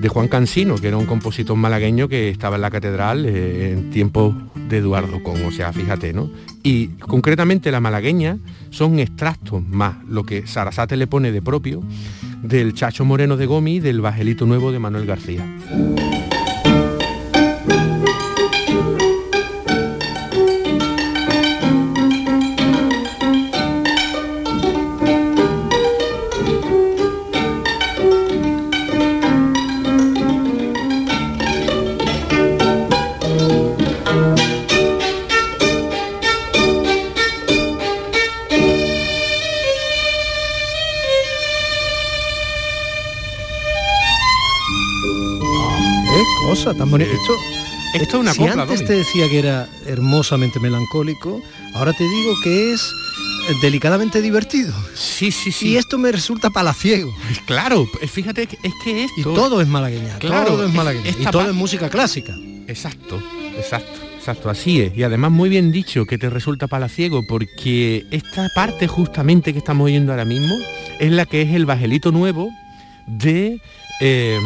de 0.02 0.10
Juan 0.10 0.28
Cansino, 0.28 0.74
que 0.78 0.88
era 0.88 0.98
un 0.98 1.06
compositor 1.06 1.56
malagueño 1.56 2.08
que 2.08 2.30
estaba 2.30 2.56
en 2.56 2.64
la 2.64 2.72
catedral 2.72 3.28
eh, 3.28 3.74
en 3.74 3.92
tiempos 3.92 4.36
de 4.68 4.78
Eduardo 4.78 5.22
Con, 5.22 5.46
o 5.46 5.52
sea, 5.52 5.72
fíjate, 5.72 6.14
¿no? 6.14 6.32
Y 6.64 6.88
concretamente 6.98 7.70
la 7.70 7.80
malagueña 7.80 8.40
son 8.72 8.98
extractos 8.98 9.64
más 9.68 10.04
lo 10.10 10.24
que 10.24 10.48
Sarasate 10.48 10.98
le 10.98 11.06
pone 11.06 11.32
de 11.32 11.44
propio 11.44 11.84
del 12.42 12.74
Chacho 12.74 13.06
Moreno 13.06 13.38
de 13.38 13.46
Gomi 13.46 13.76
y 13.76 13.80
del 13.80 14.02
Bajelito 14.02 14.48
Nuevo 14.48 14.72
de 14.72 14.80
Manuel 14.80 15.06
García. 15.06 15.46
Cosa 46.68 46.78
tan 46.80 46.92
bonita. 46.92 47.12
Esto, 47.12 47.34
esto 47.94 48.18
es 48.18 48.22
una 48.22 48.34
si 48.34 48.40
copla, 48.40 48.64
antes 48.64 48.80
Domi. 48.80 48.88
te 48.88 48.94
decía 48.96 49.30
que 49.30 49.40
era 49.40 49.70
hermosamente 49.86 50.60
melancólico, 50.60 51.42
ahora 51.74 51.94
te 51.94 52.04
digo 52.04 52.34
que 52.44 52.74
es 52.74 52.82
eh, 53.50 53.54
delicadamente 53.62 54.22
divertido. 54.22 54.74
Sí, 54.94 55.32
sí, 55.32 55.52
sí. 55.52 55.70
Y 55.70 55.78
esto 55.78 55.98
me 55.98 56.12
resulta 56.12 56.50
palaciego. 56.50 57.14
Claro, 57.46 57.86
fíjate 57.86 58.48
que 58.48 58.58
es 58.62 58.74
que 58.84 59.06
esto... 59.06 59.20
Y 59.20 59.24
todo 59.24 59.62
es 59.62 59.68
malagueña, 59.68 60.20
Claro, 60.20 60.52
todo 60.52 60.66
es 60.66 60.74
malagueña. 60.74 61.10
Y 61.18 61.26
todo 61.26 61.48
es 61.48 61.54
música 61.54 61.90
clásica. 61.90 62.36
Exacto, 62.68 63.22
exacto, 63.56 64.00
exacto, 64.18 64.50
así 64.50 64.82
es. 64.82 64.98
Y 64.98 65.04
además 65.04 65.32
muy 65.32 65.48
bien 65.48 65.72
dicho 65.72 66.06
que 66.06 66.18
te 66.18 66.30
resulta 66.30 66.68
palaciego 66.68 67.26
porque 67.26 68.06
esta 68.12 68.50
parte 68.54 68.88
justamente 68.88 69.54
que 69.54 69.60
estamos 69.60 69.86
oyendo 69.86 70.12
ahora 70.12 70.26
mismo 70.26 70.54
es 71.00 71.12
la 71.12 71.26
que 71.26 71.44
es 71.44 71.54
el 71.54 71.66
bajelito 71.66 72.12
nuevo 72.12 72.50
de 73.06 73.62
eh, 74.02 74.38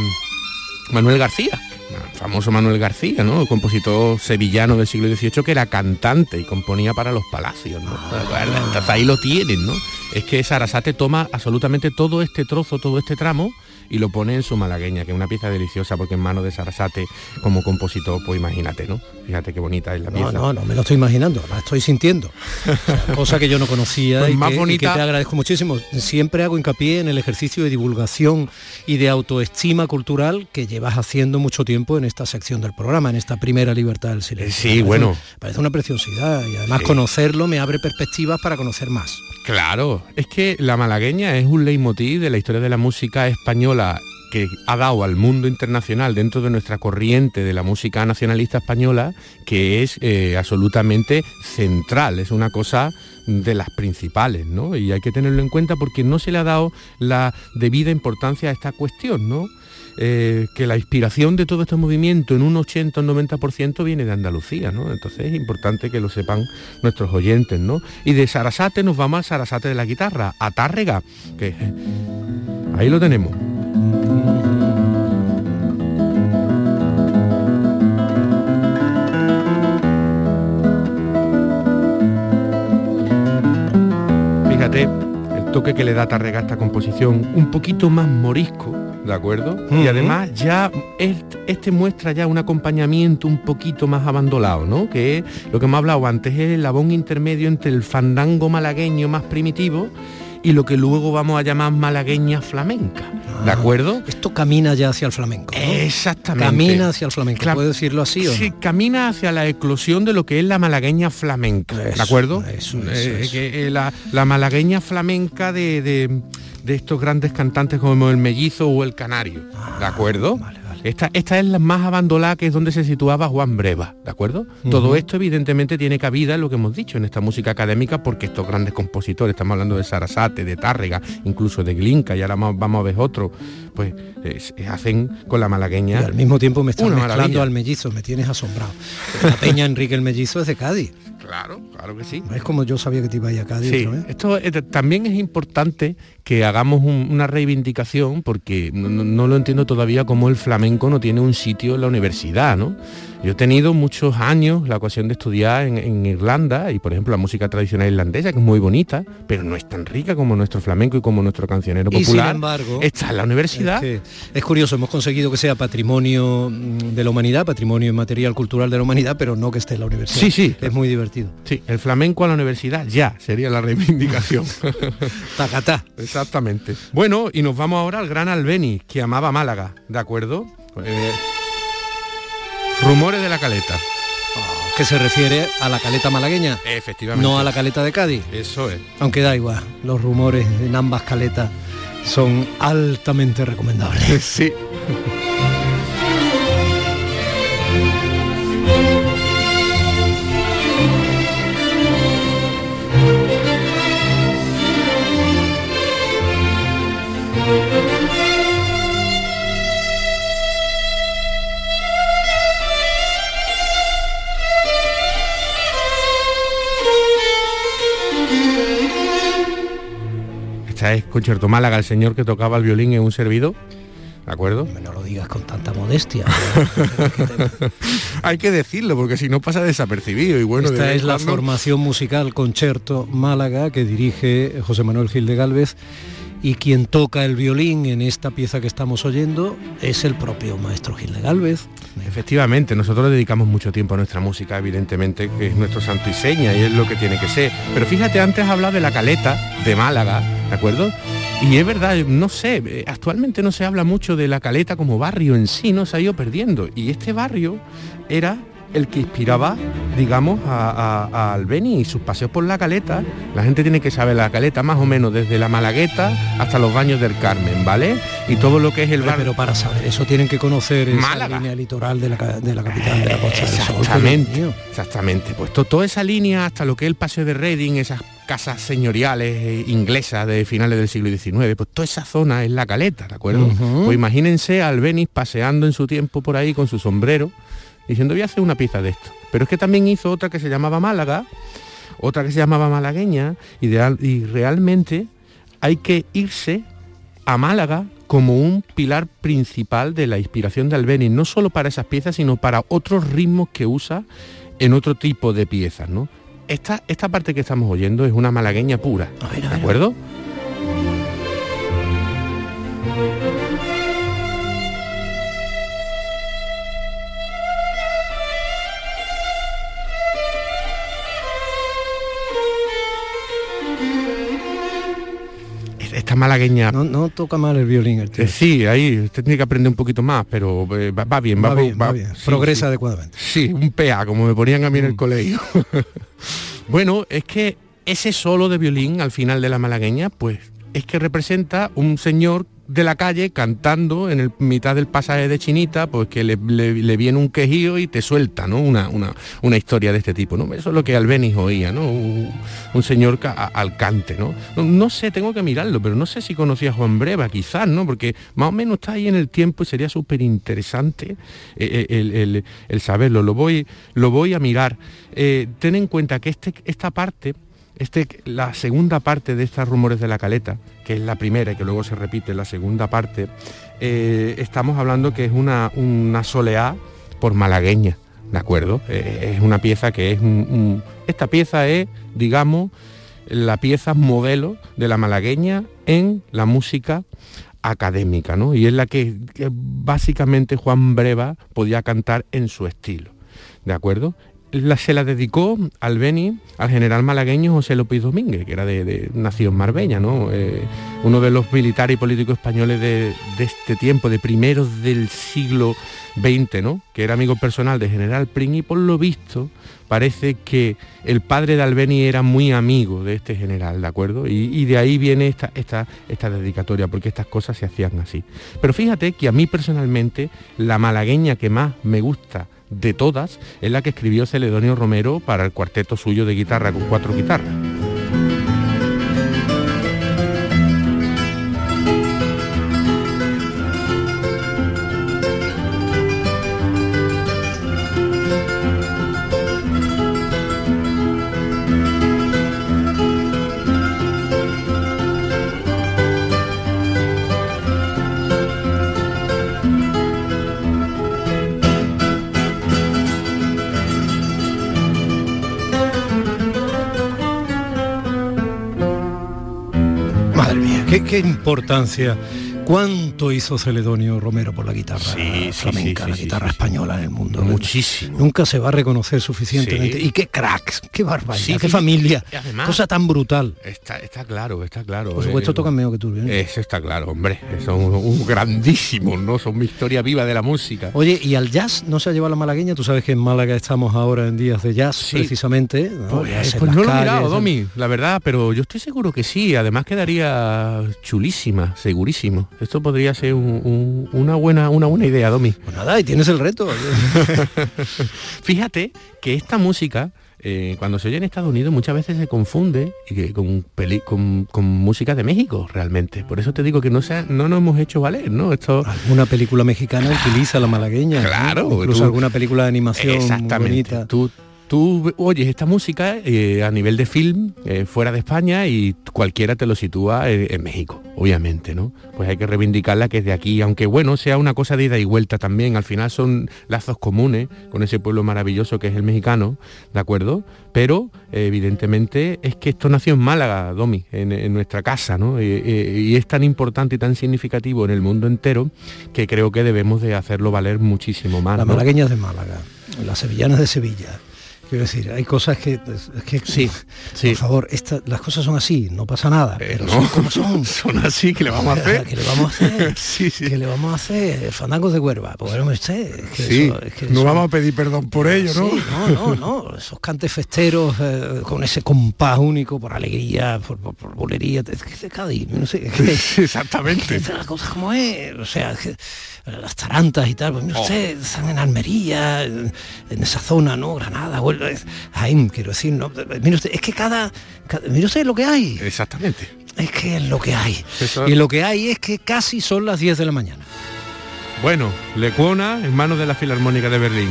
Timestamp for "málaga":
179.31-179.75, 221.47-221.77, 233.11-233.71, 249.75-250.21, 271.01-271.37, 290.79-291.25, 297.37-297.85, 483.19-483.53, 533.19-533.73, 542.15-542.61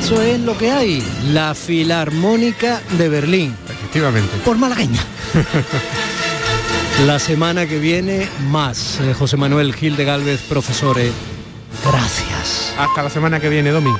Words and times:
Esto 0.00 0.22
es 0.22 0.40
lo 0.40 0.56
que 0.56 0.70
hay, 0.70 1.02
la 1.32 1.54
Filarmónica 1.54 2.80
de 2.96 3.08
Berlín. 3.08 3.54
Efectivamente. 3.68 4.30
Por 4.44 4.56
malagueña. 4.56 5.00
la 7.06 7.18
semana 7.18 7.66
que 7.66 7.78
viene 7.78 8.28
más. 8.48 9.00
Eh, 9.00 9.12
José 9.12 9.36
Manuel 9.36 9.74
Gil 9.74 9.96
de 9.96 10.04
Galvez, 10.04 10.40
profesores. 10.48 11.12
Gracias. 11.84 12.74
Hasta 12.78 13.02
la 13.02 13.10
semana 13.10 13.40
que 13.40 13.48
viene, 13.48 13.70
Domi. 13.70 13.92